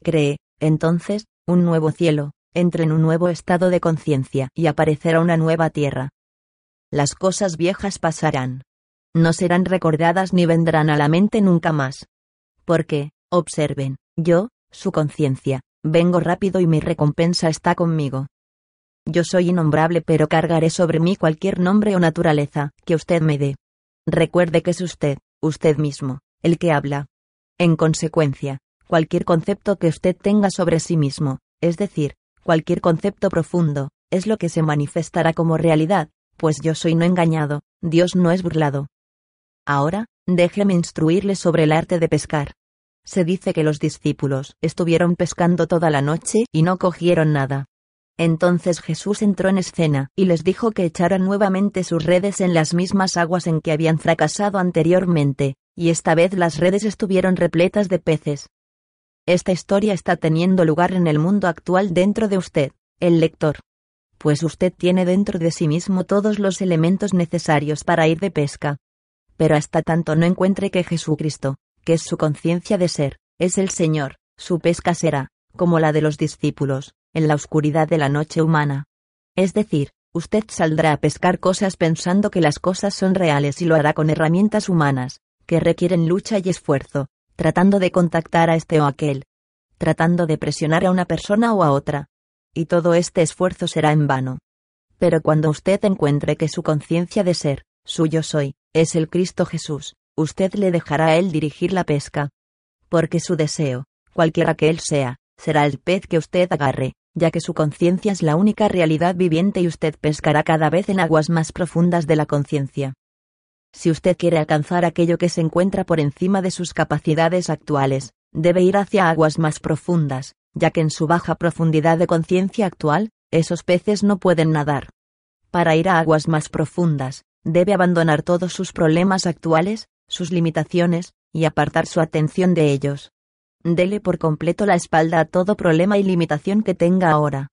Cree, 0.00 0.38
entonces, 0.60 1.24
un 1.46 1.64
nuevo 1.64 1.90
cielo, 1.90 2.32
entre 2.54 2.84
en 2.84 2.92
un 2.92 3.02
nuevo 3.02 3.28
estado 3.28 3.68
de 3.68 3.80
conciencia 3.80 4.48
y 4.54 4.66
aparecerá 4.66 5.20
una 5.20 5.36
nueva 5.36 5.70
tierra. 5.70 6.10
Las 6.92 7.14
cosas 7.14 7.56
viejas 7.56 7.98
pasarán. 7.98 8.62
No 9.14 9.32
serán 9.32 9.64
recordadas 9.64 10.32
ni 10.32 10.46
vendrán 10.46 10.88
a 10.88 10.96
la 10.96 11.08
mente 11.08 11.40
nunca 11.40 11.72
más. 11.72 12.06
Porque, 12.64 13.10
observen, 13.30 13.96
yo, 14.16 14.48
su 14.70 14.92
conciencia, 14.92 15.60
vengo 15.82 16.20
rápido 16.20 16.60
y 16.60 16.66
mi 16.66 16.80
recompensa 16.80 17.48
está 17.48 17.74
conmigo. 17.74 18.26
Yo 19.06 19.22
soy 19.24 19.50
innombrable 19.50 20.02
pero 20.02 20.28
cargaré 20.28 20.70
sobre 20.70 21.00
mí 21.00 21.16
cualquier 21.16 21.60
nombre 21.60 21.94
o 21.94 22.00
naturaleza 22.00 22.72
que 22.84 22.94
usted 22.94 23.22
me 23.22 23.38
dé. 23.38 23.56
Recuerde 24.06 24.62
que 24.62 24.72
es 24.72 24.80
usted, 24.80 25.18
usted 25.40 25.78
mismo, 25.78 26.20
el 26.42 26.58
que 26.58 26.72
habla. 26.72 27.06
En 27.58 27.76
consecuencia, 27.76 28.58
cualquier 28.86 29.24
concepto 29.24 29.76
que 29.76 29.88
usted 29.88 30.16
tenga 30.16 30.50
sobre 30.50 30.80
sí 30.80 30.96
mismo, 30.96 31.38
es 31.60 31.76
decir, 31.76 32.14
cualquier 32.42 32.80
concepto 32.80 33.28
profundo, 33.28 33.90
es 34.10 34.26
lo 34.26 34.36
que 34.36 34.48
se 34.48 34.62
manifestará 34.62 35.32
como 35.32 35.56
realidad, 35.56 36.08
pues 36.36 36.58
yo 36.60 36.74
soy 36.74 36.94
no 36.94 37.04
engañado, 37.04 37.62
Dios 37.82 38.14
no 38.14 38.30
es 38.30 38.42
burlado. 38.42 38.88
Ahora, 39.66 40.06
déjeme 40.26 40.74
instruirle 40.74 41.34
sobre 41.34 41.64
el 41.64 41.72
arte 41.72 41.98
de 41.98 42.08
pescar. 42.08 42.52
Se 43.06 43.24
dice 43.24 43.54
que 43.54 43.62
los 43.62 43.78
discípulos 43.78 44.56
estuvieron 44.60 45.14
pescando 45.14 45.68
toda 45.68 45.90
la 45.90 46.02
noche 46.02 46.44
y 46.52 46.62
no 46.62 46.76
cogieron 46.76 47.32
nada. 47.32 47.66
Entonces 48.18 48.80
Jesús 48.80 49.22
entró 49.22 49.48
en 49.48 49.58
escena 49.58 50.08
y 50.16 50.24
les 50.24 50.42
dijo 50.42 50.72
que 50.72 50.84
echaran 50.84 51.24
nuevamente 51.24 51.84
sus 51.84 52.04
redes 52.04 52.40
en 52.40 52.52
las 52.52 52.74
mismas 52.74 53.16
aguas 53.16 53.46
en 53.46 53.60
que 53.60 53.72
habían 53.72 53.98
fracasado 53.98 54.58
anteriormente, 54.58 55.54
y 55.76 55.90
esta 55.90 56.14
vez 56.14 56.32
las 56.34 56.58
redes 56.58 56.84
estuvieron 56.84 57.36
repletas 57.36 57.88
de 57.88 58.00
peces. 58.00 58.48
Esta 59.26 59.52
historia 59.52 59.92
está 59.92 60.16
teniendo 60.16 60.64
lugar 60.64 60.92
en 60.92 61.06
el 61.06 61.18
mundo 61.18 61.46
actual 61.46 61.94
dentro 61.94 62.26
de 62.26 62.38
usted, 62.38 62.72
el 63.00 63.20
lector. 63.20 63.56
Pues 64.18 64.42
usted 64.42 64.72
tiene 64.72 65.04
dentro 65.04 65.38
de 65.38 65.50
sí 65.50 65.68
mismo 65.68 66.04
todos 66.04 66.38
los 66.38 66.60
elementos 66.60 67.12
necesarios 67.12 67.84
para 67.84 68.08
ir 68.08 68.18
de 68.18 68.30
pesca. 68.30 68.78
Pero 69.36 69.54
hasta 69.54 69.82
tanto 69.82 70.16
no 70.16 70.24
encuentre 70.24 70.70
que 70.70 70.82
Jesucristo, 70.82 71.56
que 71.86 71.94
es 71.94 72.02
su 72.02 72.18
conciencia 72.18 72.78
de 72.78 72.88
ser, 72.88 73.16
es 73.38 73.58
el 73.58 73.70
Señor, 73.70 74.16
su 74.36 74.58
pesca 74.58 74.92
será, 74.92 75.28
como 75.56 75.78
la 75.78 75.92
de 75.92 76.02
los 76.02 76.18
discípulos, 76.18 76.94
en 77.14 77.28
la 77.28 77.36
oscuridad 77.36 77.86
de 77.86 77.96
la 77.96 78.08
noche 78.08 78.42
humana. 78.42 78.86
Es 79.36 79.54
decir, 79.54 79.90
usted 80.12 80.42
saldrá 80.48 80.92
a 80.92 80.96
pescar 80.96 81.38
cosas 81.38 81.76
pensando 81.76 82.32
que 82.32 82.40
las 82.40 82.58
cosas 82.58 82.92
son 82.92 83.14
reales 83.14 83.62
y 83.62 83.66
lo 83.66 83.76
hará 83.76 83.92
con 83.92 84.10
herramientas 84.10 84.68
humanas, 84.68 85.20
que 85.46 85.60
requieren 85.60 86.08
lucha 86.08 86.38
y 86.42 86.48
esfuerzo, 86.48 87.06
tratando 87.36 87.78
de 87.78 87.92
contactar 87.92 88.50
a 88.50 88.56
este 88.56 88.80
o 88.80 88.84
aquel, 88.84 89.24
tratando 89.78 90.26
de 90.26 90.38
presionar 90.38 90.84
a 90.84 90.90
una 90.90 91.04
persona 91.04 91.54
o 91.54 91.62
a 91.62 91.70
otra. 91.70 92.08
Y 92.52 92.66
todo 92.66 92.94
este 92.94 93.22
esfuerzo 93.22 93.68
será 93.68 93.92
en 93.92 94.08
vano. 94.08 94.38
Pero 94.98 95.22
cuando 95.22 95.50
usted 95.50 95.84
encuentre 95.84 96.36
que 96.36 96.48
su 96.48 96.64
conciencia 96.64 97.22
de 97.22 97.34
ser, 97.34 97.62
suyo 97.84 98.24
soy, 98.24 98.56
es 98.72 98.96
el 98.96 99.08
Cristo 99.08 99.46
Jesús, 99.46 99.94
usted 100.16 100.54
le 100.54 100.70
dejará 100.70 101.08
a 101.08 101.16
él 101.16 101.30
dirigir 101.30 101.72
la 101.72 101.84
pesca. 101.84 102.30
Porque 102.88 103.20
su 103.20 103.36
deseo, 103.36 103.84
cualquiera 104.12 104.54
que 104.54 104.70
él 104.70 104.80
sea, 104.80 105.16
será 105.36 105.66
el 105.66 105.78
pez 105.78 106.06
que 106.06 106.18
usted 106.18 106.50
agarre, 106.50 106.94
ya 107.14 107.30
que 107.30 107.40
su 107.40 107.54
conciencia 107.54 108.12
es 108.12 108.22
la 108.22 108.36
única 108.36 108.68
realidad 108.68 109.14
viviente 109.14 109.60
y 109.60 109.66
usted 109.66 109.94
pescará 110.00 110.42
cada 110.42 110.70
vez 110.70 110.88
en 110.88 111.00
aguas 111.00 111.30
más 111.30 111.52
profundas 111.52 112.06
de 112.06 112.16
la 112.16 112.26
conciencia. 112.26 112.94
Si 113.72 113.90
usted 113.90 114.16
quiere 114.16 114.38
alcanzar 114.38 114.84
aquello 114.84 115.18
que 115.18 115.28
se 115.28 115.42
encuentra 115.42 115.84
por 115.84 116.00
encima 116.00 116.40
de 116.40 116.50
sus 116.50 116.72
capacidades 116.72 117.50
actuales, 117.50 118.12
debe 118.32 118.62
ir 118.62 118.76
hacia 118.76 119.10
aguas 119.10 119.38
más 119.38 119.60
profundas, 119.60 120.34
ya 120.54 120.70
que 120.70 120.80
en 120.80 120.90
su 120.90 121.06
baja 121.06 121.34
profundidad 121.34 121.98
de 121.98 122.06
conciencia 122.06 122.66
actual, 122.66 123.10
esos 123.30 123.62
peces 123.64 124.02
no 124.02 124.18
pueden 124.18 124.50
nadar. 124.50 124.88
Para 125.50 125.76
ir 125.76 125.88
a 125.88 125.98
aguas 125.98 126.28
más 126.28 126.48
profundas, 126.48 127.24
debe 127.44 127.74
abandonar 127.74 128.22
todos 128.22 128.52
sus 128.52 128.72
problemas 128.72 129.26
actuales, 129.26 129.88
sus 130.08 130.32
limitaciones, 130.32 131.14
y 131.32 131.44
apartar 131.44 131.86
su 131.86 132.00
atención 132.00 132.54
de 132.54 132.72
ellos. 132.72 133.12
Dele 133.62 134.00
por 134.00 134.18
completo 134.18 134.64
la 134.64 134.74
espalda 134.74 135.20
a 135.20 135.24
todo 135.24 135.56
problema 135.56 135.98
y 135.98 136.02
limitación 136.02 136.62
que 136.62 136.74
tenga 136.74 137.10
ahora. 137.10 137.48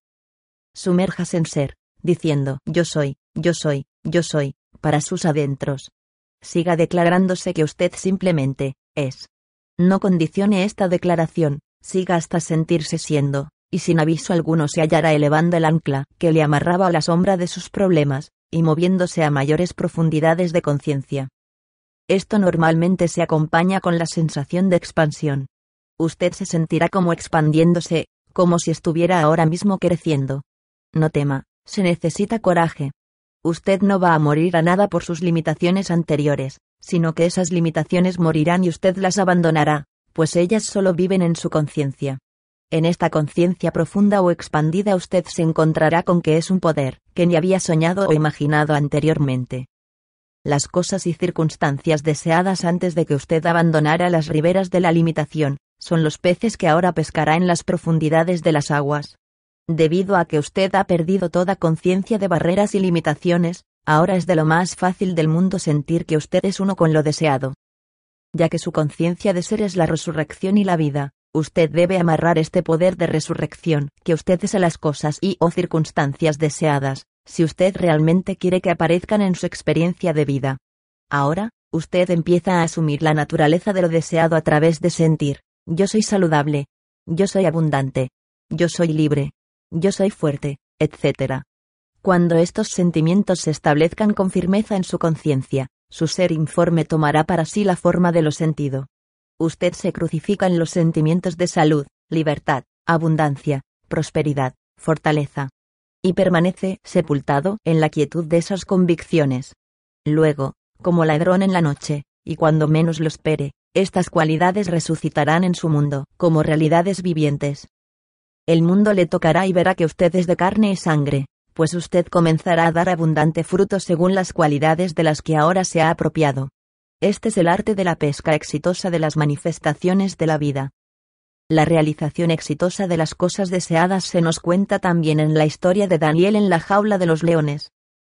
Sumérjase 0.76 1.38
en 1.38 1.46
ser, 1.46 1.76
diciendo, 2.02 2.60
yo 2.66 2.86
soy, 2.86 3.18
yo 3.34 3.54
soy, 3.54 3.86
yo 4.04 4.24
soy, 4.24 4.56
para 4.82 5.02
sus 5.02 5.26
adentros. 5.26 5.92
Siga 6.42 6.76
declarándose 6.76 7.54
que 7.54 7.64
usted 7.64 7.94
simplemente, 7.96 8.76
es. 8.96 9.30
No 9.78 10.00
condicione 10.00 10.66
esta 10.66 10.88
declaración, 10.88 11.60
siga 11.82 12.16
hasta 12.16 12.40
sentirse 12.40 12.98
siendo, 12.98 13.50
y 13.72 13.80
sin 13.80 14.00
aviso 14.00 14.34
alguno 14.34 14.68
se 14.68 14.82
hallará 14.82 15.14
elevando 15.14 15.58
el 15.58 15.66
ancla 15.66 16.06
que 16.20 16.32
le 16.32 16.44
amarraba 16.44 16.88
a 16.88 16.92
la 16.92 17.02
sombra 17.02 17.38
de 17.38 17.48
sus 17.48 17.70
problemas, 17.70 18.32
y 18.52 18.62
moviéndose 18.62 19.24
a 19.24 19.32
mayores 19.32 19.74
profundidades 19.74 20.54
de 20.54 20.62
conciencia. 20.62 21.30
Esto 22.10 22.38
normalmente 22.38 23.08
se 23.08 23.22
acompaña 23.22 23.80
con 23.80 23.98
la 23.98 24.06
sensación 24.06 24.70
de 24.70 24.76
expansión. 24.76 25.48
Usted 25.98 26.34
se 26.34 26.46
sentirá 26.46 26.90
como 26.90 27.14
expandiéndose, 27.14 28.08
como 28.34 28.60
si 28.60 28.72
estuviera 28.72 29.22
ahora 29.22 29.46
mismo 29.46 29.78
creciendo. 29.78 30.42
No 30.94 31.10
tema, 31.10 31.46
se 31.66 31.82
necesita 31.82 32.40
coraje. 32.40 32.92
Usted 33.42 33.82
no 33.82 34.00
va 34.00 34.16
a 34.16 34.20
morir 34.20 34.58
a 34.58 34.62
nada 34.62 34.90
por 34.90 35.04
sus 35.04 35.22
limitaciones 35.22 35.92
anteriores, 35.92 36.60
sino 36.82 37.14
que 37.14 37.26
esas 37.26 37.52
limitaciones 37.52 38.20
morirán 38.20 38.66
y 38.66 38.70
usted 38.70 38.98
las 38.98 39.18
abandonará, 39.18 39.86
pues 40.12 40.36
ellas 40.36 40.64
solo 40.64 40.94
viven 40.94 41.22
en 41.22 41.38
su 41.38 41.50
conciencia. 41.50 42.20
En 42.70 42.86
esta 42.86 43.10
conciencia 43.12 43.72
profunda 43.72 44.22
o 44.22 44.32
expandida 44.32 44.96
usted 44.96 45.26
se 45.26 45.42
encontrará 45.42 46.04
con 46.04 46.22
que 46.22 46.38
es 46.38 46.52
un 46.52 46.60
poder, 46.60 47.00
que 47.14 47.28
ni 47.28 47.38
había 47.38 47.60
soñado 47.60 48.08
o 48.10 48.14
imaginado 48.14 48.74
anteriormente 48.74 49.68
las 50.44 50.68
cosas 50.68 51.08
y 51.08 51.14
circunstancias 51.14 52.04
deseadas 52.04 52.66
antes 52.66 52.96
de 52.96 53.06
que 53.06 53.16
usted 53.16 53.46
abandonara 53.46 54.10
las 54.10 54.28
riberas 54.28 54.70
de 54.70 54.82
la 54.82 54.92
limitación, 54.92 55.58
son 55.80 56.04
los 56.04 56.18
peces 56.18 56.58
que 56.58 56.68
ahora 56.68 56.92
pescará 56.92 57.36
en 57.36 57.48
las 57.48 57.64
profundidades 57.64 58.44
de 58.44 58.52
las 58.52 58.70
aguas. 58.70 59.18
Debido 59.68 60.18
a 60.18 60.26
que 60.26 60.40
usted 60.40 60.76
ha 60.76 60.84
perdido 60.84 61.30
toda 61.30 61.56
conciencia 61.56 62.18
de 62.18 62.28
barreras 62.28 62.76
y 62.76 62.80
limitaciones, 62.80 63.64
ahora 63.86 64.16
es 64.16 64.26
de 64.26 64.36
lo 64.36 64.46
más 64.46 64.76
fácil 64.76 65.16
del 65.16 65.30
mundo 65.30 65.60
sentir 65.60 66.06
que 66.06 66.18
usted 66.18 66.44
es 66.44 66.60
uno 66.60 66.76
con 66.76 66.92
lo 66.92 67.04
deseado. 67.04 67.54
Ya 68.34 68.50
que 68.50 68.60
su 68.60 68.72
conciencia 68.72 69.34
de 69.34 69.44
ser 69.44 69.62
es 69.62 69.76
la 69.76 69.86
resurrección 69.86 70.58
y 70.58 70.64
la 70.64 70.76
vida, 70.76 71.14
Usted 71.36 71.72
debe 71.72 71.98
amarrar 71.98 72.38
este 72.38 72.62
poder 72.62 72.96
de 72.96 73.08
resurrección 73.08 73.90
que 74.04 74.14
usted 74.14 74.40
es 74.44 74.54
a 74.54 74.60
las 74.60 74.78
cosas 74.78 75.18
y 75.20 75.36
o 75.40 75.50
circunstancias 75.50 76.38
deseadas, 76.38 77.08
si 77.26 77.44
usted 77.44 77.76
realmente 77.76 78.36
quiere 78.36 78.62
que 78.62 78.70
aparezcan 78.70 79.22
en 79.22 79.36
su 79.36 79.46
experiencia 79.46 80.14
de 80.14 80.26
vida. 80.26 80.58
Ahora, 81.10 81.50
usted 81.72 82.10
empieza 82.10 82.60
a 82.60 82.64
asumir 82.64 83.02
la 83.02 83.14
naturaleza 83.14 83.74
de 83.74 83.82
lo 83.82 83.90
deseado 83.90 84.36
a 84.36 84.42
través 84.42 84.80
de 84.80 84.90
sentir, 84.90 85.40
yo 85.66 85.88
soy 85.88 86.02
saludable, 86.02 86.66
yo 87.06 87.28
soy 87.28 87.46
abundante, 87.46 88.10
yo 88.50 88.68
soy 88.70 88.90
libre, 88.90 89.32
yo 89.72 89.92
soy 89.92 90.10
fuerte, 90.10 90.58
etc. 90.80 91.44
Cuando 92.02 92.36
estos 92.36 92.70
sentimientos 92.70 93.40
se 93.40 93.52
establezcan 93.52 94.14
con 94.14 94.30
firmeza 94.30 94.76
en 94.76 94.84
su 94.84 95.00
conciencia, 95.00 95.68
su 95.90 96.08
ser 96.08 96.32
informe 96.32 96.86
tomará 96.86 97.24
para 97.24 97.46
sí 97.46 97.64
la 97.64 97.76
forma 97.76 98.12
de 98.12 98.22
lo 98.22 98.32
sentido. 98.32 98.88
Usted 99.40 99.74
se 99.74 99.94
crucifica 99.94 100.48
en 100.48 100.60
los 100.60 100.70
sentimientos 100.70 101.38
de 101.38 101.48
salud, 101.48 101.86
libertad, 102.10 102.64
abundancia, 102.86 103.62
prosperidad, 103.88 104.54
fortaleza. 104.78 105.50
Y 106.06 106.14
permanece 106.14 106.80
sepultado 106.84 107.60
en 107.64 107.80
la 107.80 107.90
quietud 107.90 108.26
de 108.26 108.38
esas 108.38 108.66
convicciones. 108.66 109.56
Luego, 110.06 110.54
como 110.82 111.06
ladrón 111.06 111.42
en 111.42 111.54
la 111.54 111.62
noche, 111.62 112.04
y 112.26 112.36
cuando 112.36 112.68
menos 112.68 113.00
lo 113.00 113.08
espere, 113.08 113.54
estas 113.74 114.10
cualidades 114.10 114.68
resucitarán 114.68 115.46
en 115.46 115.56
su 115.56 115.70
mundo, 115.70 116.04
como 116.18 116.44
realidades 116.44 117.02
vivientes. 117.02 117.70
El 118.46 118.64
mundo 118.64 118.92
le 118.92 119.06
tocará 119.06 119.48
y 119.48 119.54
verá 119.54 119.76
que 119.76 119.86
usted 119.86 120.14
es 120.18 120.28
de 120.28 120.36
carne 120.36 120.72
y 120.72 120.76
sangre, 120.76 121.26
pues 121.54 121.74
usted 121.74 122.06
comenzará 122.08 122.68
a 122.68 122.74
dar 122.74 122.90
abundante 122.90 123.46
fruto 123.46 123.80
según 123.80 124.14
las 124.14 124.34
cualidades 124.34 124.96
de 124.96 125.04
las 125.04 125.22
que 125.22 125.38
ahora 125.38 125.64
se 125.64 125.82
ha 125.82 125.90
apropiado. 125.90 126.50
Este 127.02 127.30
es 127.30 127.38
el 127.38 127.48
arte 127.48 127.76
de 127.76 127.86
la 127.86 127.96
pesca 127.96 128.36
exitosa 128.36 128.92
de 128.92 129.00
las 129.00 129.16
manifestaciones 129.16 130.18
de 130.18 130.28
la 130.28 130.38
vida. 130.38 130.72
La 131.54 131.66
realización 131.66 132.32
exitosa 132.32 132.88
de 132.88 132.98
las 132.98 133.14
cosas 133.14 133.52
deseadas 133.52 134.06
se 134.06 134.22
nos 134.22 134.40
cuenta 134.40 134.80
también 134.80 135.20
en 135.20 135.36
la 135.36 135.46
historia 135.46 135.88
de 135.88 136.00
Daniel 136.00 136.36
en 136.36 136.50
la 136.50 136.60
jaula 136.60 136.98
de 136.98 137.06
los 137.06 137.22
leones. 137.22 137.70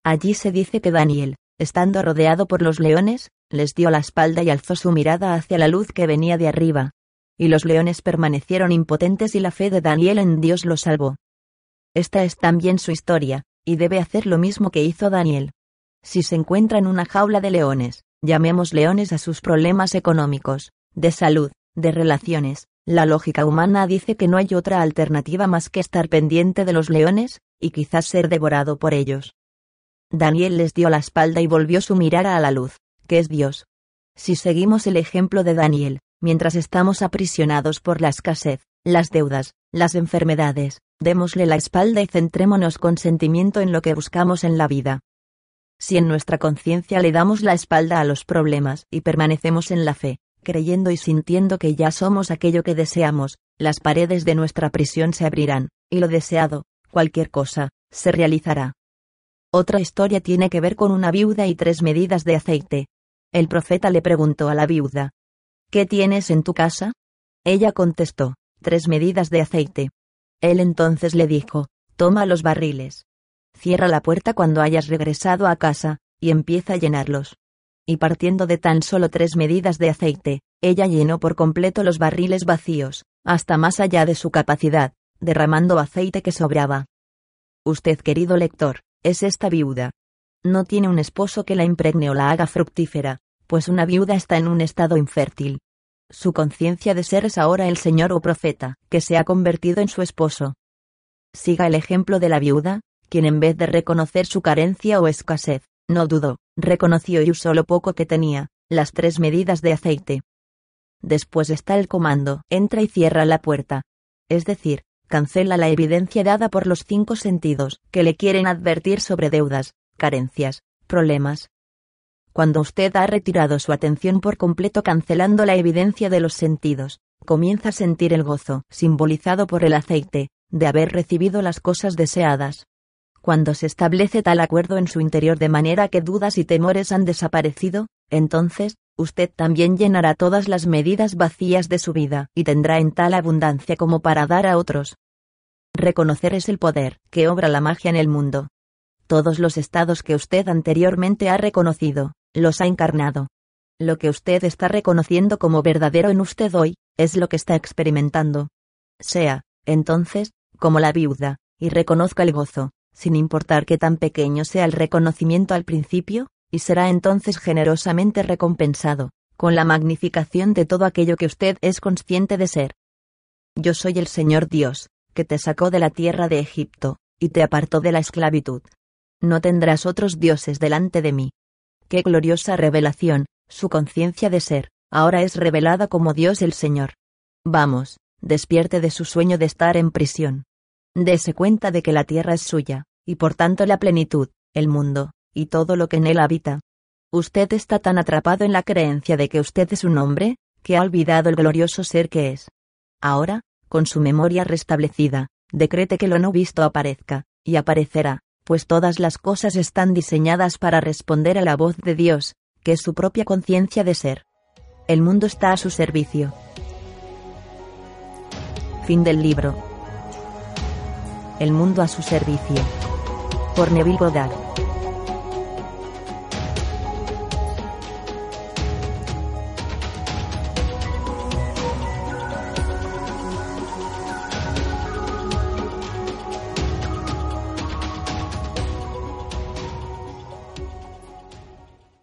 Allí 0.02 0.32
se 0.32 0.52
dice 0.52 0.80
que 0.80 0.90
Daniel, 0.90 1.36
estando 1.58 2.00
rodeado 2.00 2.46
por 2.46 2.62
los 2.62 2.80
leones, 2.80 3.28
les 3.50 3.74
dio 3.74 3.90
la 3.90 3.98
espalda 3.98 4.42
y 4.42 4.48
alzó 4.48 4.74
su 4.74 4.90
mirada 4.90 5.34
hacia 5.34 5.58
la 5.58 5.68
luz 5.68 5.92
que 5.92 6.06
venía 6.06 6.38
de 6.38 6.48
arriba. 6.48 6.92
Y 7.36 7.48
los 7.48 7.66
leones 7.66 8.00
permanecieron 8.00 8.72
impotentes 8.72 9.34
y 9.34 9.40
la 9.40 9.50
fe 9.50 9.68
de 9.68 9.82
Daniel 9.82 10.16
en 10.16 10.40
Dios 10.40 10.64
lo 10.64 10.78
salvó. 10.78 11.16
Esta 11.92 12.24
es 12.24 12.38
también 12.38 12.78
su 12.78 12.90
historia, 12.90 13.42
y 13.66 13.76
debe 13.76 13.98
hacer 13.98 14.24
lo 14.24 14.38
mismo 14.38 14.70
que 14.70 14.82
hizo 14.82 15.10
Daniel. 15.10 15.50
Si 16.02 16.22
se 16.22 16.36
encuentra 16.36 16.78
en 16.78 16.86
una 16.86 17.04
jaula 17.04 17.42
de 17.42 17.50
leones, 17.50 18.06
Llamemos 18.22 18.72
leones 18.72 19.12
a 19.12 19.18
sus 19.18 19.40
problemas 19.40 19.94
económicos, 19.94 20.72
de 20.94 21.12
salud, 21.12 21.52
de 21.74 21.92
relaciones. 21.92 22.66
La 22.88 23.04
lógica 23.04 23.44
humana 23.44 23.88
dice 23.88 24.16
que 24.16 24.28
no 24.28 24.36
hay 24.36 24.54
otra 24.54 24.80
alternativa 24.80 25.48
más 25.48 25.70
que 25.70 25.80
estar 25.80 26.08
pendiente 26.08 26.64
de 26.64 26.72
los 26.72 26.88
leones, 26.88 27.40
y 27.58 27.70
quizás 27.70 28.06
ser 28.06 28.28
devorado 28.28 28.78
por 28.78 28.94
ellos. 28.94 29.34
Daniel 30.08 30.56
les 30.56 30.72
dio 30.72 30.88
la 30.88 30.98
espalda 30.98 31.40
y 31.40 31.48
volvió 31.48 31.80
su 31.80 31.96
mirada 31.96 32.36
a 32.36 32.40
la 32.40 32.52
luz, 32.52 32.76
que 33.08 33.18
es 33.18 33.28
Dios. 33.28 33.66
Si 34.14 34.36
seguimos 34.36 34.86
el 34.86 34.96
ejemplo 34.96 35.42
de 35.42 35.54
Daniel, 35.54 35.98
mientras 36.20 36.54
estamos 36.54 37.02
aprisionados 37.02 37.80
por 37.80 38.00
la 38.00 38.08
escasez, 38.08 38.62
las 38.84 39.10
deudas, 39.10 39.54
las 39.72 39.96
enfermedades, 39.96 40.80
démosle 41.00 41.46
la 41.46 41.56
espalda 41.56 42.02
y 42.02 42.06
centrémonos 42.06 42.78
con 42.78 42.98
sentimiento 42.98 43.60
en 43.60 43.72
lo 43.72 43.82
que 43.82 43.94
buscamos 43.94 44.44
en 44.44 44.58
la 44.58 44.68
vida. 44.68 45.00
Si 45.80 45.96
en 45.96 46.06
nuestra 46.06 46.38
conciencia 46.38 47.00
le 47.00 47.10
damos 47.10 47.42
la 47.42 47.52
espalda 47.52 48.00
a 48.00 48.04
los 48.04 48.24
problemas 48.24 48.86
y 48.92 49.00
permanecemos 49.00 49.72
en 49.72 49.84
la 49.84 49.94
fe, 49.94 50.20
creyendo 50.46 50.92
y 50.92 50.96
sintiendo 50.96 51.58
que 51.58 51.74
ya 51.74 51.90
somos 51.90 52.30
aquello 52.30 52.62
que 52.62 52.76
deseamos, 52.76 53.36
las 53.58 53.80
paredes 53.80 54.24
de 54.24 54.36
nuestra 54.36 54.70
prisión 54.70 55.12
se 55.12 55.26
abrirán, 55.26 55.70
y 55.90 55.98
lo 55.98 56.06
deseado, 56.06 56.62
cualquier 56.92 57.30
cosa, 57.30 57.70
se 57.90 58.12
realizará. 58.12 58.74
Otra 59.52 59.80
historia 59.80 60.20
tiene 60.20 60.48
que 60.48 60.60
ver 60.60 60.76
con 60.76 60.92
una 60.92 61.10
viuda 61.10 61.48
y 61.48 61.56
tres 61.56 61.82
medidas 61.82 62.22
de 62.22 62.36
aceite. 62.36 62.86
El 63.32 63.48
profeta 63.48 63.90
le 63.90 64.02
preguntó 64.02 64.48
a 64.48 64.54
la 64.54 64.66
viuda, 64.66 65.10
¿Qué 65.72 65.84
tienes 65.84 66.30
en 66.30 66.44
tu 66.44 66.54
casa? 66.54 66.92
Ella 67.42 67.72
contestó, 67.72 68.34
tres 68.62 68.86
medidas 68.86 69.30
de 69.30 69.40
aceite. 69.40 69.90
Él 70.40 70.60
entonces 70.60 71.16
le 71.16 71.26
dijo, 71.26 71.66
toma 71.96 72.24
los 72.24 72.42
barriles, 72.42 73.04
Cierra 73.58 73.88
la 73.88 74.00
puerta 74.00 74.32
cuando 74.32 74.60
hayas 74.60 74.86
regresado 74.86 75.48
a 75.48 75.56
casa, 75.56 75.98
y 76.20 76.30
empieza 76.30 76.74
a 76.74 76.76
llenarlos. 76.76 77.36
Y 77.88 77.98
partiendo 77.98 78.48
de 78.48 78.58
tan 78.58 78.82
solo 78.82 79.10
tres 79.10 79.36
medidas 79.36 79.78
de 79.78 79.90
aceite, 79.90 80.40
ella 80.60 80.86
llenó 80.86 81.20
por 81.20 81.36
completo 81.36 81.84
los 81.84 81.98
barriles 81.98 82.44
vacíos, 82.44 83.04
hasta 83.24 83.56
más 83.56 83.78
allá 83.78 84.04
de 84.04 84.16
su 84.16 84.32
capacidad, 84.32 84.92
derramando 85.20 85.78
aceite 85.78 86.20
que 86.20 86.32
sobraba. 86.32 86.86
Usted, 87.64 87.98
querido 88.00 88.36
lector, 88.36 88.80
es 89.04 89.22
esta 89.22 89.48
viuda. 89.48 89.92
No 90.44 90.64
tiene 90.64 90.88
un 90.88 90.98
esposo 90.98 91.44
que 91.44 91.54
la 91.54 91.64
impregne 91.64 92.10
o 92.10 92.14
la 92.14 92.30
haga 92.30 92.48
fructífera, 92.48 93.18
pues 93.46 93.68
una 93.68 93.86
viuda 93.86 94.16
está 94.16 94.36
en 94.36 94.48
un 94.48 94.60
estado 94.60 94.96
infértil. 94.96 95.60
Su 96.10 96.32
conciencia 96.32 96.92
de 96.94 97.04
ser 97.04 97.24
es 97.24 97.38
ahora 97.38 97.68
el 97.68 97.76
Señor 97.76 98.12
o 98.12 98.20
profeta, 98.20 98.74
que 98.88 99.00
se 99.00 99.16
ha 99.16 99.24
convertido 99.24 99.80
en 99.80 99.88
su 99.88 100.02
esposo. 100.02 100.54
Siga 101.32 101.66
el 101.68 101.74
ejemplo 101.74 102.18
de 102.18 102.28
la 102.28 102.40
viuda, 102.40 102.80
quien 103.08 103.26
en 103.26 103.38
vez 103.38 103.56
de 103.56 103.66
reconocer 103.66 104.26
su 104.26 104.42
carencia 104.42 105.00
o 105.00 105.06
escasez, 105.06 105.62
no 105.88 106.06
dudó, 106.06 106.38
reconoció 106.56 107.22
y 107.22 107.30
usó 107.30 107.54
lo 107.54 107.64
poco 107.64 107.94
que 107.94 108.06
tenía, 108.06 108.48
las 108.68 108.92
tres 108.92 109.20
medidas 109.20 109.62
de 109.62 109.72
aceite. 109.72 110.22
Después 111.02 111.50
está 111.50 111.78
el 111.78 111.88
comando, 111.88 112.42
entra 112.50 112.82
y 112.82 112.88
cierra 112.88 113.24
la 113.24 113.40
puerta. 113.40 113.82
Es 114.28 114.44
decir, 114.44 114.82
cancela 115.06 115.56
la 115.56 115.68
evidencia 115.68 116.24
dada 116.24 116.48
por 116.48 116.66
los 116.66 116.84
cinco 116.84 117.16
sentidos, 117.16 117.80
que 117.90 118.02
le 118.02 118.16
quieren 118.16 118.46
advertir 118.46 119.00
sobre 119.00 119.30
deudas, 119.30 119.74
carencias, 119.96 120.62
problemas. 120.86 121.50
Cuando 122.32 122.60
usted 122.60 122.94
ha 122.96 123.06
retirado 123.06 123.58
su 123.58 123.72
atención 123.72 124.20
por 124.20 124.36
completo 124.36 124.82
cancelando 124.82 125.46
la 125.46 125.54
evidencia 125.54 126.10
de 126.10 126.20
los 126.20 126.34
sentidos, 126.34 127.00
comienza 127.24 127.70
a 127.70 127.72
sentir 127.72 128.12
el 128.12 128.22
gozo, 128.22 128.64
simbolizado 128.68 129.46
por 129.46 129.64
el 129.64 129.74
aceite, 129.74 130.28
de 130.50 130.66
haber 130.66 130.92
recibido 130.92 131.40
las 131.40 131.60
cosas 131.60 131.96
deseadas. 131.96 132.66
Cuando 133.26 133.54
se 133.54 133.66
establece 133.66 134.22
tal 134.22 134.38
acuerdo 134.38 134.78
en 134.78 134.86
su 134.86 135.00
interior 135.00 135.36
de 135.36 135.48
manera 135.48 135.88
que 135.88 136.00
dudas 136.00 136.38
y 136.38 136.44
temores 136.44 136.92
han 136.92 137.04
desaparecido, 137.04 137.88
entonces, 138.08 138.76
usted 138.96 139.32
también 139.34 139.76
llenará 139.76 140.14
todas 140.14 140.46
las 140.46 140.68
medidas 140.68 141.16
vacías 141.16 141.68
de 141.68 141.80
su 141.80 141.92
vida 141.92 142.28
y 142.36 142.44
tendrá 142.44 142.78
en 142.78 142.92
tal 142.92 143.14
abundancia 143.14 143.74
como 143.74 143.98
para 143.98 144.28
dar 144.28 144.46
a 144.46 144.56
otros. 144.56 144.94
Reconocer 145.74 146.34
es 146.34 146.48
el 146.48 146.58
poder 146.58 146.98
que 147.10 147.26
obra 147.26 147.48
la 147.48 147.60
magia 147.60 147.88
en 147.88 147.96
el 147.96 148.06
mundo. 148.06 148.46
Todos 149.08 149.40
los 149.40 149.56
estados 149.56 150.04
que 150.04 150.14
usted 150.14 150.48
anteriormente 150.48 151.28
ha 151.28 151.36
reconocido, 151.36 152.12
los 152.32 152.60
ha 152.60 152.66
encarnado. 152.66 153.26
Lo 153.80 153.98
que 153.98 154.08
usted 154.08 154.44
está 154.44 154.68
reconociendo 154.68 155.40
como 155.40 155.62
verdadero 155.62 156.10
en 156.10 156.20
usted 156.20 156.54
hoy, 156.54 156.76
es 156.96 157.16
lo 157.16 157.28
que 157.28 157.34
está 157.34 157.56
experimentando. 157.56 158.50
Sea, 159.00 159.42
entonces, 159.64 160.30
como 160.60 160.78
la 160.78 160.92
viuda, 160.92 161.38
y 161.58 161.70
reconozca 161.70 162.22
el 162.22 162.30
gozo, 162.30 162.70
sin 162.96 163.14
importar 163.14 163.66
qué 163.66 163.76
tan 163.76 163.98
pequeño 163.98 164.44
sea 164.46 164.64
el 164.64 164.72
reconocimiento 164.72 165.52
al 165.54 165.64
principio, 165.64 166.28
y 166.50 166.60
será 166.60 166.88
entonces 166.88 167.38
generosamente 167.38 168.22
recompensado, 168.22 169.10
con 169.36 169.54
la 169.54 169.64
magnificación 169.64 170.54
de 170.54 170.64
todo 170.64 170.86
aquello 170.86 171.16
que 171.16 171.26
usted 171.26 171.58
es 171.60 171.80
consciente 171.80 172.38
de 172.38 172.48
ser. 172.48 172.72
Yo 173.54 173.74
soy 173.74 173.98
el 173.98 174.06
Señor 174.06 174.48
Dios, 174.48 174.88
que 175.12 175.24
te 175.24 175.38
sacó 175.38 175.70
de 175.70 175.78
la 175.78 175.90
tierra 175.90 176.28
de 176.28 176.38
Egipto, 176.38 176.96
y 177.20 177.28
te 177.28 177.42
apartó 177.42 177.80
de 177.80 177.92
la 177.92 177.98
esclavitud. 177.98 178.62
No 179.20 179.42
tendrás 179.42 179.84
otros 179.84 180.18
dioses 180.18 180.58
delante 180.58 181.02
de 181.02 181.12
mí. 181.12 181.30
Qué 181.88 182.00
gloriosa 182.00 182.56
revelación, 182.56 183.26
su 183.48 183.68
conciencia 183.68 184.30
de 184.30 184.40
ser, 184.40 184.70
ahora 184.90 185.22
es 185.22 185.36
revelada 185.36 185.86
como 185.86 186.14
Dios 186.14 186.40
el 186.40 186.54
Señor. 186.54 186.94
Vamos, 187.44 187.98
despierte 188.22 188.80
de 188.80 188.90
su 188.90 189.04
sueño 189.04 189.36
de 189.36 189.44
estar 189.44 189.76
en 189.76 189.90
prisión. 189.90 190.44
Dese 190.96 191.34
cuenta 191.34 191.70
de 191.72 191.82
que 191.82 191.92
la 191.92 192.04
tierra 192.04 192.32
es 192.32 192.40
suya, 192.40 192.84
y 193.04 193.16
por 193.16 193.34
tanto 193.34 193.66
la 193.66 193.78
plenitud, 193.78 194.30
el 194.54 194.66
mundo, 194.66 195.10
y 195.34 195.46
todo 195.46 195.76
lo 195.76 195.90
que 195.90 195.98
en 195.98 196.06
él 196.06 196.18
habita. 196.18 196.60
Usted 197.12 197.52
está 197.52 197.80
tan 197.80 197.98
atrapado 197.98 198.46
en 198.46 198.52
la 198.52 198.62
creencia 198.62 199.18
de 199.18 199.28
que 199.28 199.38
usted 199.38 199.70
es 199.74 199.84
un 199.84 199.98
hombre, 199.98 200.36
que 200.62 200.78
ha 200.78 200.80
olvidado 200.80 201.28
el 201.28 201.36
glorioso 201.36 201.84
ser 201.84 202.08
que 202.08 202.32
es. 202.32 202.48
Ahora, 203.02 203.42
con 203.68 203.84
su 203.84 204.00
memoria 204.00 204.42
restablecida, 204.44 205.28
decrete 205.52 205.98
que 205.98 206.08
lo 206.08 206.18
no 206.18 206.32
visto 206.32 206.62
aparezca, 206.62 207.24
y 207.44 207.56
aparecerá, 207.56 208.20
pues 208.44 208.66
todas 208.66 208.98
las 208.98 209.18
cosas 209.18 209.54
están 209.56 209.92
diseñadas 209.92 210.56
para 210.56 210.80
responder 210.80 211.36
a 211.36 211.42
la 211.42 211.58
voz 211.58 211.76
de 211.76 211.94
Dios, 211.94 212.36
que 212.62 212.72
es 212.72 212.80
su 212.80 212.94
propia 212.94 213.26
conciencia 213.26 213.84
de 213.84 213.94
ser. 213.94 214.24
El 214.88 215.02
mundo 215.02 215.26
está 215.26 215.52
a 215.52 215.58
su 215.58 215.68
servicio. 215.68 216.32
Fin 218.86 219.04
del 219.04 219.20
libro. 219.20 219.75
El 221.38 221.52
mundo 221.52 221.82
a 221.82 221.88
su 221.88 222.00
servicio. 222.00 222.56
Por 223.54 223.70
Neville 223.70 223.98
Goddard. 223.98 224.32